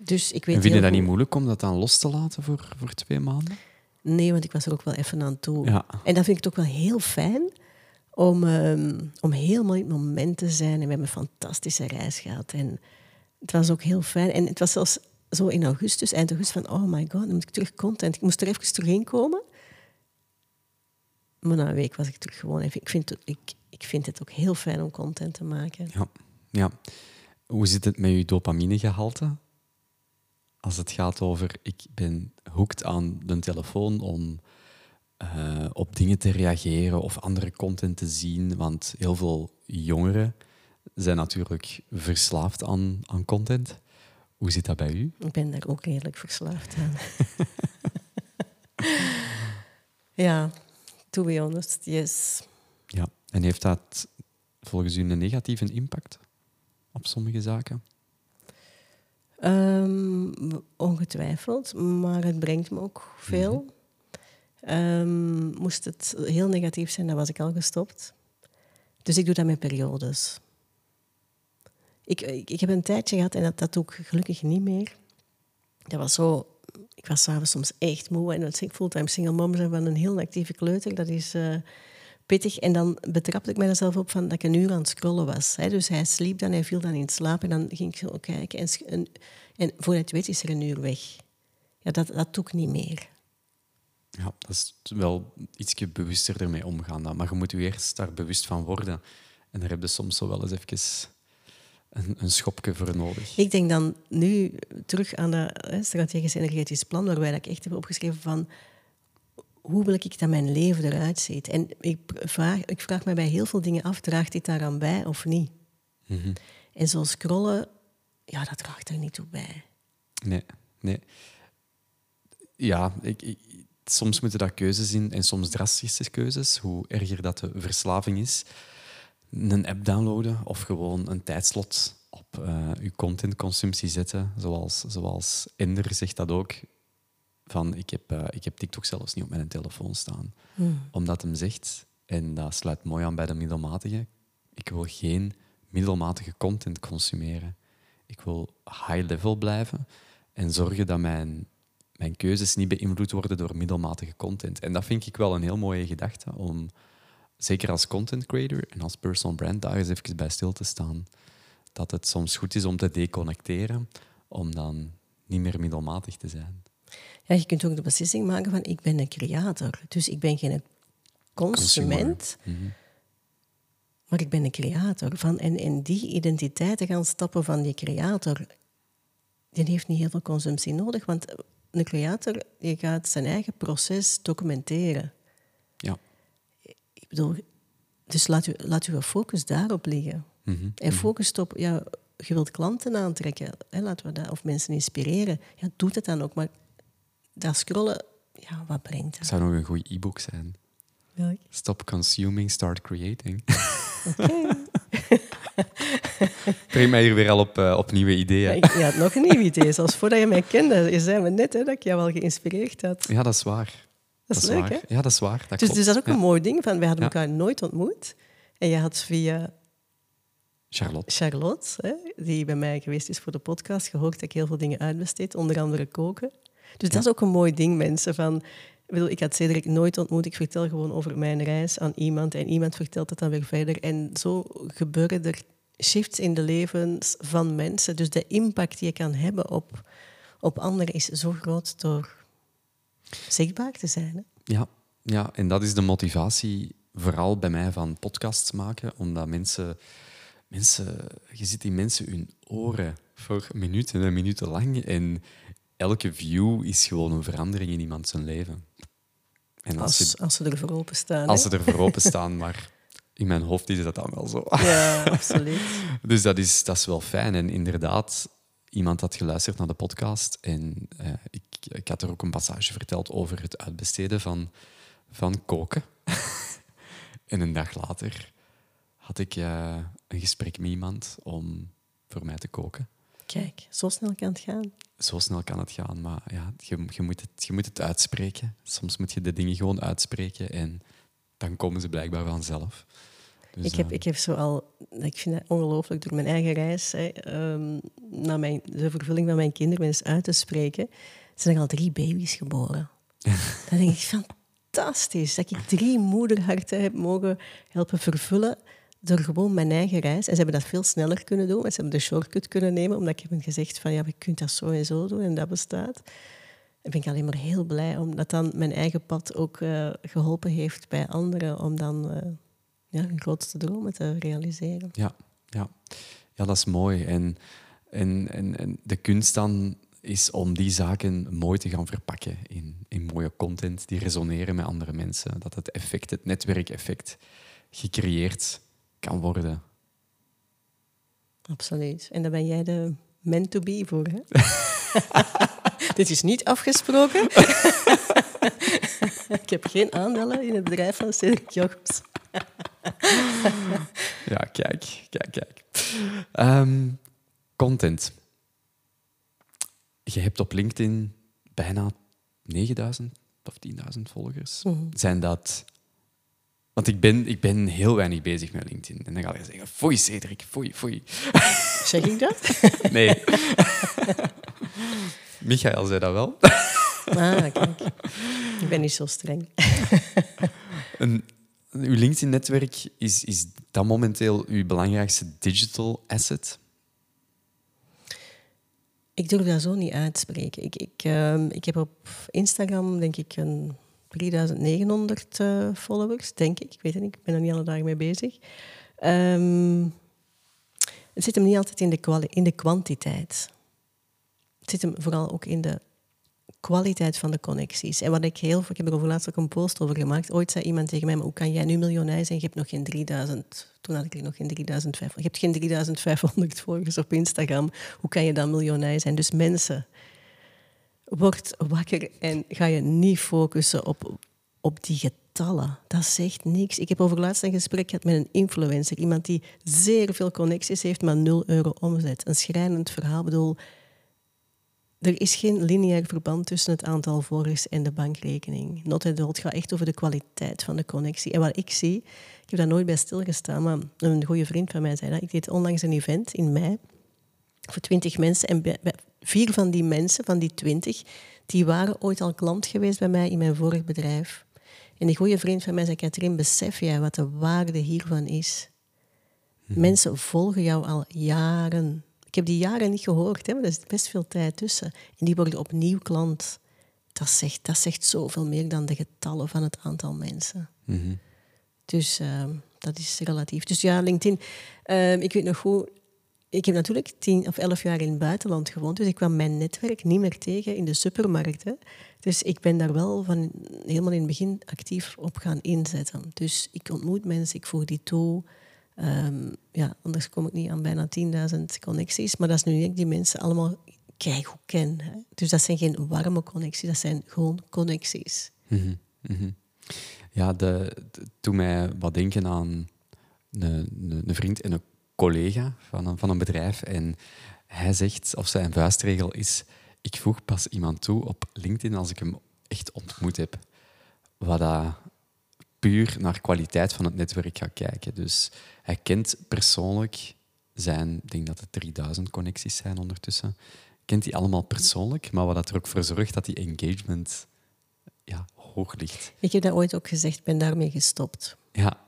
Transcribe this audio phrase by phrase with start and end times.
[0.06, 2.44] Dus ik weet en vind je dat niet moeilijk om dat dan los te laten
[2.44, 3.58] voor, voor twee maanden?
[4.02, 5.66] Nee, want ik was er ook wel even aan toe.
[5.66, 5.86] Ja.
[6.04, 7.52] En dan vind ik het ook wel heel fijn
[8.10, 10.74] om, um, om helemaal in het moment te zijn.
[10.74, 12.52] En we hebben een fantastische reis gehad.
[12.54, 12.80] En
[13.40, 14.32] het was ook heel fijn.
[14.32, 15.00] En het was zelfs
[15.30, 18.16] zo in augustus, eind augustus, van oh my god, dan moet ik terug content.
[18.16, 19.42] Ik moest er even terug komen.
[21.40, 22.62] Maar na een week was ik terug gewoon.
[22.62, 25.90] Ik vind, het, ik, ik vind het ook heel fijn om content te maken.
[25.94, 26.08] Ja,
[26.52, 26.70] ja.
[27.46, 29.36] Hoe zit het met je dopaminegehalte?
[30.66, 34.40] Als het gaat over, ik ben hoekt aan de telefoon om
[35.24, 38.56] uh, op dingen te reageren of andere content te zien.
[38.56, 40.36] Want heel veel jongeren
[40.96, 43.80] zijn natuurlijk verslaafd aan, aan content.
[44.38, 45.14] Hoe zit dat bij u?
[45.20, 46.94] Ik ben daar ook redelijk verslaafd aan.
[50.26, 50.52] ja,
[51.10, 52.44] to be honest, yes.
[52.88, 54.08] Ja, en heeft dat
[54.62, 56.20] volgens u een negatieve impact?
[56.96, 57.84] op sommige zaken?
[59.46, 60.34] Um,
[60.76, 63.54] ongetwijfeld, maar het brengt me ook veel.
[63.54, 63.74] Mhm.
[64.72, 68.14] Ehm, moest het heel negatief zijn, dan was ik al gestopt.
[69.04, 70.40] Dus ik doe dat met periodes.
[72.04, 74.96] Ik, ik, ik heb een tijdje gehad, en dat, dat doe ik gelukkig niet meer.
[75.88, 76.48] Dat was zo...
[76.94, 78.34] Ik was s'avonds soms echt moe.
[78.34, 81.36] En als ik fulltime single mom zijn van een heel actieve kleuter, dat is...
[81.36, 81.56] Uh,
[82.26, 82.58] pittig.
[82.58, 85.56] En dan betrapte ik mezelf op van dat ik een uur aan het scrollen was.
[85.56, 85.70] Hè.
[85.70, 88.60] Dus hij sliep dan, hij viel dan in slaap en dan ging ik zo kijken.
[88.60, 89.08] En, en,
[89.56, 91.00] en voordat je weet is er een uur weg.
[91.82, 93.10] Ja, dat, dat doe ik niet meer.
[94.10, 97.04] Ja, dat is wel ietsje bewuster ermee omgaan.
[97.04, 97.16] Dan.
[97.16, 99.02] Maar je moet je eerst daar bewust van worden.
[99.52, 101.10] En daar heb je soms zo wel eens even
[101.90, 103.38] een, een schopje voor nodig.
[103.38, 104.54] Ik denk dan nu
[104.86, 105.52] terug aan dat
[105.82, 108.48] strategisch energetisch plan, waar wij dat echt hebben opgeschreven van
[109.66, 111.48] hoe wil ik dat mijn leven eruit ziet?
[111.48, 115.06] En ik vraag, ik vraag me bij heel veel dingen af, draagt dit daaraan bij
[115.06, 115.52] of niet?
[116.06, 116.34] Mhm.
[116.74, 117.68] En zo scrollen,
[118.26, 119.64] ja, dat draagt er niet toe bij.
[120.26, 120.44] Nee,
[120.80, 121.00] nee.
[122.56, 123.40] Ja, ik, ik,
[123.86, 128.44] soms moeten dat keuzes in en soms drastische keuzes, hoe erger dat de verslaving is.
[129.32, 135.94] Een app downloaden of gewoon een tijdslot op uh, uw contentconsumptie zetten, zoals, zoals Ender
[135.94, 136.54] zegt dat ook
[137.46, 140.34] van ik heb, uh, ik heb TikTok zelfs niet op mijn telefoon staan.
[140.56, 140.80] Hmm.
[140.92, 144.06] Omdat hem zegt, en dat sluit mooi aan bij de middelmatige,
[144.54, 145.34] ik wil geen
[145.70, 147.56] middelmatige content consumeren.
[148.06, 149.88] Ik wil high level blijven
[150.34, 151.48] en zorgen dat mijn,
[151.96, 154.60] mijn keuzes niet beïnvloed worden door middelmatige content.
[154.60, 156.70] En dat vind ik wel een heel mooie gedachte om,
[157.38, 161.06] zeker als content creator en als personal brand, daar eens even bij stil te staan.
[161.74, 163.90] Dat het soms goed is om te deconnecteren,
[164.28, 164.92] om dan
[165.26, 166.64] niet meer middelmatig te zijn.
[167.24, 169.80] Ja, je kunt ook de beslissing maken van ik ben een creator.
[169.88, 170.64] Dus ik ben geen
[171.34, 172.56] consument, mhm.
[174.08, 175.18] maar ik ben een creator.
[175.18, 178.46] Van, en in die identiteit te gaan stappen van die creator,
[179.50, 181.26] die heeft niet heel veel consumptie nodig, want
[181.72, 185.14] een creator die gaat zijn eigen proces documenteren.
[185.78, 185.98] Ja.
[186.94, 187.36] Ik bedoel,
[188.06, 190.26] dus laat, u, laat uw focus daarop liggen.
[190.44, 191.84] Mhm, En focust op, ja,
[192.18, 195.40] je wilt klanten aantrekken, hè, laten we dat, of mensen inspireren.
[195.56, 196.34] Ja, doe het dan ook.
[196.34, 196.48] Maar
[197.36, 199.28] dat scrollen, ja, wat brengt Het dat?
[199.28, 200.56] zou nog een goed e-book zijn.
[201.14, 201.38] Welk?
[201.50, 203.44] Stop consuming, start creating.
[204.20, 204.58] Oké.
[206.68, 208.56] Breng mij hier weer al op, eh, op nieuwe Ja, ideeën.
[208.56, 209.72] ik- je had nog een nieuw idee.
[209.72, 212.82] Zoals voordat je mij kende, je zei me net hè, dat ik jou wel geïnspireerd
[212.82, 213.08] had.
[213.08, 213.88] Ja, dat is waar.
[214.26, 214.70] Dat is leuk, waar.
[214.70, 214.78] hè?
[214.88, 215.46] Ja, dat is waar.
[215.50, 216.14] Dat Dus, dus dat is ook Ja.
[216.14, 216.64] een mooi ding.
[216.64, 217.12] Van, wij hadden Ja.
[217.12, 218.16] elkaar nooit ontmoet.
[218.58, 219.54] En je had via
[220.70, 221.12] Charlotte.
[221.16, 224.58] Charlotte, hè, die bij mij geweest is voor de podcast, gehoord dat ik heel veel
[224.58, 226.32] dingen uitbesteed, onder andere koken.
[226.78, 228.16] Dus dat is ook een mooi ding, mensen.
[228.16, 228.44] Van,
[228.88, 230.26] ik, ik had Cedric nooit ontmoet.
[230.26, 233.80] Ik vertel gewoon over mijn reis aan iemand en iemand vertelt het dan weer verder.
[233.82, 235.42] En zo gebeuren er
[235.84, 237.96] shifts in de levens van mensen.
[237.96, 239.90] Dus de impact die je kan hebben op,
[240.40, 242.16] op anderen is zo groot door
[243.30, 244.26] zichtbaar te zijn.
[244.44, 244.68] Ja,
[245.02, 249.78] ja, en dat is de motivatie vooral bij mij van podcasts maken, omdat mensen,
[250.48, 255.24] mensen je zit in mensen hun oren voor minuten en minuten lang en
[255.78, 258.66] elke view is gewoon een verandering in iemand zijn leven.
[259.62, 261.28] En als, Als, je, als ze ervoor openstaan.
[261.28, 261.50] als hè?
[261.50, 262.70] ze ervoor openstaan, maar
[263.14, 264.44] in mijn hoofd is dat dan wel zo.
[264.50, 265.62] Ja, absoluut.
[266.02, 267.36] Dus dat is, dat is wel fijn.
[267.36, 268.30] En inderdaad,
[268.70, 272.74] iemand had geluisterd naar de podcast en eh, ik, ik had er ook een passage
[272.74, 274.52] verteld over het uitbesteden van,
[275.12, 275.84] van koken.
[277.28, 278.32] en een dag later
[278.96, 281.72] had ik eh, een gesprek met iemand om
[282.08, 282.88] voor mij te koken.
[283.26, 284.72] Kijk, zo snel kan het gaan.
[284.98, 288.56] Zo snel kan het gaan, maar ja, je, je, moet het, je moet het uitspreken.
[288.64, 290.82] Soms moet je de dingen gewoon uitspreken en
[291.38, 292.86] dan komen ze blijkbaar vanzelf.
[293.56, 296.54] Dus, ik, heb, eh, ik heb zo al, ik vind het ongelooflijk door mijn eigen
[296.54, 300.90] reis hè, ehm, naar mijn, de vervulling van mijn kinderwens uit te spreken,
[301.36, 302.90] zijn er al drie baby's geboren.
[303.70, 304.24] Dan denk ik,
[304.72, 308.58] fantastisch dat ik drie moederharten heb mogen helpen vervullen
[309.06, 310.28] door gewoon mijn eigen reis.
[310.28, 313.20] En ze hebben dat veel sneller kunnen doen, ze hebben de shortcut kunnen nemen, omdat
[313.20, 316.02] ik heb gezegd van ja, je kunt dat zo en zo doen en dat bestaat.
[316.82, 320.52] En ben ik alleen maar heel blij omdat dan mijn eigen pad ook eh, geholpen
[320.52, 322.32] heeft bij anderen om dan eh,
[322.88, 324.90] ja, hun grootste dromen te realiseren.
[324.92, 325.70] Ja, ja.
[326.34, 327.04] ja dat is mooi.
[327.04, 327.38] En,
[327.90, 332.86] en, en, en de kunst dan is om die zaken mooi te gaan verpakken in,
[332.88, 335.40] in mooie content die resoneren met andere mensen.
[335.40, 337.18] Dat het effect, het netwerkeffect,
[337.70, 338.62] gecreëerd
[339.06, 339.62] kan worden.
[341.52, 342.10] Absoluut.
[342.12, 344.20] En daar ben jij de man to be voor, hè?
[346.00, 347.24] Dit is niet afgesproken.
[349.42, 352.02] ik heb geen aandelen in het bedrijf van Cedric Jochems.
[354.26, 355.64] Ja, kijk, kijk, kijk.
[356.32, 356.90] Ehm,
[357.56, 358.14] content.
[360.04, 361.16] Je hebt op LinkedIn
[361.54, 361.90] bijna
[362.44, 363.54] 9000 of
[363.98, 364.64] 10.000 volgers.
[364.94, 365.66] Zijn dat...
[366.76, 369.06] Want ik ben, ik ben heel weinig bezig met LinkedIn.
[369.06, 371.04] En dan ga je zeggen, foei Cedric, foei, foei.
[371.92, 372.60] Zeg ik dat?
[372.92, 373.24] Nee.
[375.40, 376.38] Michael zei dat wel.
[377.06, 377.82] Ah, kijk.
[378.62, 379.48] Ik ben niet zo streng.
[380.98, 381.24] Een,
[381.72, 386.60] uw LinkedIn-netwerk, is, is dat momenteel uw belangrijkste digital asset?
[389.14, 390.64] Ik durf dat zo niet uitspreken.
[390.64, 393.78] Ik, ik, ehm, ik heb op Instagram, denk ik, een
[394.18, 396.74] 3900 eh, followers, denk ik.
[396.74, 398.38] Ik weet het niet, ik ben er niet alle dagen mee bezig.
[398.96, 399.84] Ehm,
[401.14, 403.50] het zit hem niet altijd in de, in de kwantiteit.
[404.60, 405.80] Het zit hem vooral ook in de
[406.60, 408.02] kwaliteit van de connecties.
[408.02, 410.32] En wat ik heel ik heb er laatst ook een post over gemaakt.
[410.32, 412.40] Ooit zei iemand tegen mij, maar hoe kan jij nu miljonair zijn?
[412.40, 413.74] Je hebt nog geen 3000...
[413.82, 415.16] Toen had ik nog geen 3500.
[415.16, 417.72] Je hebt geen 3500 volgers op Instagram.
[418.00, 419.16] Hoe kan je dan miljonair zijn?
[419.16, 419.86] Dus mensen,
[421.06, 424.18] word wakker en ga je niet focussen op,
[424.62, 425.80] op die getallen.
[425.88, 426.80] Dat zegt niks.
[426.80, 428.98] Ik heb over laatst een gesprek gehad met een influencer.
[428.98, 432.28] Iemand die zeer veel connecties heeft, maar 0 euro omzet.
[432.28, 433.20] Een schrijnend verhaal.
[433.20, 433.56] Ik bedoel,
[435.00, 438.84] er is geen lineair verband tussen het aantal volgers en de bankrekening.
[438.84, 439.04] Not.
[439.04, 441.32] Het gaat echt over de kwaliteit van de connectie.
[441.32, 441.98] En wat ik zie,
[442.44, 445.22] ik heb daar nooit bij stilgestaan, maar een goede vriend van mij zei dat.
[445.22, 446.78] Ik deed onlangs een event in mei
[447.62, 448.48] voor twintig mensen.
[448.48, 448.64] En
[449.26, 451.04] vier van die mensen, van die twintig,
[451.46, 454.46] die waren ooit al klant geweest bij mij in mijn vorig bedrijf.
[454.98, 458.70] En die goede vriend van mij zei, Katrien, besef jij wat de waarde hiervan is?
[459.66, 462.04] Mensen volgen jou al jaren.
[462.28, 464.92] Ik heb die jaren niet gehoord, hè, maar er is best veel tijd tussen.
[465.18, 466.60] En die worden opnieuw klant.
[467.14, 470.70] Dat zegt, dat zegt zoveel meer dan de getallen van het aantal mensen.
[471.86, 472.50] Dus ehm,
[472.80, 473.64] dat is relatief.
[473.64, 474.40] Dus ja, LinkedIn.
[474.84, 475.90] ehm, ik weet nog goed,
[476.56, 479.58] ik heb natuurlijk tien of elf jaar in het buitenland gewoond, dus ik kwam mijn
[479.58, 481.78] netwerk niet meer tegen in de supermarkten.
[482.20, 483.52] Dus ik ben daar wel van
[483.86, 486.22] helemaal in het begin actief op gaan inzetten.
[486.34, 488.44] Dus ik ontmoet mensen, ik voeg die toe.
[488.96, 492.36] Ehm, ja, anders kom ik niet aan bijna 10.000 connecties.
[492.36, 493.76] Maar dat is nu niet die mensen allemaal
[494.18, 495.02] keigoed ken.
[495.02, 495.12] Hè.
[495.34, 498.52] Dus dat zijn geen warme connecties, dat zijn gewoon connecties.
[498.68, 499.50] Mhm, mhm.
[500.32, 500.98] Ja, de,
[501.40, 502.88] doe mij wat denken aan
[503.52, 504.82] een, een, een vriend en een
[505.16, 506.82] collega van een, van een bedrijf.
[506.82, 507.16] En
[507.68, 509.64] hij zegt, of zijn vuistregel is,
[510.02, 513.58] ik voeg pas iemand toe op LinkedIn als ik hem echt ontmoet heb.
[514.38, 514.94] Wat dat
[515.80, 518.16] puur naar kwaliteit van het netwerk gaat kijken.
[518.16, 518.52] Dus
[518.82, 520.36] hij kent persoonlijk
[520.74, 523.58] zijn, ik denk dat het 3000 connecties zijn ondertussen,
[524.06, 527.48] kent hij allemaal persoonlijk, maar wat dat er ook voor zorgt dat die engagement
[528.24, 529.34] ja, hoog ligt.
[529.40, 531.58] Ik heb dat ooit ook gezegd, ben daarmee gestopt.
[531.76, 532.00] Ja.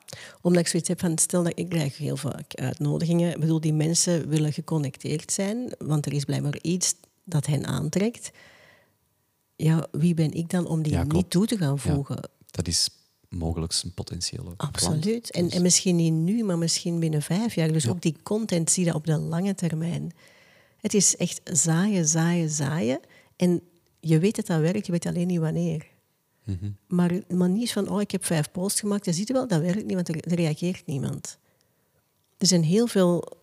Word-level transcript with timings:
Omdat 0.41 0.61
ik 0.61 0.67
zoiets 0.67 0.89
heb 0.89 0.99
van, 0.99 1.17
stel 1.17 1.43
dat 1.43 1.51
ik 1.59 1.69
krijg 1.69 1.97
heel 1.97 2.17
vaak 2.17 2.55
uitnodigingen. 2.55 3.31
Ik 3.33 3.39
bedoel, 3.39 3.61
die 3.61 3.73
mensen 3.73 4.27
willen 4.29 4.53
geconnecteerd 4.53 5.31
zijn, 5.31 5.73
want 5.77 6.05
er 6.05 6.13
is 6.13 6.23
blijkbaar 6.23 6.59
iets 6.61 6.95
dat 7.23 7.45
hen 7.45 7.65
aantrekt. 7.65 8.31
Ja, 9.55 9.87
wie 9.91 10.13
ben 10.13 10.33
ik 10.33 10.49
dan 10.49 10.67
om 10.67 10.81
die 10.81 10.91
Ja, 10.91 11.03
niet 11.03 11.29
toe 11.29 11.45
te 11.45 11.57
gaan 11.57 11.79
voegen? 11.79 12.29
Dat 12.45 12.67
is 12.67 12.89
mogelijk 13.29 13.73
een 13.83 13.93
potentiële. 13.93 14.53
Absoluut. 14.57 15.31
En, 15.31 15.43
Dus- 15.43 15.53
en 15.53 15.61
misschien 15.61 15.95
niet 15.95 16.13
nu, 16.13 16.43
maar 16.43 16.57
misschien 16.57 16.99
binnen 16.99 17.21
vijf 17.21 17.55
jaar. 17.55 17.71
Dus 17.71 17.87
ook 17.89 18.01
die 18.01 18.15
content 18.23 18.71
zie 18.71 18.85
je 18.85 18.93
op 18.93 19.05
de 19.05 19.17
lange 19.17 19.55
termijn. 19.55 20.11
Het 20.77 20.93
is 20.93 21.15
echt 21.15 21.41
zaaien, 21.43 22.07
zaaien, 22.07 22.49
zaaien. 22.49 22.99
En 23.35 23.61
je 23.99 24.19
weet 24.19 24.35
dat 24.35 24.45
dat 24.45 24.59
werkt, 24.59 24.85
je 24.85 24.91
weet 24.91 25.05
alleen 25.05 25.27
niet 25.27 25.39
wanneer. 25.39 25.87
Maar, 26.87 27.11
maar 27.27 27.49
niet 27.49 27.71
van, 27.71 27.89
oh, 27.89 28.01
ik 28.01 28.11
heb 28.11 28.25
vijf 28.25 28.51
posts 28.51 28.79
gemaakt. 28.79 29.05
Je 29.05 29.13
ziet 29.13 29.31
wel, 29.31 29.47
dat 29.47 29.61
werkt 29.61 29.85
niet, 29.85 29.95
want 29.95 30.09
er, 30.09 30.15
er 30.21 30.35
reageert 30.35 30.85
niemand. 30.85 31.37
Er 32.37 32.47
zijn 32.47 32.63
heel 32.63 32.87
veel 32.87 33.37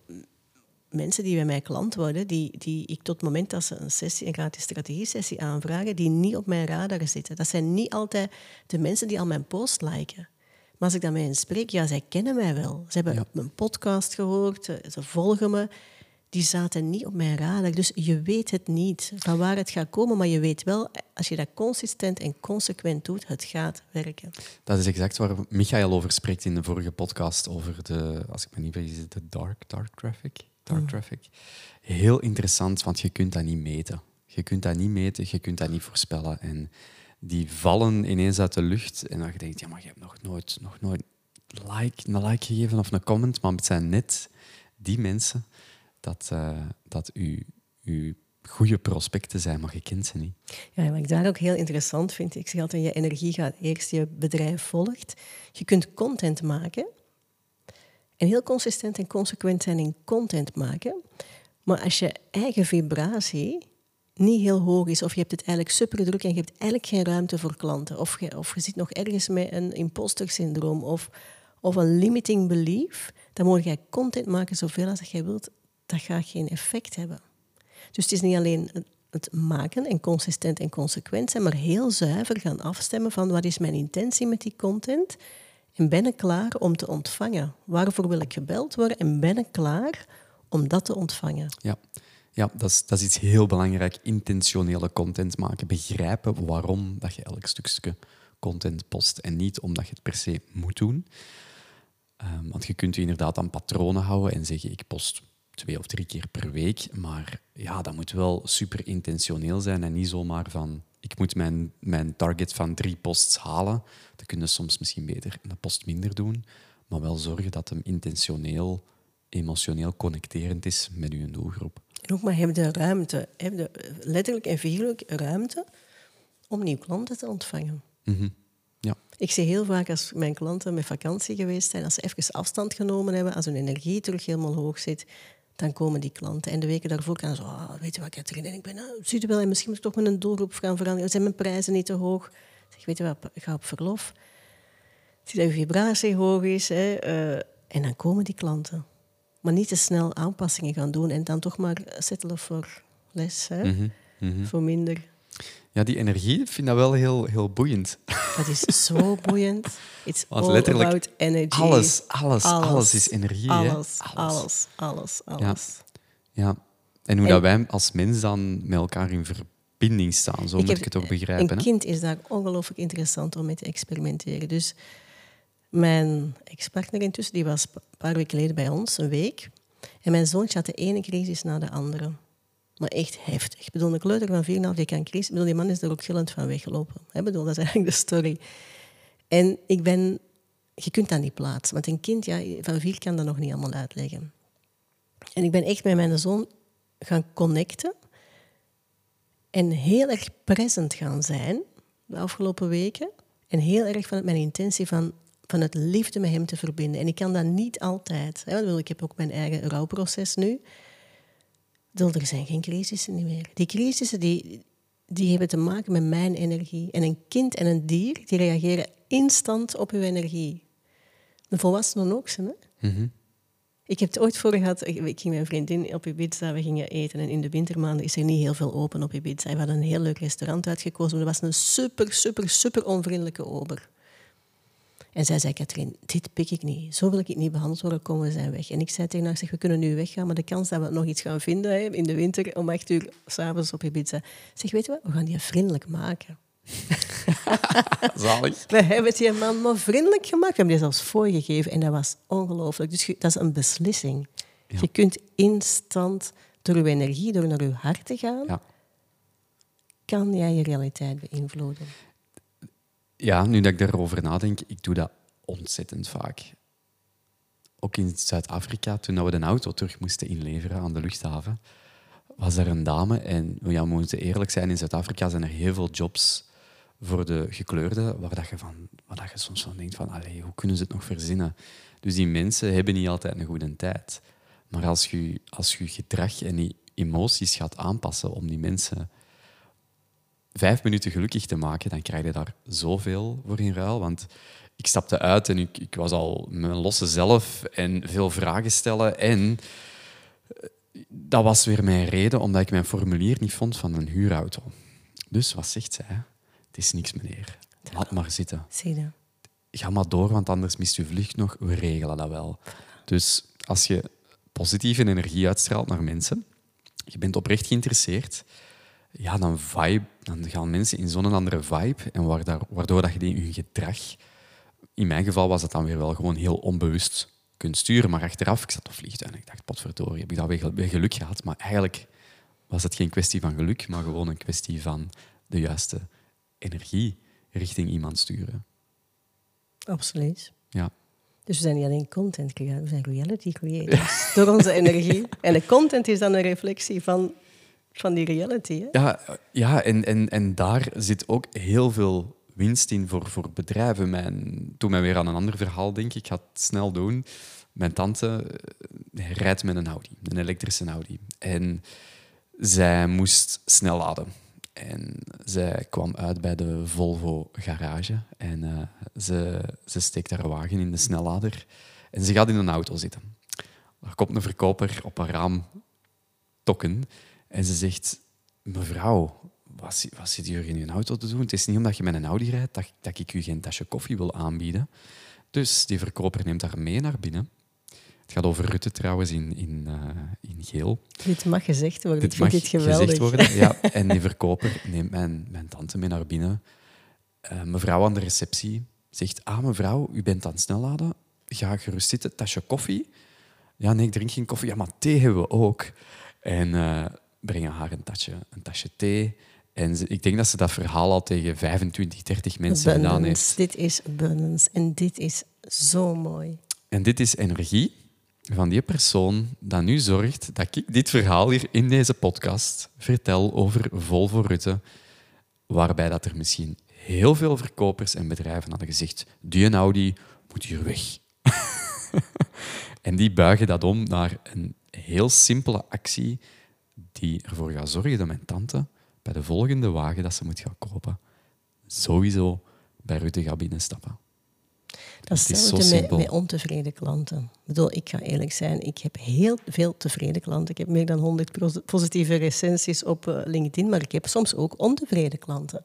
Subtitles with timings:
[0.90, 3.90] mensen die bij mij klant worden, die, die ik tot het moment dat ze een
[3.90, 7.36] sessie, een gratis strategie-sessie aanvragen, die niet op mijn radar zitten.
[7.36, 8.32] Dat zijn niet altijd
[8.66, 10.28] de mensen die al mijn post liken.
[10.78, 12.84] Maar als ik dan met hen spreek, ja, zij kennen mij wel.
[12.88, 13.24] Ze hebben Ja.
[13.32, 15.68] mijn podcast gehoord, ze volgen me.
[16.34, 17.70] Die zaten niet op mijn radar.
[17.70, 21.28] Dus je weet het niet van waar het gaat komen, maar je weet wel, als
[21.28, 24.30] je dat consistent en consequent doet, het gaat werken.
[24.64, 28.56] Dat is exact waar Michael over spreekt in de vorige podcast over de, als ik
[28.56, 30.40] me niet vergis, de dark, dark traffic.
[30.62, 31.28] Dark traffic.
[31.80, 34.00] Heel interessant, want je kunt dat niet meten.
[34.24, 36.40] Je kunt dat niet meten, je kunt dat niet voorspellen.
[36.40, 36.70] En
[37.18, 39.06] die vallen ineens uit de lucht.
[39.06, 41.02] En dan je denkt, ja, maar je hebt nog nooit, nog nooit
[41.46, 43.40] like, een like gegeven of een comment.
[43.40, 44.28] Maar het zijn net
[44.76, 45.44] die mensen
[46.04, 47.38] dat, eh, dat uw,
[47.84, 50.34] uw goede prospecten zijn, maar je kent ze niet.
[50.72, 53.90] Ja, wat ik daar ook heel interessant vind, ik zeg altijd, je energie gaat eerst
[53.90, 55.14] je bedrijf volgt.
[55.52, 56.86] Je kunt content maken
[58.16, 61.02] en heel consistent en consequent zijn in content maken.
[61.62, 63.66] Maar als je eigen vibratie
[64.14, 66.90] niet heel hoog is, of je hebt het eigenlijk super druk en je hebt eigenlijk
[66.90, 70.82] geen ruimte voor klanten, of je, of je zit nog ergens met een imposter syndroom
[70.82, 71.10] of,
[71.60, 75.50] of een limiting belief, dan moet jij content maken zoveel als jij wilt.
[75.86, 77.20] Dat gaat geen effect hebben.
[77.92, 78.70] Dus het is niet alleen
[79.10, 83.58] het- maken en consistent en consequent zijn, maar heel zuiver gaan afstemmen van wat is
[83.58, 85.16] mijn intentie met die content
[85.74, 87.54] en ben ik klaar om te ontvangen?
[87.64, 90.06] Waarvoor wil ik gebeld worden en ben ik klaar
[90.48, 91.56] om dat te ontvangen?
[91.58, 91.76] Ja,
[92.30, 93.98] ja dat, is, dat is iets heel belangrijk.
[94.02, 95.66] Intentionele content maken.
[95.66, 97.96] Begrijpen waarom dat je elk stukje
[98.38, 99.18] content post.
[99.18, 101.06] En niet omdat je het per se moet doen.
[102.16, 105.22] Ehm, want je kunt je inderdaad aan patronen houden en zeggen: ik post
[105.54, 106.88] twee of drie keer per week.
[106.92, 110.82] Maar ja, dat moet wel super intentioneel zijn en niet zomaar van.
[111.00, 113.82] Ik moet mijn, mijn target van drie posts halen.
[114.16, 116.44] Dan kun je soms misschien beter een post minder doen.
[116.86, 118.84] Maar wel zorgen dat hem intentioneel,
[119.28, 121.80] emotioneel connecterend is met uw doelgroep.
[122.00, 125.66] En ook maar heb de ruimte, heb de letterlijk en figuurlijk ruimte
[126.48, 127.82] om nieuwe klanten te ontvangen.
[128.04, 128.28] Mhm.
[128.80, 128.94] Ja.
[129.16, 132.74] Ik zie heel vaak als mijn klanten met vakantie geweest zijn, als ze even afstand
[132.74, 135.06] genomen hebben, als hun energie terug helemaal hoog zit,
[135.56, 136.52] dan komen die klanten.
[136.52, 138.98] En de weken daarvoor kan ze, oh, weet je wat, Katrien, en ik ben, nou,
[139.02, 141.10] zie je wel, en misschien moet ik toch met een doelgroep gaan veranderen.
[141.10, 142.26] Zijn mijn prijzen niet te hoog?
[142.26, 144.12] Ik zeg, weet je wat, ga op verlof.
[145.24, 146.68] Zie dat je vibratie hoog is.
[146.68, 147.34] Hè, eh,
[147.66, 148.84] en dan komen die klanten.
[149.40, 152.82] Maar niet te snel aanpassingen gaan doen en dan toch maar settelen voor
[153.12, 153.88] les, hè.
[154.18, 154.44] Mhm.
[154.44, 155.12] voor minder.
[155.72, 157.98] Ja, die energie ik vind dat wel heel, heel boeiend.
[158.36, 159.66] Dat is zo boeiend.
[160.04, 161.60] It's Want all letterlijk about energy.
[161.60, 163.52] Alles, alles, alles, is energie.
[163.52, 163.70] hè?
[163.70, 165.78] Alles, alles, alles, alles.
[166.32, 166.56] Ja.
[167.04, 170.68] En hoe En- dat wij als mens dan met elkaar in verbinding staan, zo moet
[170.68, 171.50] heb- ik het ook begrijpen.
[171.50, 171.62] Een hè?
[171.62, 174.48] kind is daar ongelooflijk interessant om mee te experimenteren.
[174.48, 174.74] Dus
[175.68, 179.50] mijn ex-partner intussen, die was een paar weken geleden bij ons, een week.
[180.02, 182.10] En mijn zoontje had de ene crisis na de andere.
[182.88, 183.66] Echt heftig.
[183.66, 185.28] Ik bedoel, een kleuter van 4,5 die kan crisis.
[185.28, 186.94] Bedoel, die man is er ook gillend van weggelopen.
[187.12, 188.38] Ik bedoel, dat is eigenlijk de story.
[189.28, 190.18] En ik ben...
[190.74, 191.74] Je kunt dat niet plaatsen.
[191.74, 194.32] Want een kind ja, van vier kan dat nog niet allemaal uitleggen.
[195.32, 196.48] En ik ben echt met mijn zoon
[196.98, 197.94] gaan connecten.
[199.50, 201.62] En heel erg present gaan zijn
[202.06, 203.10] de afgelopen weken.
[203.48, 205.12] En heel erg vanuit mijn intentie van,
[205.46, 207.00] het liefde met hem te verbinden.
[207.00, 208.42] En ik kan dat niet altijd.
[208.44, 210.60] Hè, ik heb ook mijn eigen rouwproces nu.
[211.94, 213.50] Er zijn geen crisissen meer.
[213.54, 214.60] Die crisissen die,
[215.06, 216.90] die hebben te maken met mijn energie.
[216.90, 220.62] En een kind en een dier die reageren instant op uw energie.
[221.48, 222.44] De volwassenen ook, hè?
[222.80, 223.06] Mhm.
[223.86, 226.62] Ik heb het ooit voor gehad, ik ik ging met een vriendin op Ibiza, we
[226.62, 227.20] gingen eten.
[227.20, 229.50] En in de wintermaanden is er niet heel veel open op Ibiza.
[229.50, 233.44] We hadden een heel leuk restaurant uitgekozen, maar er was een super, super, super onvriendelijke
[233.44, 233.88] ober.
[235.14, 236.96] En zij zei, Katrien, dit pik ik niet.
[236.96, 238.70] Zo wil ik het niet behandeld worden, komen we zijn weg.
[238.70, 240.90] En ik zei tegen haar, zeg, we kunnen nu weggaan, maar de kans dat we
[240.90, 244.20] nog iets gaan vinden hè, in de winter om acht uur s'avonds op Ibiza.
[244.54, 246.38] Zeg, weet je wat, we gaan die vriendelijk maken.
[248.16, 248.64] Zalig.
[248.68, 250.50] We hebben die man maar vriendelijk gemaakt.
[250.50, 252.90] We hebben die zelfs voorgegeven en dat was ongelooflijk.
[252.90, 254.26] Dus je- dat is een beslissing.
[254.68, 254.78] Ja.
[254.80, 258.60] Je kunt instant, door je energie, door naar je hart te gaan, Ja.
[260.04, 261.86] kan jij je realiteit beïnvloeden.
[263.24, 265.10] Ja, nu dat ik daarover nadenk, ik doe dat
[265.44, 266.52] ontzettend vaak.
[267.78, 271.60] Ook in Zuid-Afrika, toen we de auto terug moesten inleveren aan de luchthaven,
[272.36, 273.18] was er een dame.
[273.18, 276.48] En ja, we moeten eerlijk zijn, in Zuid-Afrika zijn er heel veel jobs
[277.00, 278.74] voor de gekleurden, waar, dat je, van,
[279.06, 281.56] waar dat je soms van denkt van, allee, hoe kunnen ze het nog verzinnen?
[282.00, 284.20] Dus die mensen hebben niet altijd een goede tijd.
[284.68, 289.10] Maar als je als je gedrag en je emoties gaat aanpassen om die mensen
[290.58, 294.00] vijf minuten gelukkig te maken, dan krijg je daar zoveel voor in ruil.
[294.00, 294.26] Want
[294.76, 299.18] ik stapte uit en ik, ik was al mijn losse zelf en veel vragen stellen.
[299.18, 299.58] En
[300.46, 300.68] eh,
[301.08, 304.62] dat was weer mijn reden, omdat ik mijn formulier niet vond van een huurauto.
[305.28, 306.22] Dus wat zegt zij?
[306.66, 307.58] Het is niks, meneer.
[307.92, 308.66] Laat maar zitten.
[308.68, 309.10] Zie je?
[309.70, 311.56] Ga maar door, want anders mist je vlucht nog.
[311.58, 312.58] We regelen dat wel.
[313.04, 314.10] Dus als je
[314.52, 316.44] positieve energie uitstraalt naar mensen,
[317.04, 318.44] je bent oprecht geïnteresseerd,
[319.18, 322.02] ja, dan, vibe, dan gaan mensen in zo'n andere vibe.
[322.12, 323.98] En waardoor, waardoor dat je die in hun gedrag,
[324.94, 328.10] in mijn geval was dat dan weer wel gewoon heel onbewust kunt sturen.
[328.10, 330.88] Maar achteraf, ik zat op vliegtuig en ik dacht, potverdorie, heb ik dat weer, weer
[330.88, 331.44] geluk gehad.
[331.44, 332.06] Maar eigenlijk
[332.66, 335.10] was het geen kwestie van geluk, maar gewoon een kwestie van
[335.46, 336.00] de juiste
[336.58, 337.18] energie
[337.50, 338.64] richting iemand sturen.
[339.78, 340.52] Absoluut.
[340.68, 340.90] Ja.
[341.44, 344.34] Dus we zijn niet alleen content creators, we zijn reality creators.
[344.34, 345.26] door onze energie.
[345.40, 347.32] En de content is dan een reflectie van,
[347.98, 348.84] van die reality.
[348.92, 349.20] Ja,
[349.52, 354.10] ja en, en, en daar zit ook heel veel winst in voor, voor bedrijven.
[354.10, 357.24] Mijn, toen mij weer aan een ander verhaal denk, ik ga het snel doen.
[357.72, 358.46] Mijn tante
[359.14, 361.18] eh, rijdt met een Audi, een elektrische Audi.
[361.38, 361.82] En
[362.58, 364.26] zij moest snel laden.
[364.72, 365.14] En
[365.44, 370.90] zij kwam uit bij de Volvo garage en eh, ze, ze steekt haar wagen in
[370.90, 371.66] de snellader
[372.10, 373.36] en ze gaat in een auto zitten.
[374.02, 375.64] Er komt een verkoper op haar raam
[376.62, 377.04] tokken
[377.54, 378.20] en ze zegt:
[378.62, 381.40] Mevrouw, wat, wat zit hier in uw auto te doen?
[381.40, 383.84] Het is niet omdat je met een Audi rijdt dat, dat ik u geen tasje
[383.84, 384.88] koffie wil aanbieden.
[385.50, 387.48] Dus die verkoper neemt haar mee naar binnen.
[388.22, 391.00] Het gaat over Rutte trouwens in, in, eh, in geel.
[391.24, 392.20] Dit mag gezegd worden.
[392.20, 393.00] Dit ik vind mag dit geweldig.
[393.00, 393.52] gezegd worden.
[393.62, 393.80] Ja.
[393.80, 396.62] En die verkoper neemt mijn, mijn tante mee naar binnen.
[397.40, 401.14] Eh, mevrouw aan de receptie zegt, ah mevrouw, u bent aan het snelladen.
[401.46, 403.08] Ga gerust zitten, tasje koffie.
[403.76, 404.68] Ja, nee, ik drink geen koffie.
[404.68, 405.92] Ja, maar thee hebben we ook.
[406.40, 407.04] En eh,
[407.44, 409.36] brengen haar een tasje, een tasje thee.
[409.72, 413.56] En ze- ik denk dat ze dat verhaal al tegen 25, 30 mensen gedaan heeft.
[413.56, 414.68] Dit is abundance.
[414.72, 416.58] En dit is zo mooi.
[416.88, 417.92] En dit is energie
[418.42, 423.54] van die persoon dat nu zorgt dat ik dit verhaal hier in deze podcast vertel
[423.54, 424.80] over Volvo Rutte,
[425.66, 430.14] waarbij dat er misschien heel veel verkopers en bedrijven hadden gezegd die een Audi
[430.52, 431.00] moet hier weg.
[433.02, 436.38] en die buigen dat om naar een heel simpele actie
[437.12, 438.86] die ervoor gaat zorgen dat mijn tante
[439.22, 441.18] bij de volgende wagen dat ze moet gaan kopen,
[441.86, 442.62] sowieso
[443.02, 444.18] bij Rutte gaat binnenstappen.
[445.20, 447.38] Dat is zo hetzelfde met, met ontevreden klanten.
[447.38, 450.70] Ik bedoel, ik ga eerlijk zijn, ik heb heel veel tevreden klanten.
[450.70, 454.54] Ik heb meer dan 100 pos- positieve recensies op eh, LinkedIn, maar ik heb soms
[454.54, 455.84] ook ontevreden klanten.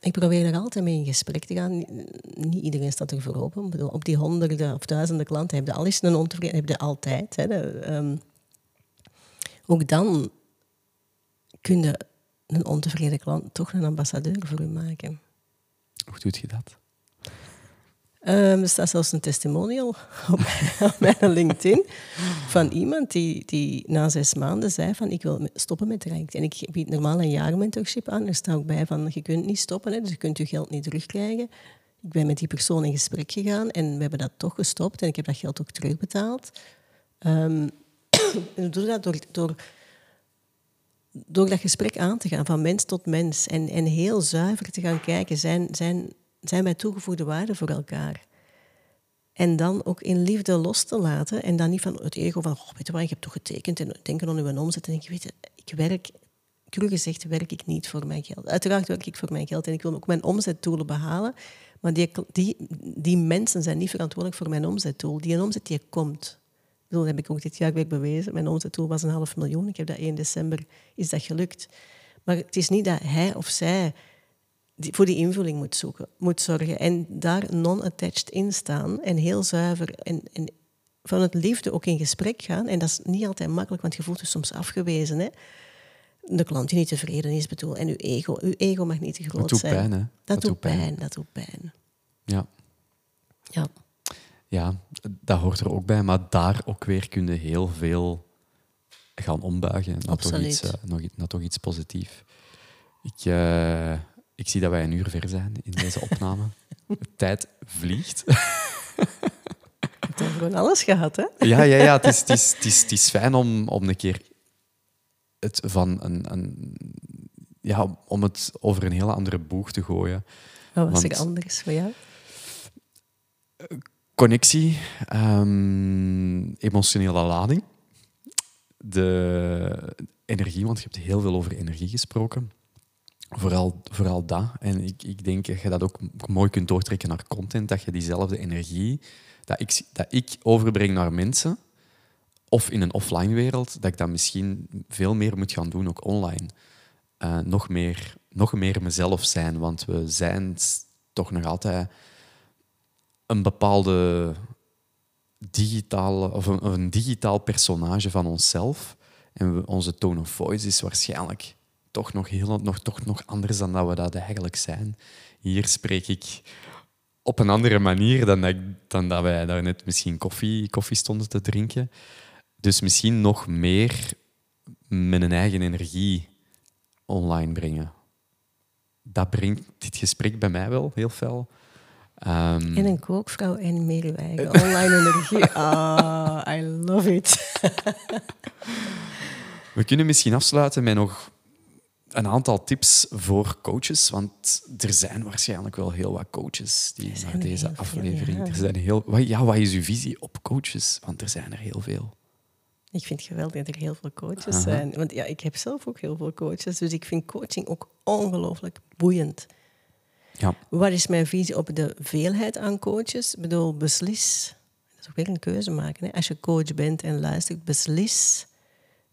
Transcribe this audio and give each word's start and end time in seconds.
Ik 0.00 0.12
probeer 0.12 0.46
er 0.46 0.56
altijd 0.56 0.84
mee 0.84 0.98
in 0.98 1.04
gesprek 1.04 1.44
te 1.44 1.54
gaan. 1.54 1.84
Niet 2.34 2.62
iedereen 2.62 2.92
staat 2.92 3.10
er 3.10 3.22
voor 3.22 3.42
open. 3.42 3.64
Ik 3.64 3.70
bedoel, 3.70 3.88
op 3.88 4.04
die 4.04 4.16
honderden 4.16 4.74
of 4.74 4.84
duizenden 4.84 5.26
klanten 5.26 5.56
heb 5.56 5.66
je 5.66 5.72
al 5.72 5.86
eens 5.86 6.02
een 6.02 6.14
ontevreden, 6.14 6.56
heb 6.56 6.68
je 6.68 6.78
altijd. 6.78 7.36
Hè. 7.36 7.46
De, 7.46 7.60
ehm, 7.60 8.16
ook 9.66 9.88
dan 9.88 10.30
kun 11.60 11.82
je 11.82 11.98
een 12.46 12.66
ontevreden 12.66 13.18
klant 13.18 13.54
toch 13.54 13.72
een 13.72 13.84
ambassadeur 13.84 14.46
voor 14.46 14.60
u 14.60 14.66
maken. 14.66 15.20
Hoe 16.10 16.18
doet 16.18 16.36
je 16.36 16.46
dat? 16.46 16.80
Ehm, 18.22 18.60
er 18.60 18.68
staat 18.68 18.88
zelfs 18.88 19.12
een 19.12 19.20
testimonial 19.20 19.88
op, 20.30 20.40
op 20.80 20.96
mijn 20.98 21.32
LinkedIn 21.32 21.86
van 22.48 22.68
iemand 22.68 23.10
die, 23.10 23.42
die 23.44 23.84
na 23.86 24.08
zes 24.08 24.34
maanden 24.34 24.70
zei 24.70 24.94
van 24.94 25.10
ik 25.10 25.22
wil 25.22 25.48
stoppen 25.54 25.88
met 25.88 26.04
Rijk. 26.04 26.34
En 26.34 26.42
ik 26.42 26.68
bied 26.70 26.88
normaal 26.88 27.20
een 27.20 27.30
jaar 27.30 27.58
mentorship 27.58 28.08
aan. 28.08 28.26
Er 28.26 28.34
staat 28.34 28.54
ook 28.54 28.66
bij 28.66 28.86
van 28.86 29.10
je 29.10 29.22
kunt 29.22 29.46
niet 29.46 29.58
stoppen, 29.58 29.92
hè, 29.92 30.00
dus 30.00 30.10
je 30.10 30.16
kunt 30.16 30.38
je 30.38 30.46
geld 30.46 30.70
niet 30.70 30.82
terugkrijgen. 30.82 31.50
Ik 32.02 32.10
ben 32.10 32.26
met 32.26 32.38
die 32.38 32.48
persoon 32.48 32.84
in 32.84 32.92
gesprek 32.92 33.32
gegaan 33.32 33.70
en 33.70 33.94
we 33.94 34.00
hebben 34.00 34.18
dat 34.18 34.32
toch 34.36 34.54
gestopt 34.54 35.02
en 35.02 35.08
ik 35.08 35.16
heb 35.16 35.24
dat 35.24 35.36
geld 35.36 35.60
ook 35.60 35.70
terugbetaald. 35.70 36.50
Ehm, 37.18 37.68
en 38.54 38.62
we 38.62 38.68
doen 38.68 38.86
dat 38.86 39.02
door, 39.02 39.16
door, 39.30 39.54
door 41.12 41.48
dat 41.48 41.60
gesprek 41.60 41.98
aan 41.98 42.18
te 42.18 42.28
gaan, 42.28 42.46
van 42.46 42.62
mens 42.62 42.84
tot 42.84 43.06
mens. 43.06 43.46
En, 43.46 43.68
en 43.68 43.84
heel 43.84 44.20
zuiver 44.20 44.70
te 44.70 44.80
gaan 44.80 45.00
kijken, 45.00 45.38
zijn, 45.38 45.68
zijn, 45.70 46.12
zijn 46.40 46.64
wij 46.64 46.74
toegevoegde 46.74 47.24
waarde 47.24 47.54
voor 47.54 47.68
elkaar? 47.68 48.26
En 49.32 49.56
dan 49.56 49.84
ook 49.84 50.02
in 50.02 50.22
liefde 50.22 50.56
los 50.56 50.84
te 50.84 50.98
laten. 50.98 51.42
En 51.42 51.56
dan 51.56 51.70
niet 51.70 51.80
van 51.80 52.02
het 52.02 52.16
ego 52.16 52.40
van, 52.40 52.52
oh, 52.52 52.70
weet 52.76 52.86
je 52.86 53.08
hebt 53.08 53.20
toch 53.20 53.32
getekend 53.32 53.80
en 53.80 53.96
denken 54.02 54.28
aan 54.28 54.38
uw 54.38 54.56
omzet. 54.56 54.88
En 54.88 54.98
je, 55.00 55.10
weet 55.10 55.22
je, 55.22 55.32
ik 55.64 55.72
werk, 55.76 56.10
cru 56.68 56.88
gezegd, 56.88 57.24
werk 57.24 57.52
ik 57.52 57.66
niet 57.66 57.88
voor 57.88 58.06
mijn 58.06 58.24
geld. 58.24 58.46
Uiteraard 58.46 58.88
werk 58.88 59.06
ik 59.06 59.16
voor 59.16 59.32
mijn 59.32 59.46
geld 59.46 59.66
en 59.66 59.72
ik 59.72 59.82
wil 59.82 59.94
ook 59.94 60.06
mijn 60.06 60.22
omzetdoelen 60.22 60.86
behalen. 60.86 61.34
Maar 61.80 61.92
die, 61.92 62.10
die, 62.32 62.56
die 62.94 63.16
mensen 63.16 63.62
zijn 63.62 63.78
niet 63.78 63.90
verantwoordelijk 63.90 64.42
voor 64.42 64.48
mijn 64.48 64.66
omzetdoel. 64.66 65.20
Die 65.20 65.42
omzet 65.42 65.66
die 65.66 65.80
komt. 65.88 66.40
Dat 66.98 67.06
heb 67.06 67.18
ik 67.18 67.30
ook 67.30 67.42
dit 67.42 67.56
jaar 67.56 67.72
weer 67.72 67.86
bewezen. 67.86 68.32
Mijn 68.32 68.48
omzetdoel 68.48 68.88
was 68.88 69.02
een 69.02 69.10
half 69.10 69.36
miljoen. 69.36 69.68
Ik 69.68 69.76
heb 69.76 69.86
dat 69.86 69.96
1 69.96 70.14
december, 70.14 70.64
is 70.94 71.08
dat 71.08 71.22
gelukt. 71.22 71.68
Maar 72.24 72.36
het 72.36 72.56
is 72.56 72.68
niet 72.68 72.84
dat 72.84 73.00
hij 73.02 73.34
of 73.34 73.48
zij 73.48 73.92
voor 74.76 75.06
die 75.06 75.16
invulling 75.16 75.58
moet, 75.58 75.76
zoeken, 75.76 76.08
moet 76.18 76.40
zorgen. 76.40 76.78
En 76.78 77.06
daar 77.08 77.54
non-attached 77.54 78.30
in 78.30 78.52
staan 78.52 79.02
en 79.02 79.16
heel 79.16 79.42
zuiver 79.42 79.94
en, 79.94 80.22
en 80.32 80.52
van 81.02 81.20
het 81.20 81.34
liefde 81.34 81.72
ook 81.72 81.86
in 81.86 81.98
gesprek 81.98 82.42
gaan. 82.42 82.68
En 82.68 82.78
dat 82.78 82.88
is 82.88 83.00
niet 83.02 83.26
altijd 83.26 83.50
makkelijk, 83.50 83.82
want 83.82 83.94
je 83.94 84.02
voelt 84.02 84.20
je 84.20 84.26
soms 84.26 84.52
afgewezen. 84.52 85.18
Hè? 85.18 85.28
De 86.20 86.44
klant 86.44 86.68
die 86.68 86.78
niet 86.78 86.88
tevreden 86.88 87.30
is, 87.30 87.46
bedoel. 87.46 87.76
En 87.76 87.88
uw 87.88 87.94
ego, 87.96 88.36
uw 88.40 88.54
ego 88.56 88.84
mag 88.84 89.00
niet 89.00 89.14
te 89.14 89.22
groot 89.22 89.48
dat 89.48 89.58
zijn. 89.58 89.74
Pijn, 89.74 89.92
hè? 89.92 89.98
Dat, 89.98 90.08
dat 90.24 90.40
doet 90.40 90.60
pijn. 90.60 90.78
pijn. 90.78 90.96
Dat 90.96 91.12
doet 91.12 91.32
pijn. 91.32 91.72
Ja. 92.24 92.46
Ja. 93.42 93.66
Ja, 94.52 94.80
dat 95.20 95.38
hoort 95.38 95.60
er 95.60 95.70
ook 95.70 95.86
bij. 95.86 96.02
Maar 96.02 96.18
daar 96.28 96.62
ook 96.64 96.84
weer 96.84 97.08
kun 97.08 97.26
je 97.26 97.32
heel 97.32 97.68
veel 97.68 98.30
gaan 99.14 99.40
ombuigen 99.40 99.98
naar, 99.98 100.16
toch 100.16 100.38
iets, 100.38 100.62
uh, 100.64 101.10
naar 101.14 101.26
toch 101.26 101.40
iets 101.40 101.56
positiefs. 101.56 102.22
Ik, 103.02 103.24
uh, 103.24 103.92
ik 104.34 104.48
zie 104.48 104.60
dat 104.60 104.70
wij 104.70 104.84
een 104.84 104.92
uur 104.92 105.08
ver 105.08 105.28
zijn 105.28 105.52
in 105.62 105.70
deze 105.70 106.00
opname. 106.10 106.44
De 106.86 107.14
tijd 107.16 107.48
vliegt. 107.60 108.22
Je 108.26 110.24
hebt 110.24 110.32
gewoon 110.32 110.54
alles 110.54 110.82
gehad, 110.82 111.16
hè? 111.16 111.26
Ja, 111.38 111.62
ja, 111.62 111.76
ja. 111.76 111.92
Het 111.92 112.04
is, 112.04 112.20
het 112.20 112.28
is, 112.30 112.52
het 112.54 112.64
is, 112.64 112.82
het 112.82 112.92
is 112.92 113.10
fijn 113.10 113.34
om, 113.34 113.68
om 113.68 113.88
een 113.88 113.96
keer 113.96 114.22
het 115.38 115.60
van 115.64 116.02
een, 116.02 116.32
een, 116.32 116.76
ja, 117.60 117.98
om 118.06 118.22
het 118.22 118.50
over 118.60 118.84
een 118.84 118.92
hele 118.92 119.12
andere 119.12 119.38
boeg 119.38 119.72
te 119.72 119.82
gooien. 119.82 120.24
Wat 120.72 120.90
was 120.90 121.04
er 121.04 121.16
anders 121.16 121.62
voor 121.62 121.72
jou? 121.72 121.92
Connectie, 124.22 124.78
um, 125.14 126.54
emotionele 126.58 127.22
lading, 127.22 127.64
de 128.76 129.96
energie, 130.24 130.66
want 130.66 130.78
je 130.78 130.84
hebt 130.84 130.96
heel 130.96 131.20
veel 131.20 131.34
over 131.34 131.52
energie 131.52 131.88
gesproken. 131.88 132.50
Vooral, 133.28 133.80
vooral 133.90 134.24
dat. 134.26 134.52
En 134.60 134.80
ik, 134.84 135.02
ik 135.02 135.24
denk 135.24 135.46
dat 135.46 135.60
je 135.60 135.68
dat 135.68 135.82
ook 135.82 135.98
mooi 136.26 136.50
kunt 136.50 136.68
doortrekken 136.68 137.08
naar 137.08 137.26
content, 137.28 137.68
dat 137.68 137.82
je 137.82 137.90
diezelfde 137.90 138.38
energie 138.38 139.00
dat 139.44 139.60
ik, 139.60 139.82
dat 139.92 140.06
ik 140.08 140.36
overbreng 140.42 140.94
naar 140.94 141.12
mensen, 141.12 141.58
of 142.48 142.70
in 142.70 142.80
een 142.80 142.94
offline 142.94 143.34
wereld, 143.34 143.82
dat 143.82 143.92
ik 143.92 143.96
dat 143.96 144.08
misschien 144.08 144.68
veel 144.88 145.14
meer 145.14 145.38
moet 145.38 145.52
gaan 145.52 145.70
doen, 145.70 145.88
ook 145.88 146.04
online. 146.04 146.48
Uh, 147.18 147.38
nog, 147.38 147.68
meer, 147.68 148.14
nog 148.28 148.52
meer 148.52 148.82
mezelf 148.82 149.24
zijn, 149.24 149.58
want 149.58 149.84
we 149.84 150.08
zijn 150.08 150.56
toch 151.12 151.30
nog 151.30 151.44
altijd 151.44 151.90
een 153.26 153.42
bepaalde 153.42 154.34
digitale, 155.50 156.30
of 156.30 156.46
een, 156.46 156.66
een 156.66 156.90
digitaal 156.90 157.38
personage 157.38 158.10
van 158.10 158.26
onszelf. 158.26 158.96
En 159.32 159.66
onze 159.66 159.94
tone 159.94 160.20
of 160.20 160.28
voice 160.28 160.66
is 160.66 160.80
waarschijnlijk 160.80 161.56
toch 161.90 162.12
nog, 162.12 162.28
heel, 162.28 162.58
nog, 162.58 162.78
toch 162.78 163.04
nog 163.04 163.22
anders 163.26 163.58
dan 163.58 163.72
dat 163.72 163.88
we 163.88 163.94
dat 163.94 164.14
eigenlijk 164.14 164.56
zijn. 164.56 164.96
Hier 165.40 165.66
spreek 165.66 166.08
ik 166.08 166.40
op 167.22 167.38
een 167.38 167.50
andere 167.50 167.78
manier 167.78 168.26
dan 168.26 168.40
dat, 168.40 168.56
dan 168.88 169.08
dat 169.08 169.22
wij 169.22 169.46
daar 169.46 169.62
net 169.62 169.84
misschien 169.84 170.18
koffie, 170.18 170.70
koffie 170.70 170.96
stonden 170.96 171.28
te 171.28 171.40
drinken. 171.40 171.90
Dus 172.56 172.80
misschien 172.80 173.20
nog 173.20 173.46
meer 173.46 174.12
mijn 174.88 175.32
eigen 175.32 175.62
energie 175.62 176.28
online 177.04 177.52
brengen. 177.52 177.92
Dat 179.02 179.30
brengt 179.30 179.62
dit 179.78 179.96
gesprek 179.96 180.38
bij 180.38 180.48
mij 180.48 180.68
wel 180.68 180.92
heel 180.94 181.08
fel. 181.08 181.48
Um, 182.26 182.76
en 182.76 182.86
een 182.86 182.98
kookvrouw 182.98 183.54
en 183.54 183.88
eigen 184.16 184.54
online 184.62 184.96
energie. 184.96 185.44
Ah, 185.44 186.56
I 186.56 186.62
love 186.62 187.14
it. 187.14 187.60
We 189.74 189.84
kunnen 189.84 190.06
misschien 190.06 190.34
afsluiten 190.34 190.82
met 190.82 190.94
nog 190.94 191.30
een 192.08 192.26
aantal 192.26 192.64
tips 192.64 193.06
voor 193.10 193.58
coaches, 193.62 194.10
want 194.10 194.62
er 194.78 194.92
zijn 194.92 195.22
waarschijnlijk 195.22 195.76
wel 195.76 195.90
heel 195.90 196.12
wat 196.12 196.26
coaches 196.30 196.92
die 196.94 197.12
naar 197.24 197.38
deze 197.38 197.72
aflevering. 197.76 198.38
ja. 198.38 198.46
Er 198.46 198.54
zijn 198.54 198.76
heel, 198.76 199.02
wat, 199.06 199.26
ja, 199.26 199.44
wat 199.44 199.56
is 199.56 199.72
uw 199.72 199.82
visie 199.82 200.20
op 200.20 200.42
coaches? 200.42 200.98
Want 201.04 201.22
er 201.22 201.28
zijn 201.28 201.52
er 201.52 201.58
heel 201.58 201.80
veel. 201.80 202.16
Ik 202.90 203.06
vind 203.06 203.20
het 203.20 203.28
geweldig 203.28 203.64
dat 203.64 203.74
er 203.74 203.80
heel 203.80 203.94
veel 203.94 204.12
coaches 204.12 204.62
zijn. 204.62 204.92
Want 204.92 205.12
ja, 205.12 205.24
ik 205.24 205.40
heb 205.40 205.56
zelf 205.56 205.86
ook 205.86 206.00
heel 206.00 206.16
veel 206.16 206.32
coaches, 206.32 206.78
dus 206.78 206.92
ik 206.92 207.04
vind 207.04 207.24
coaching 207.24 207.66
ook 207.66 207.88
ongelooflijk 208.04 208.78
boeiend. 208.96 209.46
Ja. 210.38 210.54
Wat 210.68 210.92
is 210.92 211.06
mijn 211.06 211.26
visie 211.26 211.56
op 211.56 211.70
de 211.74 211.96
veelheid 211.98 212.58
aan 212.58 212.78
coaches? 212.78 213.34
Ik 213.34 213.40
bedoel, 213.40 213.76
beslis. 213.76 214.54
Dat 214.90 215.00
is 215.00 215.08
ook 215.08 215.16
weer 215.16 215.28
een 215.28 215.38
keuze 215.38 215.70
maken. 215.70 216.06
Hè? 216.06 216.12
Als 216.12 216.28
je 216.28 216.40
coach 216.40 216.74
bent 216.74 217.02
en 217.02 217.20
luistert, 217.20 217.64
beslis 217.64 218.46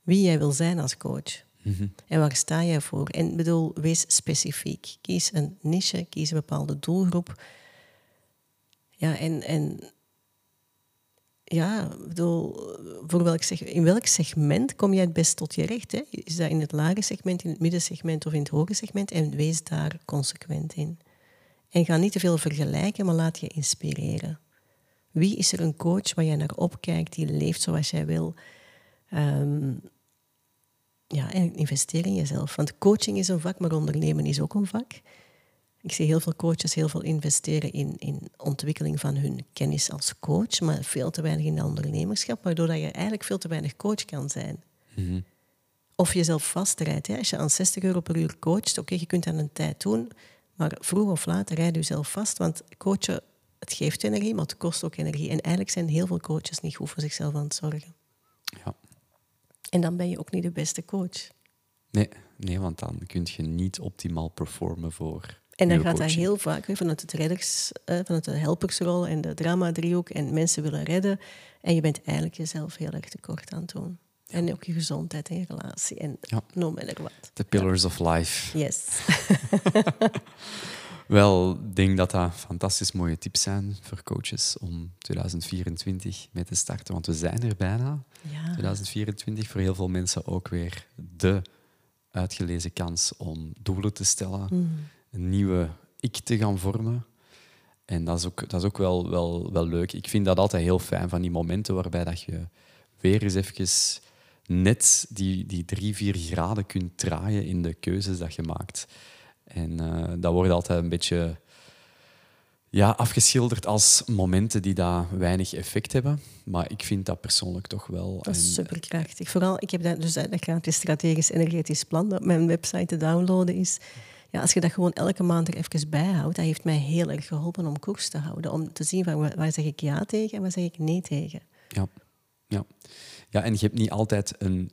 wie 0.03 0.21
jij 0.21 0.37
wil 0.37 0.51
zijn 0.51 0.79
als 0.79 0.97
coach. 0.97 1.43
Mhm. 1.61 1.87
En 2.07 2.19
waar 2.19 2.35
sta 2.35 2.63
jij 2.63 2.81
voor? 2.81 3.07
En 3.07 3.35
bedoel, 3.35 3.71
wees 3.73 4.03
specifiek. 4.07 4.95
Kies 5.01 5.33
een 5.33 5.57
niche, 5.61 6.05
kies 6.09 6.29
een 6.31 6.37
bepaalde 6.37 6.79
doelgroep. 6.79 7.43
Ja, 8.89 9.17
en, 9.17 9.43
en 9.43 9.79
ja, 11.43 11.87
bedoel, 12.07 12.55
voor 13.07 13.23
welk 13.23 13.43
in 13.43 13.83
welk 13.83 14.05
segment 14.05 14.75
kom 14.75 14.93
jij 14.93 15.03
het 15.03 15.13
best 15.13 15.35
tot 15.35 15.55
je 15.55 15.65
recht? 15.65 15.91
Hè? 15.91 16.01
Is 16.09 16.35
dat 16.35 16.49
in 16.49 16.61
het 16.61 16.71
lage 16.71 17.01
segment, 17.01 17.43
in 17.43 17.49
het 17.49 17.59
middensegment 17.59 18.25
of 18.25 18.33
in 18.33 18.39
het 18.39 18.49
hoge 18.49 18.73
segment? 18.73 19.11
En 19.11 19.35
wees 19.35 19.63
daar 19.63 19.99
consequent 20.05 20.73
in. 20.73 20.99
En 21.69 21.85
ga 21.85 21.97
niet 21.97 22.11
te 22.11 22.19
veel 22.19 22.37
vergelijken, 22.37 23.05
maar 23.05 23.15
laat 23.15 23.39
je 23.39 23.47
inspireren. 23.47 24.39
Wie 25.11 25.35
is 25.35 25.53
er 25.53 25.59
een 25.59 25.75
coach 25.75 26.13
waar 26.15 26.25
jij 26.25 26.35
naar 26.35 26.55
opkijkt, 26.55 27.15
die 27.15 27.25
leeft 27.25 27.61
zoals 27.61 27.89
jij 27.89 28.05
wil? 28.05 28.33
Um, 29.13 29.81
ja, 31.07 31.33
en 31.33 31.55
investeer 31.55 32.05
in 32.05 32.15
jezelf. 32.15 32.55
Want 32.55 32.77
coaching 32.77 33.17
is 33.17 33.27
een 33.27 33.39
vak, 33.39 33.59
maar 33.59 33.71
ondernemen 33.71 34.25
is 34.25 34.41
ook 34.41 34.53
een 34.53 34.67
vak. 34.67 34.91
Ik 35.81 35.91
zie 35.91 36.05
heel 36.05 36.19
veel 36.19 36.35
coaches 36.35 36.73
heel 36.73 36.89
veel 36.89 37.01
investeren 37.01 37.71
in, 37.71 37.95
in 37.97 38.21
ontwikkeling 38.37 38.99
van 38.99 39.15
hun 39.15 39.45
kennis 39.53 39.91
als 39.91 40.19
coach, 40.19 40.59
maar 40.59 40.83
veel 40.83 41.09
te 41.09 41.21
weinig 41.21 41.45
in 41.45 41.55
de 41.55 41.63
ondernemerschap, 41.63 42.43
waardoor 42.43 42.67
dat 42.67 42.79
je 42.79 42.91
eigenlijk 42.91 43.23
veel 43.23 43.37
te 43.37 43.47
weinig 43.47 43.75
coach 43.75 44.05
kan 44.05 44.29
zijn. 44.29 44.63
Mhm. 44.95 45.19
Of 45.95 46.13
jezelf 46.13 46.49
vastrijdt. 46.49 47.07
Hè. 47.07 47.17
Als 47.17 47.29
je 47.29 47.37
aan 47.37 47.49
60 47.49 47.83
euro 47.83 47.99
per 47.99 48.17
uur 48.17 48.39
coacht, 48.39 48.77
oké, 48.77 48.95
je 48.95 49.05
kunt 49.05 49.23
dat 49.23 49.33
een 49.33 49.53
tijd 49.53 49.81
doen, 49.81 50.11
maar 50.59 50.77
vroeg 50.79 51.09
of 51.09 51.25
laat 51.25 51.49
rijd 51.49 51.73
je 51.73 51.79
jezelf 51.79 52.11
vast, 52.11 52.37
want 52.37 52.63
coachen, 52.77 53.21
het 53.59 53.73
geeft 53.73 54.03
energie, 54.03 54.33
maar 54.33 54.45
het 54.45 54.57
kost 54.57 54.83
ook 54.83 54.95
energie. 54.95 55.29
En 55.29 55.41
eigenlijk 55.41 55.69
zijn 55.69 55.87
heel 55.87 56.07
veel 56.07 56.19
coaches 56.19 56.59
niet 56.59 56.75
goed 56.75 56.89
voor 56.89 57.01
zichzelf 57.01 57.35
aan 57.35 57.43
het 57.43 57.55
zorgen. 57.55 57.95
Ja. 58.43 58.75
En 59.69 59.81
dan 59.81 59.97
ben 59.97 60.09
je 60.09 60.19
ook 60.19 60.31
niet 60.31 60.43
de 60.43 60.51
beste 60.51 60.85
coach. 60.85 61.29
Nee, 61.91 62.09
nee 62.37 62.59
want 62.59 62.79
dan 62.79 62.99
kun 63.07 63.27
je 63.35 63.43
niet 63.43 63.79
optimaal 63.79 64.29
performen 64.29 64.91
voor. 64.91 65.39
En 65.55 65.69
dan 65.69 65.81
gaat 65.81 65.97
dat 65.97 66.11
heel 66.11 66.37
vaak 66.37 66.65
vanuit, 66.73 67.01
het 67.01 67.11
redders, 67.11 67.71
eh, 67.85 67.99
vanuit 68.03 68.25
de 68.25 68.31
helpersrol 68.31 69.07
en 69.07 69.21
de 69.21 69.33
drama-driehoek 69.33 70.09
en 70.09 70.33
mensen 70.33 70.63
willen 70.63 70.83
redden. 70.83 71.19
En 71.61 71.75
je 71.75 71.81
bent 71.81 72.03
eigenlijk 72.03 72.37
jezelf 72.37 72.75
heel 72.75 72.91
erg 72.91 73.09
tekort 73.09 73.53
aan 73.53 73.61
het 73.61 73.71
doen. 73.71 73.99
En 74.29 74.51
ook 74.51 74.63
je 74.63 74.73
gezondheid 74.73 75.29
en 75.29 75.37
je 75.37 75.45
relatie 75.47 75.97
en 75.97 76.17
ja. 76.21 76.41
no 76.53 76.71
matter 76.71 77.01
what. 77.01 77.31
The 77.33 77.43
pillars 77.43 77.85
of 77.85 77.99
life. 77.99 78.57
Yes. 78.57 78.85
Wel, 81.07 81.51
ik 81.51 81.75
denk 81.75 81.97
dat 81.97 82.11
dat 82.11 82.33
fantastisch 82.33 82.91
mooie 82.91 83.17
tips 83.17 83.41
zijn 83.41 83.77
voor 83.81 84.03
coaches 84.03 84.57
om 84.57 84.91
2024 84.97 86.27
mee 86.31 86.43
te 86.43 86.55
starten. 86.55 86.93
Want 86.93 87.05
we 87.05 87.13
zijn 87.13 87.43
er 87.43 87.55
bijna. 87.55 88.03
Ja. 88.21 88.43
2024 88.43 89.47
voor 89.47 89.61
heel 89.61 89.75
veel 89.75 89.87
mensen 89.87 90.27
ook 90.27 90.47
weer 90.47 90.87
de 91.17 91.41
uitgelezen 92.11 92.73
kans 92.73 93.13
om 93.17 93.53
doelen 93.61 93.93
te 93.93 94.03
stellen, 94.03 94.47
mm. 94.49 94.69
een 95.11 95.29
nieuwe 95.29 95.69
ik 95.99 96.17
te 96.17 96.37
gaan 96.37 96.59
vormen. 96.59 97.05
En 97.85 98.03
dat 98.03 98.17
is 98.17 98.25
ook, 98.25 98.49
dat 98.49 98.61
is 98.61 98.67
ook 98.67 98.77
wel, 98.77 99.09
wel, 99.09 99.51
wel 99.51 99.65
leuk. 99.65 99.93
Ik 99.93 100.07
vind 100.07 100.25
dat 100.25 100.37
altijd 100.37 100.63
heel 100.63 100.79
fijn 100.79 101.09
van 101.09 101.21
die 101.21 101.31
momenten 101.31 101.75
waarbij 101.75 102.03
dat 102.03 102.21
je 102.21 102.47
weer 102.99 103.23
eens 103.23 103.35
even 103.35 103.67
net 104.49 105.05
die, 105.09 105.45
die 105.45 105.65
drie, 105.65 105.95
vier 105.95 106.15
graden 106.15 106.65
kunt 106.65 106.97
draaien 106.97 107.45
in 107.45 107.61
de 107.61 107.73
keuzes 107.73 108.17
dat 108.17 108.33
je 108.33 108.41
maakt. 108.41 108.87
En 109.43 109.81
uh, 109.81 110.03
dat 110.17 110.33
wordt 110.33 110.51
altijd 110.51 110.83
een 110.83 110.89
beetje 110.89 111.39
ja, 112.69 112.89
afgeschilderd 112.89 113.65
als 113.65 114.03
momenten 114.05 114.61
die 114.61 114.73
daar 114.73 115.17
weinig 115.17 115.53
effect 115.53 115.93
hebben. 115.93 116.21
Maar 116.45 116.71
ik 116.71 116.83
vind 116.83 117.05
dat 117.05 117.21
persoonlijk 117.21 117.67
toch 117.67 117.87
wel... 117.87 118.19
Dat 118.21 118.35
is 118.35 118.53
superkrachtig. 118.53 119.29
Vooral, 119.29 119.55
ik 119.59 119.69
heb 119.69 119.83
dat, 119.83 120.01
dus 120.01 120.13
dat 120.13 120.27
gratis 120.31 120.75
strategisch 120.75 121.31
energetisch 121.31 121.83
plan 121.83 122.09
dat 122.09 122.19
op 122.19 122.25
mijn 122.25 122.47
website 122.47 122.85
te 122.85 122.97
downloaden 122.97 123.55
is. 123.55 123.77
Ja, 124.29 124.41
als 124.41 124.53
je 124.53 124.59
dat 124.59 124.71
gewoon 124.71 124.93
elke 124.93 125.23
maand 125.23 125.47
er 125.47 125.55
even 125.55 125.89
bijhoudt, 125.89 126.35
dat 126.35 126.45
heeft 126.45 126.63
mij 126.63 126.77
heel 126.77 127.11
erg 127.11 127.27
geholpen 127.27 127.65
om 127.65 127.79
koers 127.79 128.09
te 128.09 128.17
houden. 128.17 128.51
Om 128.51 128.73
te 128.73 128.83
zien 128.83 129.03
van 129.03 129.35
waar 129.35 129.51
zeg 129.51 129.65
ik 129.65 129.79
ja 129.79 130.03
tegen 130.03 130.35
en 130.35 130.41
waar 130.41 130.51
zeg 130.51 130.63
ik 130.63 130.77
nee 130.77 131.01
tegen. 131.01 131.41
Ja, 131.67 131.87
ja. 132.47 132.65
Ja 133.29 133.43
en 133.43 133.53
je 133.53 133.59
hebt 133.59 133.77
niet 133.77 133.89
altijd 133.89 134.33
een, 134.37 134.71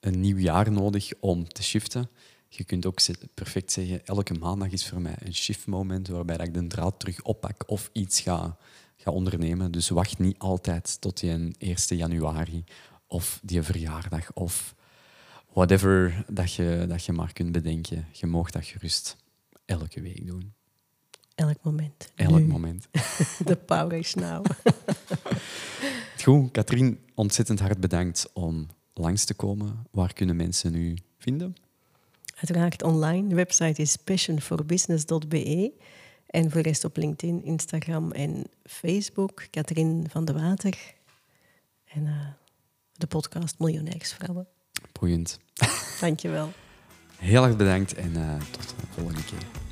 een 0.00 0.20
nieuw 0.20 0.38
jaar 0.38 0.72
nodig 0.72 1.12
om 1.20 1.48
te 1.48 1.62
shiften. 1.62 2.10
Je 2.48 2.56
Je 2.58 2.64
kunt 2.64 2.86
ook 2.86 3.00
perfect 3.34 3.72
zeggen, 3.72 4.06
elke 4.06 4.34
maandag 4.34 4.70
is 4.70 4.88
voor 4.88 5.00
mij 5.00 5.16
een 5.18 5.34
shiftmoment 5.34 6.08
waarbij 6.08 6.36
ik 6.36 6.54
de 6.54 6.66
draad 6.66 6.98
terug 6.98 7.22
oppak 7.22 7.62
of 7.66 7.90
iets 7.92 8.20
ga, 8.20 8.56
ga 8.96 9.10
ondernemen. 9.10 9.70
Dus 9.70 9.88
wacht 9.88 10.18
niet 10.18 10.38
altijd 10.38 11.00
tot 11.00 11.20
die 11.20 11.54
1 11.58 11.76
januari 11.88 12.64
of 13.06 13.40
die 13.42 13.62
verjaardag 13.62 14.32
of 14.32 14.74
whatever 15.52 16.24
dat 16.32 16.52
je, 16.52 16.84
dat 16.88 17.04
je 17.04 17.12
maar 17.12 17.32
kunt 17.32 17.52
bedenken. 17.52 18.06
Je 18.12 18.26
mag 18.26 18.50
dat 18.50 18.64
gerust 18.64 19.16
elke 19.64 20.00
week 20.00 20.26
doen. 20.26 20.54
Elk 21.34 21.62
moment. 21.62 22.12
Elk 22.14 22.46
moment. 22.46 22.88
The 23.44 23.56
power 23.56 23.92
is 23.92 24.14
now. 24.14 24.44
Goed, 26.26 26.50
Katrien, 26.50 26.98
ontzettend 27.14 27.60
hard 27.60 27.80
bedankt 27.80 28.30
om 28.32 28.66
langs 28.94 29.24
te 29.24 29.34
komen. 29.34 29.86
Waar 29.90 30.12
kunnen 30.12 30.36
mensen 30.36 30.74
u 30.74 30.96
vinden? 31.18 31.56
Uiteraard 32.34 32.82
online. 32.82 33.28
De 33.28 33.34
website 33.34 33.82
is 33.82 33.96
passionforbusiness.be. 33.96 35.72
En 36.26 36.50
voor 36.50 36.62
de 36.62 36.68
rest 36.68 36.84
op 36.84 36.96
LinkedIn, 36.96 37.44
Instagram 37.44 38.12
en 38.12 38.44
Facebook. 38.64 39.46
Katrien 39.50 40.06
van 40.10 40.24
de 40.24 40.32
Water. 40.32 40.94
En 41.84 42.02
uh, 42.02 42.26
de 42.92 43.06
podcast 43.06 43.58
Miljonairsvrouwen. 43.58 44.46
Boeiend. 44.92 45.38
Dankjewel. 46.00 46.52
Heel 47.16 47.44
erg 47.44 47.56
bedankt 47.56 47.94
en 47.94 48.10
uh, 48.16 48.36
tot 48.50 48.74
de 48.80 48.86
volgende 48.90 49.24
keer. 49.24 49.65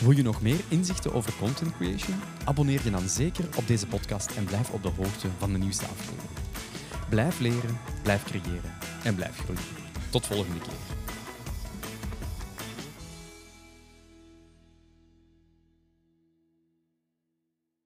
Wil 0.00 0.10
je 0.10 0.22
nog 0.22 0.42
meer 0.42 0.60
inzichten 0.68 1.12
over 1.12 1.32
content 1.38 1.76
creation? 1.76 2.20
Abonneer 2.44 2.80
je 2.84 2.90
dan 2.90 3.08
zeker 3.08 3.44
op 3.56 3.66
deze 3.66 3.86
podcast 3.86 4.30
en 4.36 4.44
blijf 4.44 4.70
op 4.70 4.82
de 4.82 4.88
hoogte 4.96 5.28
van 5.38 5.52
de 5.52 5.58
nieuwste 5.58 5.84
aflevering. 5.84 6.30
Blijf 7.08 7.38
leren, 7.38 7.78
blijf 8.02 8.24
creëren 8.24 8.72
en 9.04 9.14
blijf 9.14 9.38
groeien. 9.38 9.62
Tot 10.10 10.26
volgende 10.26 10.60
keer. 10.60 10.99